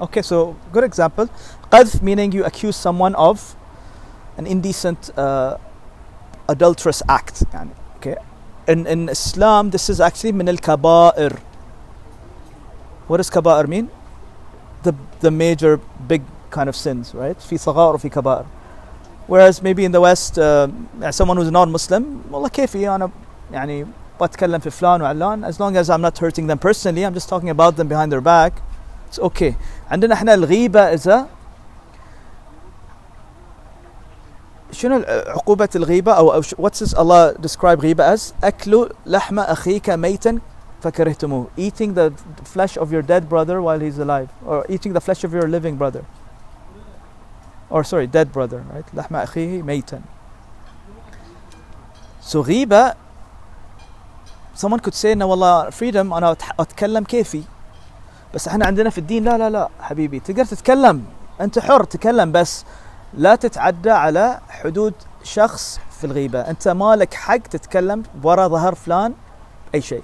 [0.00, 1.28] Okay, so good example.
[1.70, 3.56] قذف meaning you accuse someone of
[4.38, 5.56] an indecent, uh,
[6.48, 7.44] adulterous act.
[7.52, 7.70] يعني.
[7.98, 8.16] Okay.
[8.68, 11.38] In in Islam, this is actually من الكبائر.
[13.08, 13.88] What does كبائر mean?
[14.82, 17.38] The the major big kind of sins, right?
[17.38, 18.44] في صغائر وفي كبائر.
[19.26, 20.68] Whereas maybe in the West, uh,
[21.00, 23.10] يعني someone who's non-Muslim, والله كيفي أنا
[23.52, 23.86] يعني
[24.20, 27.50] بتكلم في فلان وعلان as long as I'm not hurting them personally, I'm just talking
[27.50, 28.62] about them behind their back.
[29.08, 29.56] It's okay.
[29.91, 31.25] عندنا إحنا الغيبة a
[34.71, 39.89] شنو عقوبة الغيبة أو, أو ش- what does Allah describe غيبة as أكل لحم أخيك
[39.89, 40.39] ميتا
[40.81, 42.11] فكرهتموه eating the
[42.53, 45.75] flesh of your dead brother while he's alive or eating the flesh of your living
[45.77, 46.03] brother
[47.69, 50.01] or sorry dead brother right لحم أخيه ميتا
[52.31, 52.93] so غيبة
[54.55, 57.43] someone could say إنه والله freedom أنا أتكلم كيفي
[58.33, 61.03] بس إحنا عندنا في الدين لا لا لا حبيبي تقدر تتكلم.
[61.41, 62.65] انت حر تكلم بس.
[63.13, 64.93] لا تتعدى على حدود
[65.23, 66.39] شخص في الغيبة.
[66.39, 69.13] انت مالك حق تتكلم ورا ظهر فلان
[69.75, 70.03] أي شيء.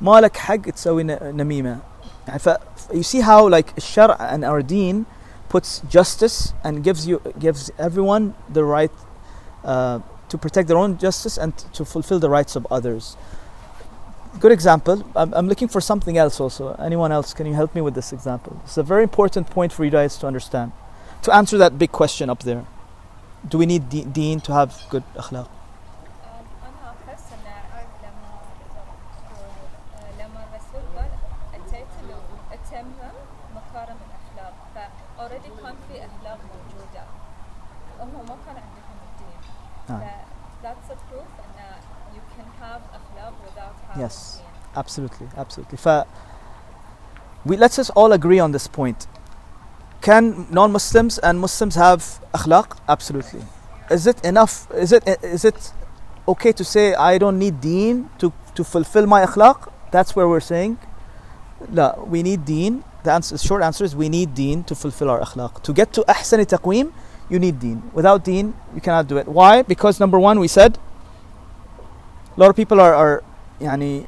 [0.00, 1.78] مالك حق تسوي ن- نميمة.
[2.28, 2.48] يعني ف
[2.90, 5.04] you see how like الشرع and our deen
[5.54, 8.96] puts justice and gives you gives everyone the right
[9.64, 9.98] uh,
[10.32, 13.16] to protect their own justice and to fulfill the rights of others.
[14.40, 15.04] Good example.
[15.16, 16.74] I'm, I'm looking for something else also.
[16.74, 17.34] Anyone else?
[17.34, 18.60] Can you help me with this example?
[18.64, 20.72] It's a very important point for you guys to understand.
[21.22, 22.64] To answer that big question up there.
[23.48, 25.48] Do we need de- deen to have good akhlaq?
[43.98, 44.40] Yes,
[44.76, 45.78] absolutely, absolutely.
[45.78, 46.06] ف
[47.44, 49.06] we, let's just all agree on this point.
[50.00, 52.76] Can non-Muslims and Muslims have akhlaq?
[52.88, 53.42] Absolutely.
[53.90, 54.66] Is it enough?
[54.72, 55.72] Is it is it
[56.26, 59.70] okay to say I don't need deen to, to fulfill my akhlaq?
[59.90, 60.78] That's where we're saying,
[61.68, 62.82] no, we need deen.
[63.04, 65.62] The answer, short answer is we need deen to fulfill our akhlaq.
[65.62, 66.92] To get to ahsani taqweem,
[67.28, 67.90] you need deen.
[67.92, 69.28] Without deen, you cannot do it.
[69.28, 69.62] Why?
[69.62, 70.78] Because number one, we said
[72.36, 73.22] a lot of people are, are
[73.60, 74.06] yani,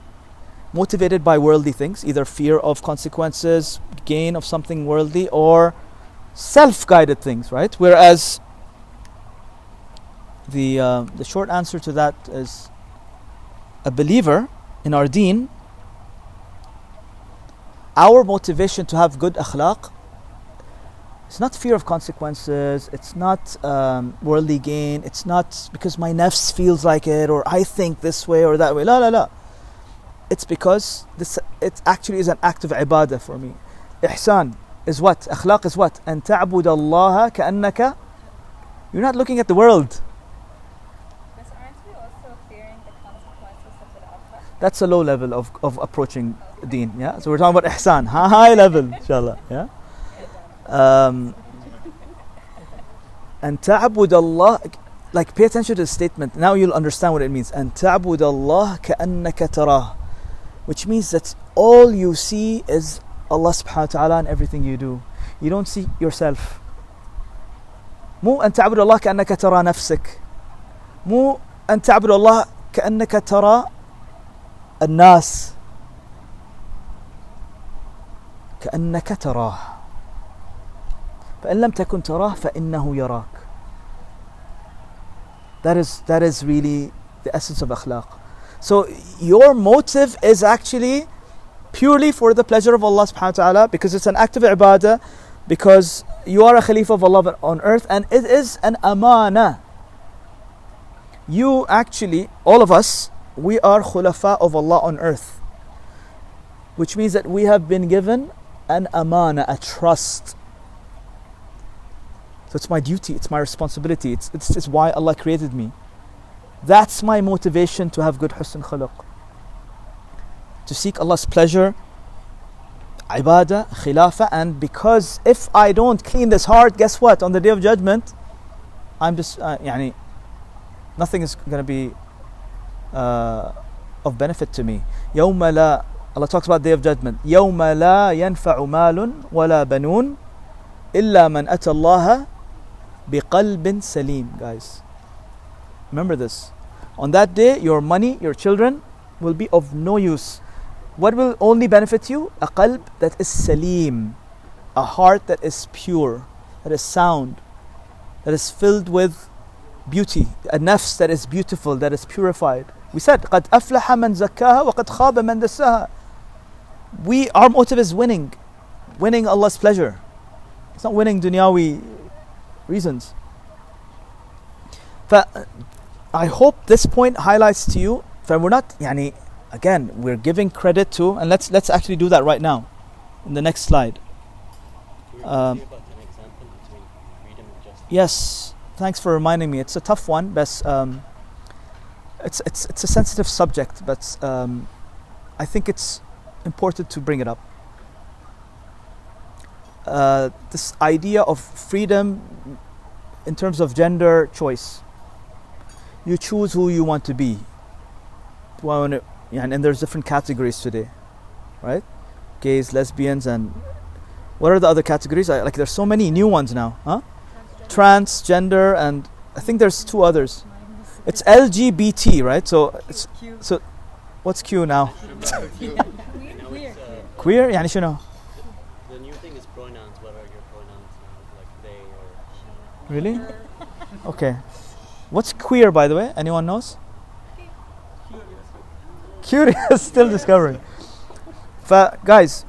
[0.73, 5.75] motivated by worldly things, either fear of consequences, gain of something worldly, or
[6.35, 7.75] self guided things, right?
[7.75, 8.41] Whereas
[10.49, 12.69] the, uh, the short answer to that is
[13.85, 14.49] a believer
[14.85, 15.49] in our deen,
[17.97, 19.91] our motivation to have good akhlaq
[21.27, 26.53] it's not fear of consequences it's not um, worldly gain it's not because my nafs
[26.53, 29.29] feels like it or i think this way or that way la la la
[30.31, 33.55] it's because this, it actually is an act of ibadah for me.
[34.03, 35.21] Ihsan is what?
[35.31, 36.01] Akhlaq is what?
[36.07, 37.97] And ta'bud Allah ka'annaka.
[38.93, 40.01] You're not looking at the world.
[44.59, 46.69] That's a low level of, of approaching okay.
[46.69, 46.93] deen.
[46.99, 47.19] Yeah.
[47.19, 49.39] So we're talking about ihsan, high level, inshallah.
[49.51, 49.69] Yeah.
[50.67, 51.35] Um,
[53.43, 54.61] and ta'bud Allah
[55.13, 58.79] like pay attention to the statement now you'll understand what it means and ta'bud Allah
[58.83, 59.95] ka'annaka tarah
[60.67, 65.03] which means that all you see is Allah subhanahu wa ta'ala in everything you do
[65.41, 66.61] you don't see yourself
[68.23, 70.21] مو أن تعبد الله كأنك ترى نفسك
[71.07, 71.39] مو
[71.71, 73.65] أن تعبد الله كأنك ترى
[74.83, 75.53] الناس
[78.61, 79.59] كأنك تراه
[81.43, 83.33] فإن لم تكن تراه فإنه يراك
[85.63, 86.93] that is that is really
[87.25, 88.07] the essence of akhlaq
[88.61, 88.89] so
[89.21, 91.07] your motive is actually
[91.73, 95.01] purely for the pleasure of Allah subhanahu wa ta'ala because it's an act of ibadah
[95.47, 99.61] because you are a Khalifa of Allah on earth and it is an amana
[101.29, 105.41] you actually all of us we are khulafa of Allah on earth
[106.77, 108.31] which means that we have been given
[108.69, 110.37] an amana a trust
[112.49, 115.73] so it's my duty, it's my responsibility, it's, it's, it's why Allah created me.
[116.64, 118.92] That's my motivation to have good husn khuluq.
[120.68, 121.74] To seek Allah's pleasure,
[123.10, 127.24] ibadah, khilafah, and because if I don't clean this heart, guess what?
[127.24, 128.14] On the day of judgment,
[129.00, 129.94] I'm just, uh, yani,
[130.98, 131.92] nothing is going to be
[132.94, 133.52] uh,
[134.06, 134.82] of benefit to me.
[135.16, 135.84] يوم لا
[136.16, 137.18] Allah talks about day of judgment.
[137.26, 140.16] يوم لا ينفع مال ولا بنون
[140.96, 142.28] إلا من أتى الله
[143.08, 144.84] بقلب salim, guys.
[145.92, 146.52] Remember this.
[146.98, 148.82] On that day, your money, your children
[149.20, 150.40] will be of no use.
[150.98, 152.32] What will only benefit you?
[152.42, 154.16] A qalb that is salim,
[154.76, 156.26] a heart that is pure,
[156.64, 157.42] that is sound,
[158.24, 159.30] that is filled with
[159.90, 162.66] beauty, a nafs that is beautiful, that is purified.
[162.94, 165.88] We said, قد أفلح من زكاها وقد خاب من دساها.
[167.06, 168.34] We, our motive is winning,
[169.00, 170.00] winning Allah's pleasure.
[170.76, 171.82] It's not winning dunyawi
[172.68, 173.14] reasons.
[176.17, 179.13] I hope this point highlights to you that we're not yani,
[179.53, 182.67] again we're giving credit to and let's let's actually do that right now
[183.27, 183.99] in the next slide.
[185.25, 185.61] Um,
[187.91, 189.61] yes, thanks for reminding me.
[189.61, 191.03] It's a tough one, but um,
[192.25, 194.69] it's it's it's a sensitive subject, but um,
[195.39, 196.01] I think it's
[196.47, 197.41] important to bring it up.
[199.85, 202.59] Uh, this idea of freedom
[203.27, 204.81] in terms of gender choice
[206.07, 207.39] you choose who you want to be.
[208.63, 210.89] And, there's different categories today
[211.63, 211.83] right?
[212.41, 213.51] Gays lesbians and
[214.39, 215.29] what are the other categories?
[215.29, 217.01] Like there's so many new ones now huh?
[217.69, 220.45] Transgender, and i think there's two others.
[221.07, 222.47] It's lgbt right?
[222.47, 222.79] So
[223.41, 223.61] so
[224.23, 224.87] what's q now?
[225.59, 226.75] Queer
[227.17, 227.51] queer?
[227.51, 227.99] Yeah you know.
[228.91, 229.97] The new thing is pronouns.
[230.03, 231.17] What are your pronouns now?
[231.39, 232.07] Like they or
[232.89, 232.95] she?
[232.95, 233.21] Really?
[234.07, 234.37] Okay.
[235.10, 236.14] What's queer, by the way?
[236.16, 236.78] Anyone knows?
[239.22, 240.60] Curious, still discovering.
[241.68, 242.46] But guys,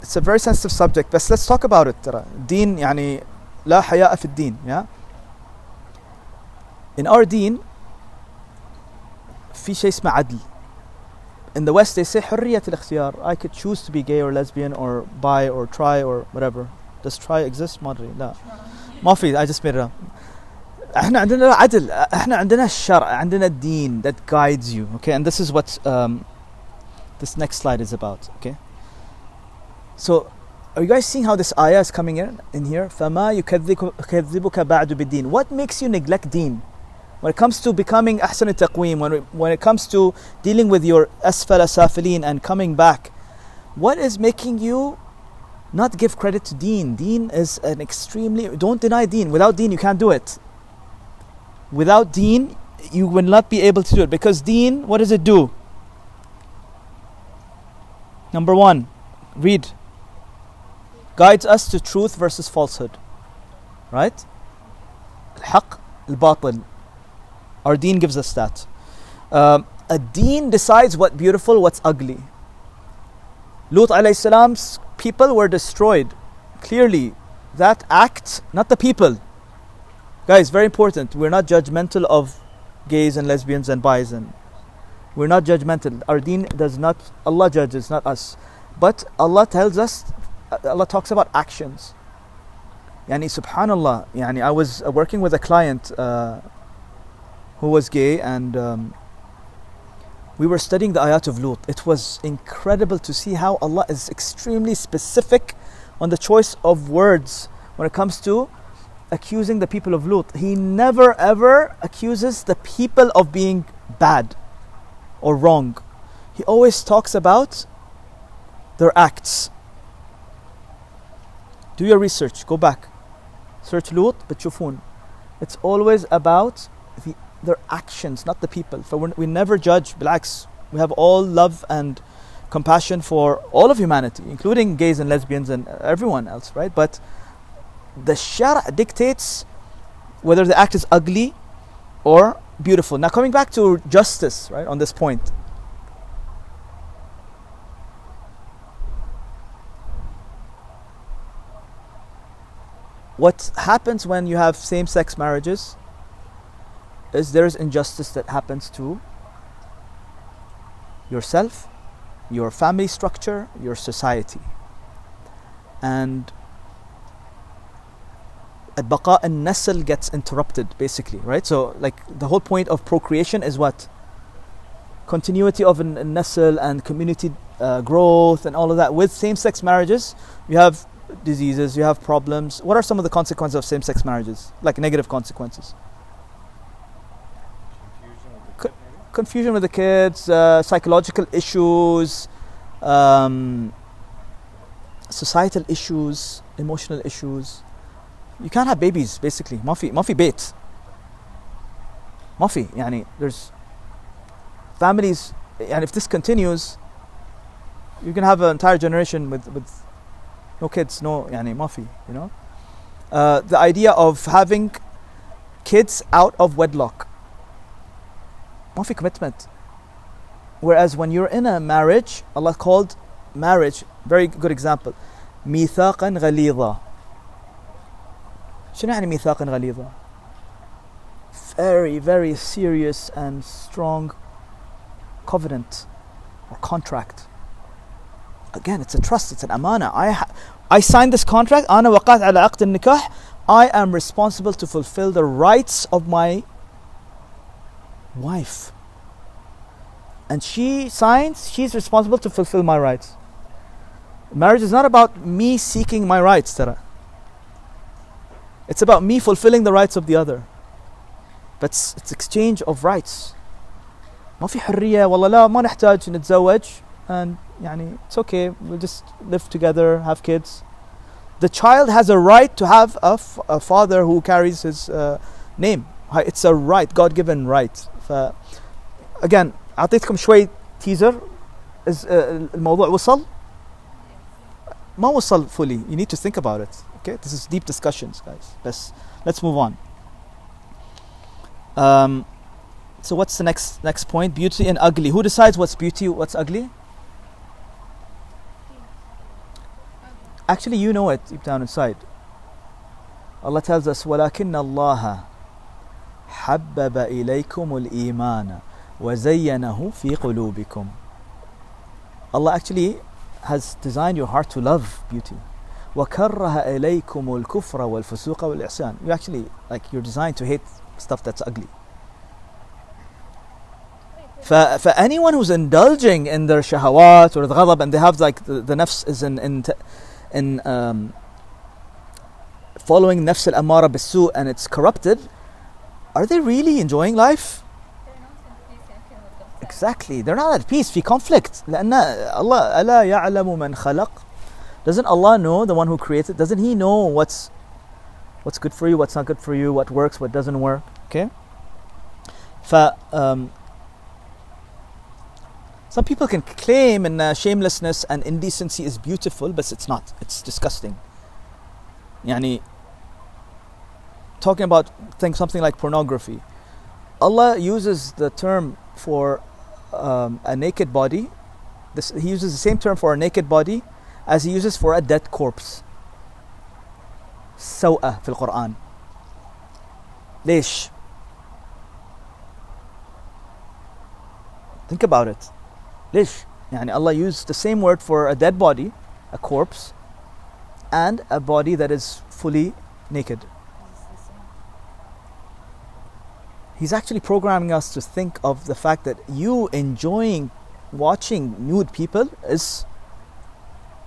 [0.00, 1.96] it's a very sensitive subject, but let's talk about it.
[2.02, 3.22] ترى دين يعني
[3.66, 4.86] لا حياء في الدين, yeah?
[6.96, 7.60] In our deen,
[9.54, 10.38] في شيء اسمه عدل.
[11.54, 13.14] In the West, they say حرية الاختيار.
[13.22, 16.68] I could choose to be gay or lesbian or bi or try or whatever.
[17.02, 17.82] Does try exist?
[17.82, 18.10] ما أدري.
[18.18, 18.34] لا.
[19.02, 19.90] ما في I just made it up
[20.96, 25.52] احنا عندنا عدل احنا عندنا الشرع عندنا الدين that guides you okay and this is
[25.52, 26.24] what um,
[27.20, 28.56] this next slide is about okay
[29.96, 30.30] so
[30.76, 34.92] are you guys seeing how this ayah is coming in in here فما يكذبك بعد
[34.92, 36.60] بالدين what makes you neglect deen
[37.20, 40.12] when it comes to becoming أحسن التقويم when, when it comes to
[40.42, 43.10] dealing with your أسفل سافلين and coming back
[43.76, 44.98] what is making you
[45.72, 46.96] not give credit to deen.
[46.96, 49.30] Deen is an extremely don't deny deen.
[49.30, 50.38] Without deen you can't do it.
[51.71, 52.55] Without deen
[52.91, 55.51] you will not be able to do it because deen what does it do?
[58.33, 58.87] Number 1
[59.35, 59.67] read
[61.15, 62.91] guides us to truth versus falsehood.
[63.91, 64.25] Right?
[65.37, 66.63] Al-haq, al-batil.
[67.65, 68.65] Our deen gives us that.
[69.31, 72.17] Um, a deen decides what beautiful, what's ugly.
[73.71, 76.13] Lut alayhi salam's people were destroyed.
[76.61, 77.13] Clearly,
[77.55, 79.19] that act, not the people.
[80.27, 81.15] Guys, very important.
[81.15, 82.43] We're not judgmental of
[82.89, 84.33] gays and lesbians and bis and
[85.15, 86.03] we're not judgmental.
[86.05, 88.35] Our deen does not Allah judges, not us.
[88.77, 90.11] But Allah tells us
[90.65, 91.93] Allah talks about actions.
[93.07, 96.41] Yani subhanallah, yani I was uh, working with a client uh,
[97.59, 98.93] who was gay and um,
[100.37, 101.59] we were studying the ayat of Lut.
[101.69, 105.53] It was incredible to see how Allah is extremely specific
[106.01, 107.45] on the choice of words
[107.77, 108.49] when it comes to
[109.11, 110.35] accusing the people of Lut.
[110.35, 113.65] He never ever accuses the people of being
[113.99, 114.35] bad
[115.21, 115.77] or wrong.
[116.33, 117.65] He always talks about
[118.77, 119.49] their acts.
[121.77, 122.87] Do your research, go back.
[123.63, 124.81] Search Lut, but Shufun.
[125.41, 126.69] It's always about
[127.05, 128.81] the, their actions, not the people.
[128.83, 130.47] For we never judge blacks.
[130.71, 132.01] We have all love and
[132.49, 136.73] compassion for all of humanity, including gays and lesbians and everyone else, right?
[136.73, 136.99] But
[138.05, 139.45] the shara dictates
[140.21, 141.33] whether the act is ugly
[142.03, 142.97] or beautiful.
[142.97, 145.31] Now, coming back to justice, right, on this point.
[153.17, 155.75] What happens when you have same sex marriages
[157.13, 159.01] is there's injustice that happens to
[161.09, 161.67] yourself,
[162.29, 164.41] your family structure, your society.
[165.81, 166.31] And
[168.77, 171.45] al-baqa and gets interrupted basically right?
[171.45, 173.89] So like the whole point of procreation is what?
[175.07, 178.93] Continuity of an, nasl and community uh, growth and all of that.
[178.93, 180.15] With same-sex marriages
[180.47, 180.85] you have
[181.23, 182.61] diseases you have problems.
[182.61, 184.51] What are some of the consequences of same-sex marriages?
[184.61, 185.73] Like negative consequences?
[189.11, 192.27] Confusion with the kids uh, psychological issues
[192.83, 193.73] um,
[195.09, 197.63] societal issues emotional issues
[198.40, 200.42] you can't have babies basically ما في ما في بيت
[202.40, 203.52] ما في يعني there's
[204.80, 206.76] families and if this continues
[208.04, 209.68] you can have an entire generation with with
[210.60, 212.30] no kids no يعني ما في you know
[213.12, 214.70] uh, the idea of having
[215.64, 217.06] kids out of wedlock
[218.76, 219.46] ما في commitment
[220.60, 222.96] whereas when you're in a marriage Allah called
[223.34, 224.92] marriage very good example
[225.46, 226.76] ميثاقا غليظا
[228.76, 229.84] شنو يعني ميثاقا غليظا
[231.56, 234.12] very very serious and strong
[235.26, 235.86] covenant
[236.50, 237.18] or contract
[238.54, 240.30] again it's a trust it's an amana I ha-
[240.70, 243.10] I signed this contract أنا وقعت على عقد النكاح
[243.48, 246.42] I am responsible to fulfill the rights of my
[248.16, 248.72] wife
[250.30, 253.08] and she signs she's responsible to fulfill my rights
[254.34, 256.76] marriage is not about me seeking my rights ترى
[258.68, 260.44] it's about me fulfilling the rights of the other.
[261.60, 263.34] But it's, it's exchange of rights.
[264.40, 266.62] ما في حرية والله لا ما نحتاج نتزوج
[267.08, 270.62] and يعني it's okay we'll just live together have kids.
[271.40, 275.18] The child has a right to have a, f- a father who carries his uh,
[275.58, 275.86] name.
[276.14, 277.76] It's a right, God given right.
[278.08, 278.32] ف
[279.22, 280.48] again أعطيتكم شوي
[280.80, 281.14] teaser
[281.86, 282.10] is uh,
[282.54, 283.24] الموضوع وصل؟
[284.98, 285.80] ما وصل fully.
[285.88, 286.82] You need to think about it.
[287.06, 288.54] Okay, this is deep discussions, guys.
[288.64, 288.92] Let's
[289.26, 289.76] let's move on.
[291.76, 292.24] Um,
[293.02, 294.34] so what's the next next point?
[294.34, 295.10] Beauty and ugly.
[295.10, 296.70] Who decides what's beauty, what's ugly?
[300.48, 301.96] Actually, you know it deep down inside.
[303.42, 305.20] Allah tells us, ولكن الله
[306.28, 308.58] حبب إليكم الإيمان
[309.00, 310.86] وزينه في قلوبكم.
[312.34, 312.98] Allah actually
[313.42, 315.36] has designed your heart to love beauty.
[315.96, 320.62] وَكَرَّهَ إِلَيْكُمُ الْكُفْرَ وَالْفُسُوقَ وَالْإِحْسَانِ You actually, like, you're designed to hate
[320.96, 321.68] stuff that's ugly.
[324.40, 328.44] For, for anyone who's indulging in their shahawat or the ghadab and they have like
[328.44, 329.64] the, the nafs is in in,
[330.34, 331.12] in um,
[332.76, 335.20] following nafs al-amara bisu and it's corrupted
[336.16, 337.62] are they really enjoying life
[339.60, 344.10] exactly they're not at peace في conflict لأن الله ألا يعلم من خلق
[344.87, 347.51] Doesn't Allah know, the one who creates it, doesn't He know what's
[348.43, 350.81] what's good for you, what's not good for you, what works, what doesn't work?
[351.07, 351.29] Okay?
[352.63, 353.51] Fa, um,
[355.89, 360.13] some people can claim and uh, shamelessness and indecency is beautiful, but it's not.
[360.21, 360.95] It's disgusting.
[362.23, 362.61] Yani,
[364.39, 366.39] talking about things, something like pornography.
[367.19, 369.41] Allah uses the term for
[369.91, 371.29] um, a naked body.
[371.93, 373.83] This, he uses the same term for a naked body
[374.26, 375.82] as he uses for a dead corpse
[377.58, 378.72] سوءة في القرآن
[380.44, 380.90] ليش
[384.88, 385.50] think about it
[386.14, 388.92] ليش يعني Allah used the same word for a dead body
[389.32, 389.92] a corpse
[390.90, 392.74] and a body that is fully
[393.10, 393.38] naked
[396.78, 400.50] he's actually programming us to think of the fact that you enjoying
[400.92, 402.84] watching nude people is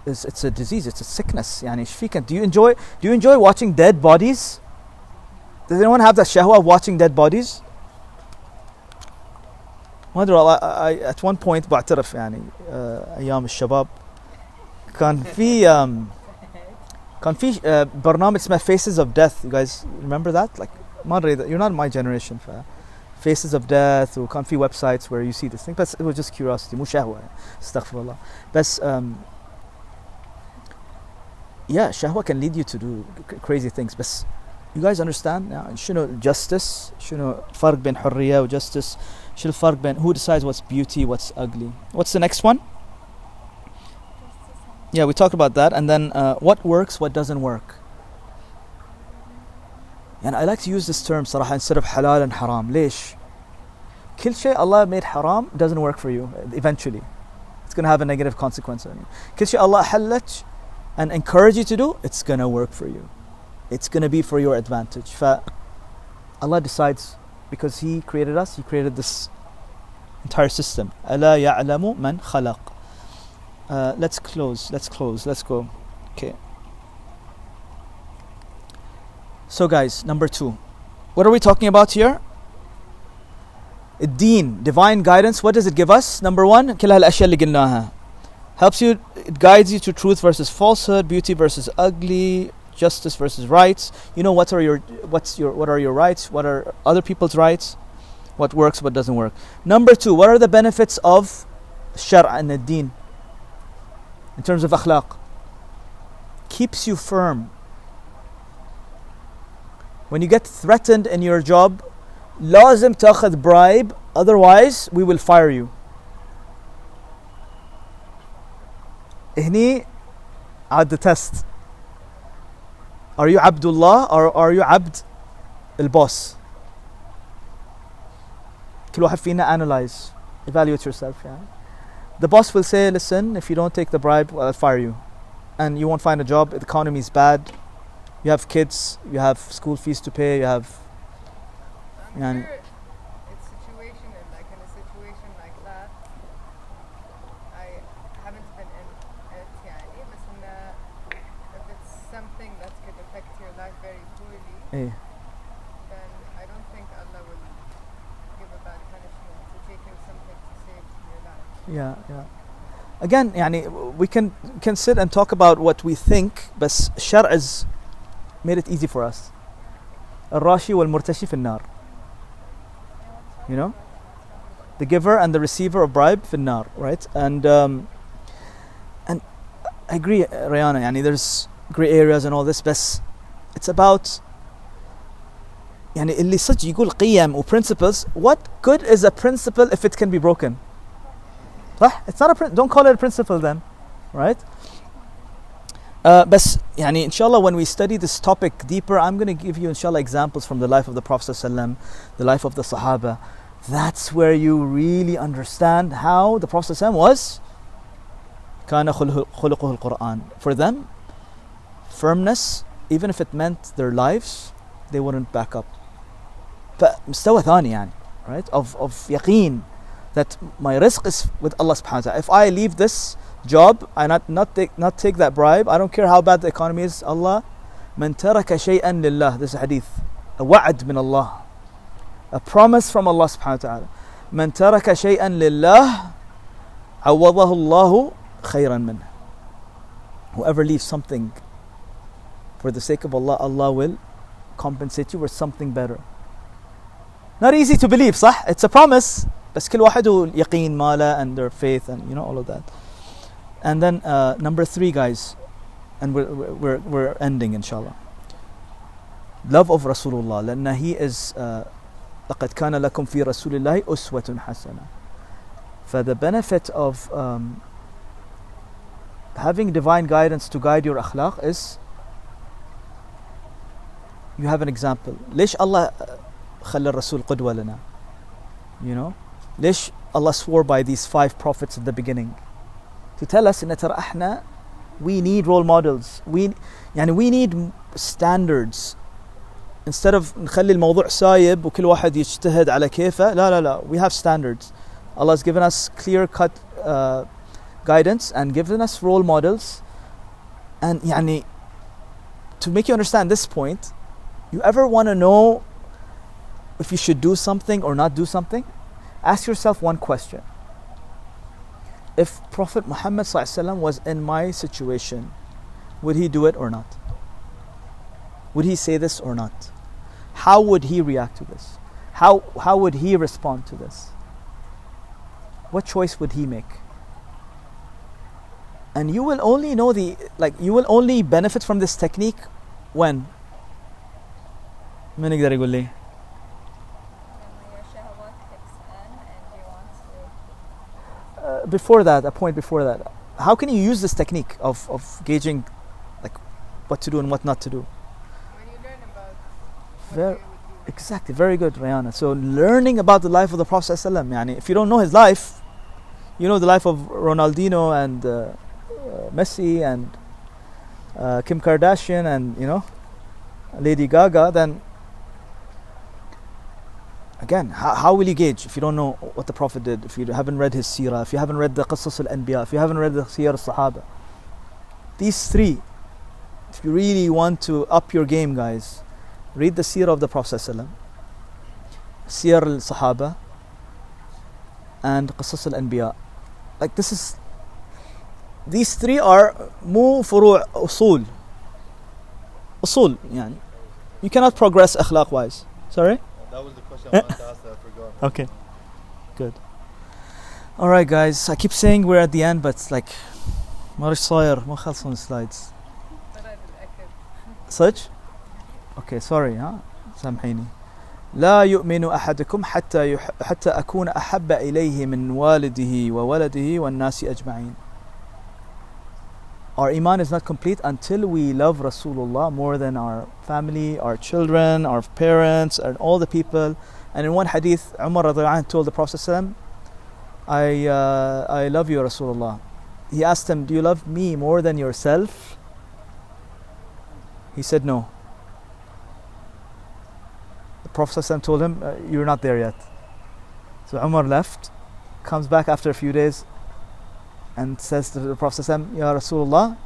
[0.06, 3.14] is it's a disease it's a sickness يعني ايش فيك do you enjoy do you
[3.14, 4.60] enjoy watching dead bodies
[5.68, 7.62] does anyone have the shahwa of watching dead bodies
[10.16, 12.72] ما ادري والله I, I, at one point بعترف يعني uh,
[13.18, 13.88] ايام الشباب
[15.00, 15.90] كان في um,
[17.24, 20.70] كان في uh, برنامج اسمه Faces of Death you guys remember that like
[21.06, 22.52] ما ادري you're not my generation ف
[23.28, 26.16] Faces of Death وكان في ويب sites where you see this thing بس it was
[26.16, 27.20] just curiosity مو شهوة
[27.62, 28.16] استغفر الله
[28.56, 29.04] بس um,
[31.70, 34.26] yeah شهوة can lead you to do c- crazy things بس
[34.78, 38.98] you guys understand يعني شنو justice شنو فرق بين حرية و justice
[39.36, 42.60] شنو الفرق بين who decides what's beauty what's ugly what's the next one
[44.94, 47.76] yeah we talked about that and then uh, what works what doesn't work
[50.24, 53.16] يعني I like to use this term صراحة instead of halal and haram ليش
[54.24, 57.02] كل شيء Allah made haram doesn't work for you eventually
[57.66, 59.06] it's going to have a negative consequence on you
[59.40, 60.44] كل شيء Allah أحلت
[61.00, 63.10] and encourage you to do it's going to work for you
[63.70, 65.24] it's going to be for your advantage ف
[66.42, 67.16] Allah decides
[67.50, 69.30] because He created us He created this
[70.24, 72.60] entire system ألا يعلم من خلق
[73.70, 75.68] uh, let's close let's close let's go
[76.14, 76.34] okay
[79.48, 80.58] so guys number two
[81.16, 82.20] what are we talking about here
[84.02, 87.92] الدين divine guidance what does it give us number one كل هالأشياء اللي قلناها
[88.60, 93.92] helps you it guides you to truth versus falsehood beauty versus ugly justice versus rights
[94.16, 94.78] you know what are your
[95.10, 97.74] what's your what are your rights what are other people's rights
[98.38, 99.34] what works what doesn't work
[99.64, 101.46] number two what are the benefits of
[101.96, 102.92] shar and الدين
[104.38, 105.16] in terms of akhlaq
[106.50, 107.50] keeps you firm
[110.10, 111.82] when you get threatened in your job
[112.42, 115.70] لازم تاخذ bribe otherwise we will fire you
[119.40, 119.86] هني
[120.72, 121.46] عاد the test
[123.18, 124.98] are you Abdullah or are you عبد
[125.80, 126.36] البوس
[128.96, 130.12] كل واحد فينا analyze
[130.48, 131.46] evaluate yourself يعني
[132.20, 134.96] the boss will say listen if you don't take the bribe well, I'll fire you
[135.60, 137.52] and you won't find a job the economy is bad
[138.24, 140.68] you have kids you have school fees to pay you have
[142.16, 142.46] I'm يعني
[154.72, 154.92] poorly, ايه
[155.90, 156.10] then
[156.42, 157.42] I don't think Allah will
[158.40, 161.46] give a bad punishment to taking something to save your life.
[161.78, 162.26] Yeah, yeah.
[163.02, 163.60] Again, يعني
[163.98, 164.32] we can
[164.62, 167.66] can sit and talk about what we think, بس الشرع is
[168.44, 169.32] made it easy for us.
[170.34, 171.62] الراشي والمرتشي في النار.
[173.48, 173.74] You know,
[174.80, 177.08] the giver and the receiver of bribe في النار, right?
[177.14, 177.88] And um,
[179.08, 179.22] and
[179.90, 180.80] I agree, Rayana.
[180.80, 183.02] يعني there's gray areas and all this, بس
[183.56, 184.20] it's about
[185.96, 188.06] يعني اللي صدق يقول قيم و principles.
[188.16, 190.56] What good is a principle if it can be broken?
[191.82, 193.62] صح it's not a prin- don't call it a principle then
[194.14, 194.38] right
[196.06, 199.34] uh, بس يعني إن شاء الله when we study this topic deeper I'm going to
[199.34, 201.76] give you إن شاء الله examples from the life of the Prophet ﷺ,
[202.18, 203.18] the life of the Sahaba
[203.70, 207.40] that's where you really understand how the Prophet ﷺ was
[208.68, 210.88] كان خلق- خلقه القرآن for them
[211.90, 214.54] firmness even if it meant their lives
[214.92, 215.66] they wouldn't back up
[217.09, 217.91] مستوى ثاني يعني
[218.29, 218.49] right?
[218.53, 219.63] Of of يقين
[220.15, 223.17] that my rizq is with Allah subhanahu wa ta'ala if I leave this
[223.47, 226.49] job I not not take not take that bribe I don't care how bad the
[226.49, 227.45] economy is Allah
[227.99, 230.01] من ترك شيئا لله this hadith
[230.39, 231.43] a وعد من Allah
[232.33, 233.89] a promise from Allah subhanahu wa ta'ala
[234.33, 236.13] من ترك شيئا لله
[237.03, 238.13] عوضه الله
[238.43, 239.07] خيرا منه.
[240.35, 241.33] Whoever leaves something
[242.59, 243.99] for the sake of Allah Allah will
[244.57, 245.99] compensate you with something better
[247.42, 251.50] not easy to believe صح it's a promise بس كل واحد واليقين ماله and their
[251.50, 252.64] faith and you know all of that
[253.64, 255.36] and then uh, number three guys
[256.02, 256.26] and we're,
[256.64, 257.96] we're, we're ending inshallah
[259.50, 261.64] love of Rasulullah لأن he is uh,
[262.30, 264.82] لقد كان لكم في رسول الله أسوة حسنة
[265.86, 267.62] for the benefit of um,
[269.38, 271.78] having divine guidance to guide your akhlaq is
[274.38, 275.92] you have an example ليش الله
[276.64, 277.76] خلى الرسول قدوة لنا
[278.84, 279.12] you know
[279.60, 282.36] ليش Allah swore by these five prophets at the beginning
[283.20, 284.44] to tell us إن ترى احنا
[285.02, 286.52] we need role models we
[286.96, 288.96] يعني we need standards
[289.86, 294.14] instead of نخلي الموضوع سايب وكل واحد يجتهد على كيفه لا لا لا we have
[294.14, 294.74] standards
[295.18, 296.52] Allah has given us clear cut
[296.84, 297.24] uh,
[297.86, 299.82] guidance and given us role models
[300.82, 301.44] and يعني
[302.60, 303.94] to make you understand this point
[304.52, 305.62] you ever want to know
[306.80, 308.64] if you should do something or not do something
[309.24, 310.42] ask yourself one question
[312.18, 315.32] if Prophet Muhammad ﷺ was in my situation,
[316.02, 316.98] would he do it or not?
[318.54, 319.72] Would he say this or not?
[320.34, 321.78] How would he react to this?
[322.14, 324.10] How, how would he respond to this?
[325.72, 326.80] What choice would he make?
[328.94, 332.40] And you will only know the, like, you will only benefit from this technique
[332.94, 333.28] when?
[335.20, 335.90] من يقدر يقول لي؟
[341.69, 345.65] before that, a point before that, how can you use this technique of, of gauging
[346.23, 346.37] like
[346.89, 347.87] what to do and what not to do?
[348.57, 349.35] When you learn about
[350.09, 350.41] what Ver- do.
[350.87, 352.13] Exactly, very good, Rayana.
[352.13, 355.61] So learning about the life of the Prophet yani, if you don't know his life,
[356.39, 360.11] you know the life of Ronaldinho and uh, uh, Messi and
[361.17, 362.83] uh, Kim Kardashian and you know
[363.79, 364.81] Lady Gaga, then
[367.41, 370.19] Again, how, how, will you gauge if you don't know what the Prophet did, if
[370.19, 372.79] you haven't read his seerah, if you haven't read the Qasas al Anbiya, if you
[372.79, 374.05] haven't read the Siyar al Sahaba?
[375.17, 375.81] These three,
[376.69, 379.03] if you really want to up your game, guys,
[379.55, 380.61] read the seerah of the Prophet,
[382.29, 383.37] Siyar al Sahaba,
[385.03, 386.15] and Qasas al Anbiya.
[386.79, 387.37] Like, this is.
[388.67, 391.25] These three are mu furu' usul.
[392.83, 393.57] Usul, yani.
[394.21, 395.65] You cannot progress akhlaq wise.
[395.89, 396.21] Sorry?
[396.51, 398.11] That was the question I wanted to ask that I forgot.
[398.29, 398.47] Okay.
[399.37, 399.55] Good.
[400.79, 401.49] All right, guys.
[401.49, 403.09] I keep saying we're at the end, but it's like
[403.99, 405.73] ما رش صاير ما خلصوا السلايدز.
[407.69, 407.95] صدق؟
[408.97, 409.79] أوكي سوري ها
[410.17, 410.65] سامحيني.
[411.35, 413.31] لا يؤمن أحدكم حتى يح...
[413.43, 417.75] حتى أكون أحب إليه من والده وولده والناس أجمعين.
[419.81, 424.85] Our iman is not complete until we love Rasulullah more than our family, our children,
[424.85, 426.77] our parents, and all the people.
[427.15, 428.25] And in one hadith, Umar
[428.65, 429.27] told the Prophet
[430.47, 432.61] I, uh, I love you, Rasulullah.
[433.11, 435.57] He asked him, Do you love me more than yourself?
[437.57, 438.07] He said, No.
[440.83, 442.75] The Prophet told him, uh, You're not there yet.
[443.87, 444.71] So Umar left,
[445.23, 446.45] comes back after a few days,
[447.57, 449.77] and says to the Prophet Ya Rasulullah,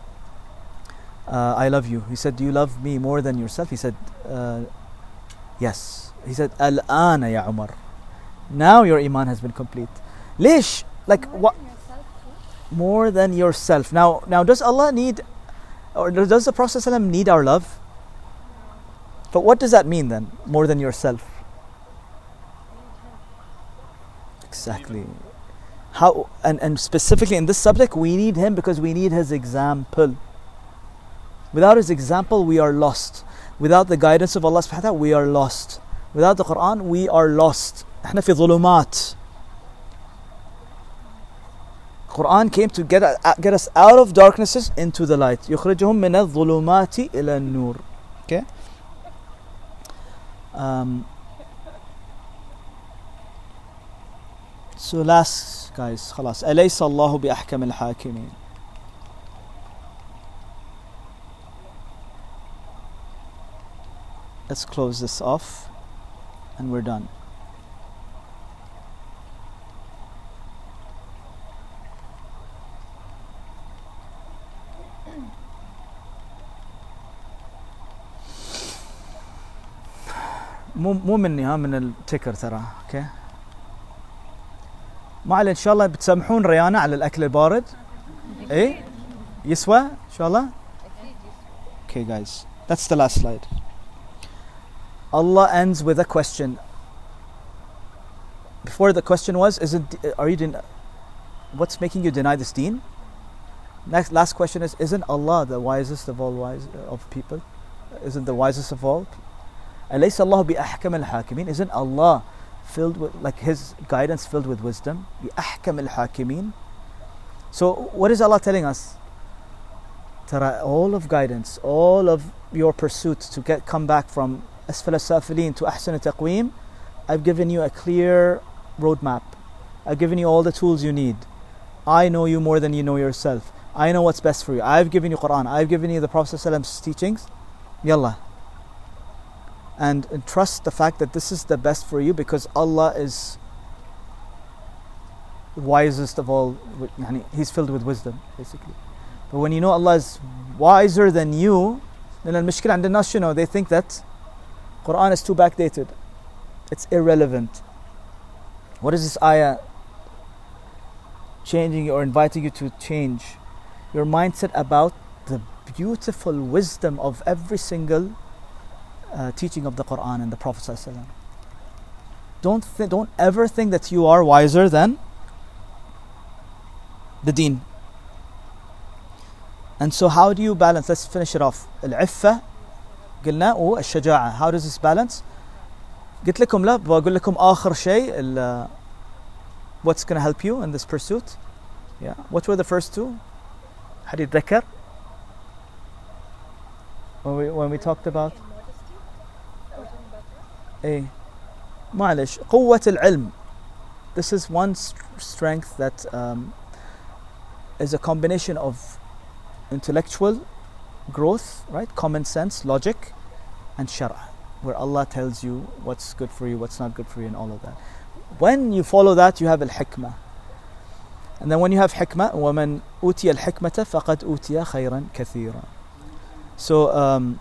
[1.26, 2.04] uh, I love you.
[2.10, 3.70] He said, Do you love me more than yourself?
[3.70, 3.94] He said,
[4.28, 4.64] uh,
[5.58, 6.12] Yes.
[6.26, 7.74] He said, Al ana ya Umar.
[8.50, 9.88] Now your iman has been complete.
[10.38, 11.54] Lish, like what?
[12.70, 13.92] More than yourself.
[13.92, 15.20] Now, now, does Allah need,
[15.94, 17.78] or does the Prophet need our love?
[19.32, 20.30] But what does that mean then?
[20.46, 21.24] More than yourself.
[24.44, 25.04] Exactly
[25.93, 30.15] How and, and specifically in this subject, we need him because we need his example.
[31.51, 33.25] Without his example, we are lost.
[33.59, 35.81] Without the guidance of Allah subhanahu wa ta'ala, we are lost.
[36.13, 37.85] Without the Quran, we are lost.
[38.05, 39.15] احنا في ظلمات.
[42.09, 45.49] Quran came to get, uh, get us out of darknesses into the light.
[45.49, 47.75] يخرجهم من الظلمات إلى النور.
[48.23, 48.43] Okay?
[50.53, 51.05] Um,
[54.84, 56.44] so last guys خلاص.
[56.44, 58.30] أليس الله بأحكم الحاكمين؟
[64.50, 65.68] Let's close this off
[66.58, 67.08] and we're done.
[80.76, 83.04] مو مو مني ها من التكر ترى أوكي
[85.25, 87.63] ما عليه ان شاء الله بتسامحون ريانا على الاكل البارد
[88.51, 88.83] ايه
[89.45, 90.45] يسوى ان شاء الله
[91.87, 93.45] okay guys that's the last slide
[95.13, 96.59] Allah ends with a question
[98.63, 100.61] before the question was isn't are you den-
[101.59, 102.81] what's making you deny this deen
[103.87, 107.41] Next, last question is: Isn't Allah the wisest of all wise of people?
[108.05, 109.05] Isn't the wisest of all?
[109.93, 111.47] أليس الله بأحكم الحاكمين?
[111.49, 112.21] Isn't Allah
[112.73, 115.05] filled with like His guidance filled with wisdom?
[115.23, 116.51] بأحكم الحاكمين.
[117.51, 118.95] So what is Allah telling us?
[120.27, 125.55] ترى all of guidance, all of your pursuit to get come back from أسفل السافلين
[125.55, 126.51] to أحسن تقويم,
[127.07, 128.41] I've given you a clear
[128.79, 129.23] roadmap.
[129.85, 131.15] I've given you all the tools you need.
[131.87, 133.51] I know you more than you know yourself.
[133.75, 134.61] I know what's best for you.
[134.61, 135.47] I've given you Quran.
[135.47, 137.27] I've given you the Prophet ﷺ's teachings.
[137.83, 138.19] Yalla.
[139.78, 143.38] and, and trust the fact that this is the best for you because Allah is
[145.56, 146.56] wisest of all.
[147.34, 148.74] He's filled with wisdom, basically.
[149.30, 150.20] But when you know Allah is
[150.58, 151.80] wiser than you,
[152.24, 154.02] then al-mishkil and the you know, they think that
[154.84, 155.88] Quran is too backdated.
[156.70, 157.62] It's irrelevant.
[158.80, 159.58] What is this ayah
[161.44, 163.24] changing or inviting you to change?
[163.92, 164.92] Your mindset about
[165.26, 165.40] the
[165.76, 168.16] beautiful wisdom of every single
[169.13, 171.05] uh, teaching of the Quran and the Prophet ﷺ.
[172.41, 174.97] Don't th- don't ever think that you are wiser than
[177.23, 177.61] the Deen.
[179.79, 180.89] And so, how do you balance?
[180.89, 181.67] Let's finish it off.
[181.83, 182.41] العفة
[183.25, 184.37] قلنا والشجاعة.
[184.37, 185.23] How does this balance?
[186.27, 188.67] قلت لكم لا بقول لكم آخر شيء ال-
[189.83, 191.37] what's going to help you in this pursuit.
[192.01, 192.13] Yeah.
[192.29, 193.15] What were the first two?
[194.07, 194.63] حد يتذكر؟
[197.23, 198.33] When we when we talked about
[200.85, 201.03] ايه
[201.93, 203.29] معلش قوة العلم
[204.15, 206.53] this is one st- strength that um,
[207.79, 208.97] is a combination of
[209.71, 210.35] intellectual
[211.11, 213.13] growth right common sense logic
[213.77, 214.21] and shara
[214.61, 217.51] where Allah tells you what's good for you what's not good for you and all
[217.51, 217.75] of that
[218.39, 220.13] when you follow that you have al-hikmah
[221.39, 225.63] and then when you have hikmah وَمَنْ أُوتِيَ الْحِكْمَةَ فَقَدْ أُوتِيَ خَيْرًا كَثِيرًا
[226.57, 227.39] so um,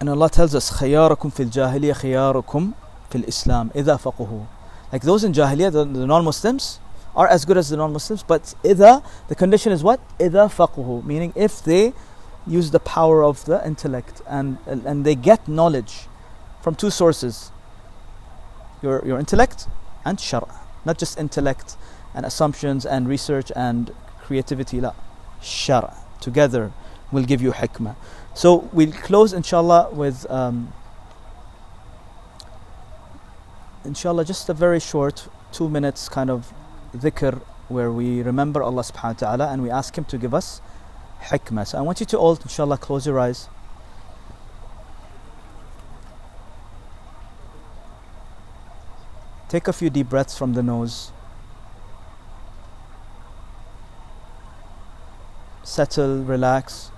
[0.00, 2.70] and Allah tells us خياركم في الجاهلية خياركم
[3.10, 4.44] في الإسلام إذا فقهوا
[4.92, 6.80] like those in Jahiliyyah the, the non-Muslims
[7.14, 11.32] are as good as the non-Muslims but إذا the condition is what إذا فقهوا meaning
[11.36, 11.92] if they
[12.46, 16.06] use the power of the intellect and and they get knowledge
[16.62, 17.52] from two sources
[18.82, 19.66] your your intellect
[20.04, 20.50] and shara
[20.84, 21.76] not just intellect
[22.14, 23.92] and assumptions and research and
[24.24, 24.94] creativity لا
[25.42, 26.72] shara together
[27.12, 27.94] will give you hikmah
[28.35, 30.71] so we'll close inshallah with um,
[33.85, 36.53] inshallah just a very short two minutes kind of
[36.93, 40.61] dhikr where we remember Allah subhanahu wa ta'ala and we ask him to give us
[41.21, 41.65] hikmah.
[41.65, 43.49] So I want you to all inshallah close your eyes.
[49.47, 51.11] Take a few deep breaths from the nose.
[55.63, 56.91] Settle, relax.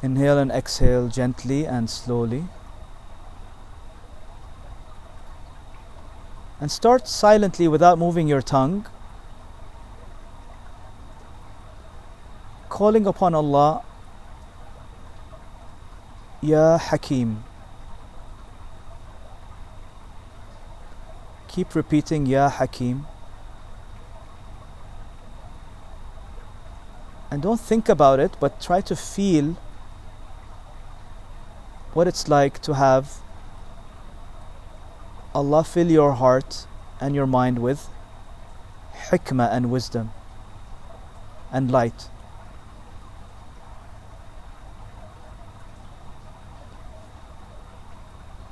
[0.00, 2.44] Inhale and exhale gently and slowly.
[6.60, 8.86] And start silently without moving your tongue.
[12.68, 13.82] Calling upon Allah,
[16.40, 17.42] Ya Hakim.
[21.48, 23.06] Keep repeating Ya Hakim.
[27.30, 29.56] And don't think about it, but try to feel
[31.94, 33.18] what it's like to have
[35.34, 36.66] Allah fill your heart
[37.00, 37.88] and your mind with
[39.10, 40.10] hikmah and wisdom
[41.52, 42.08] and light.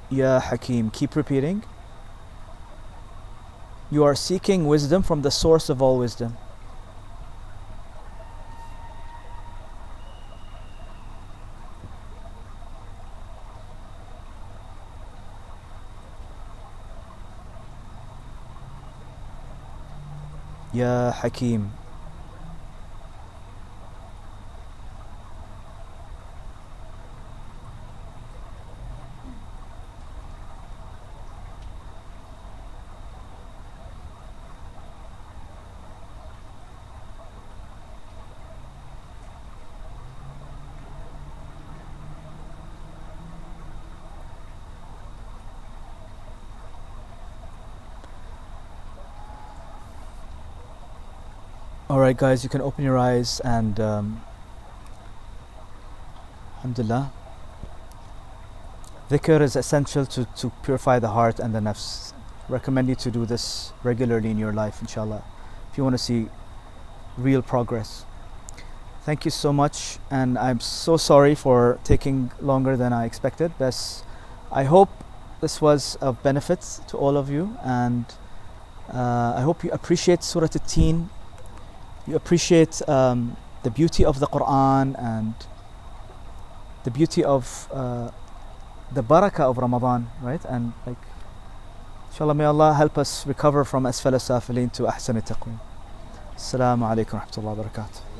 [0.08, 1.64] Ya Hakim, keep repeating.
[3.90, 6.36] You are seeking wisdom from the source of all wisdom.
[20.76, 21.72] Ya Hakim.
[51.96, 54.20] All right, guys, you can open your eyes and um,
[56.56, 57.10] Alhamdulillah.
[59.08, 62.12] Dhikr is essential to, to purify the heart and the nafs.
[62.50, 65.24] Recommend you to do this regularly in your life, inshallah.
[65.72, 66.28] If you want to see
[67.16, 68.04] real progress.
[69.04, 73.52] Thank you so much, and I'm so sorry for taking longer than I expected.
[73.58, 74.04] But
[74.52, 74.90] I hope
[75.40, 78.04] this was of benefit to all of you, and
[78.92, 81.08] uh, I hope you appreciate Surah At-Teen.
[82.06, 85.34] You appreciate um, the beauty of the Quran and
[86.84, 88.10] the beauty of uh,
[88.92, 90.44] the barakah of Ramadan, right?
[90.44, 91.02] And like,
[92.10, 95.58] inshallah, may Allah help us recover from asfal safilin to ahsan taqweem.
[96.36, 98.15] Assalamu alaikum wa rahmatullahi wa barakatuh.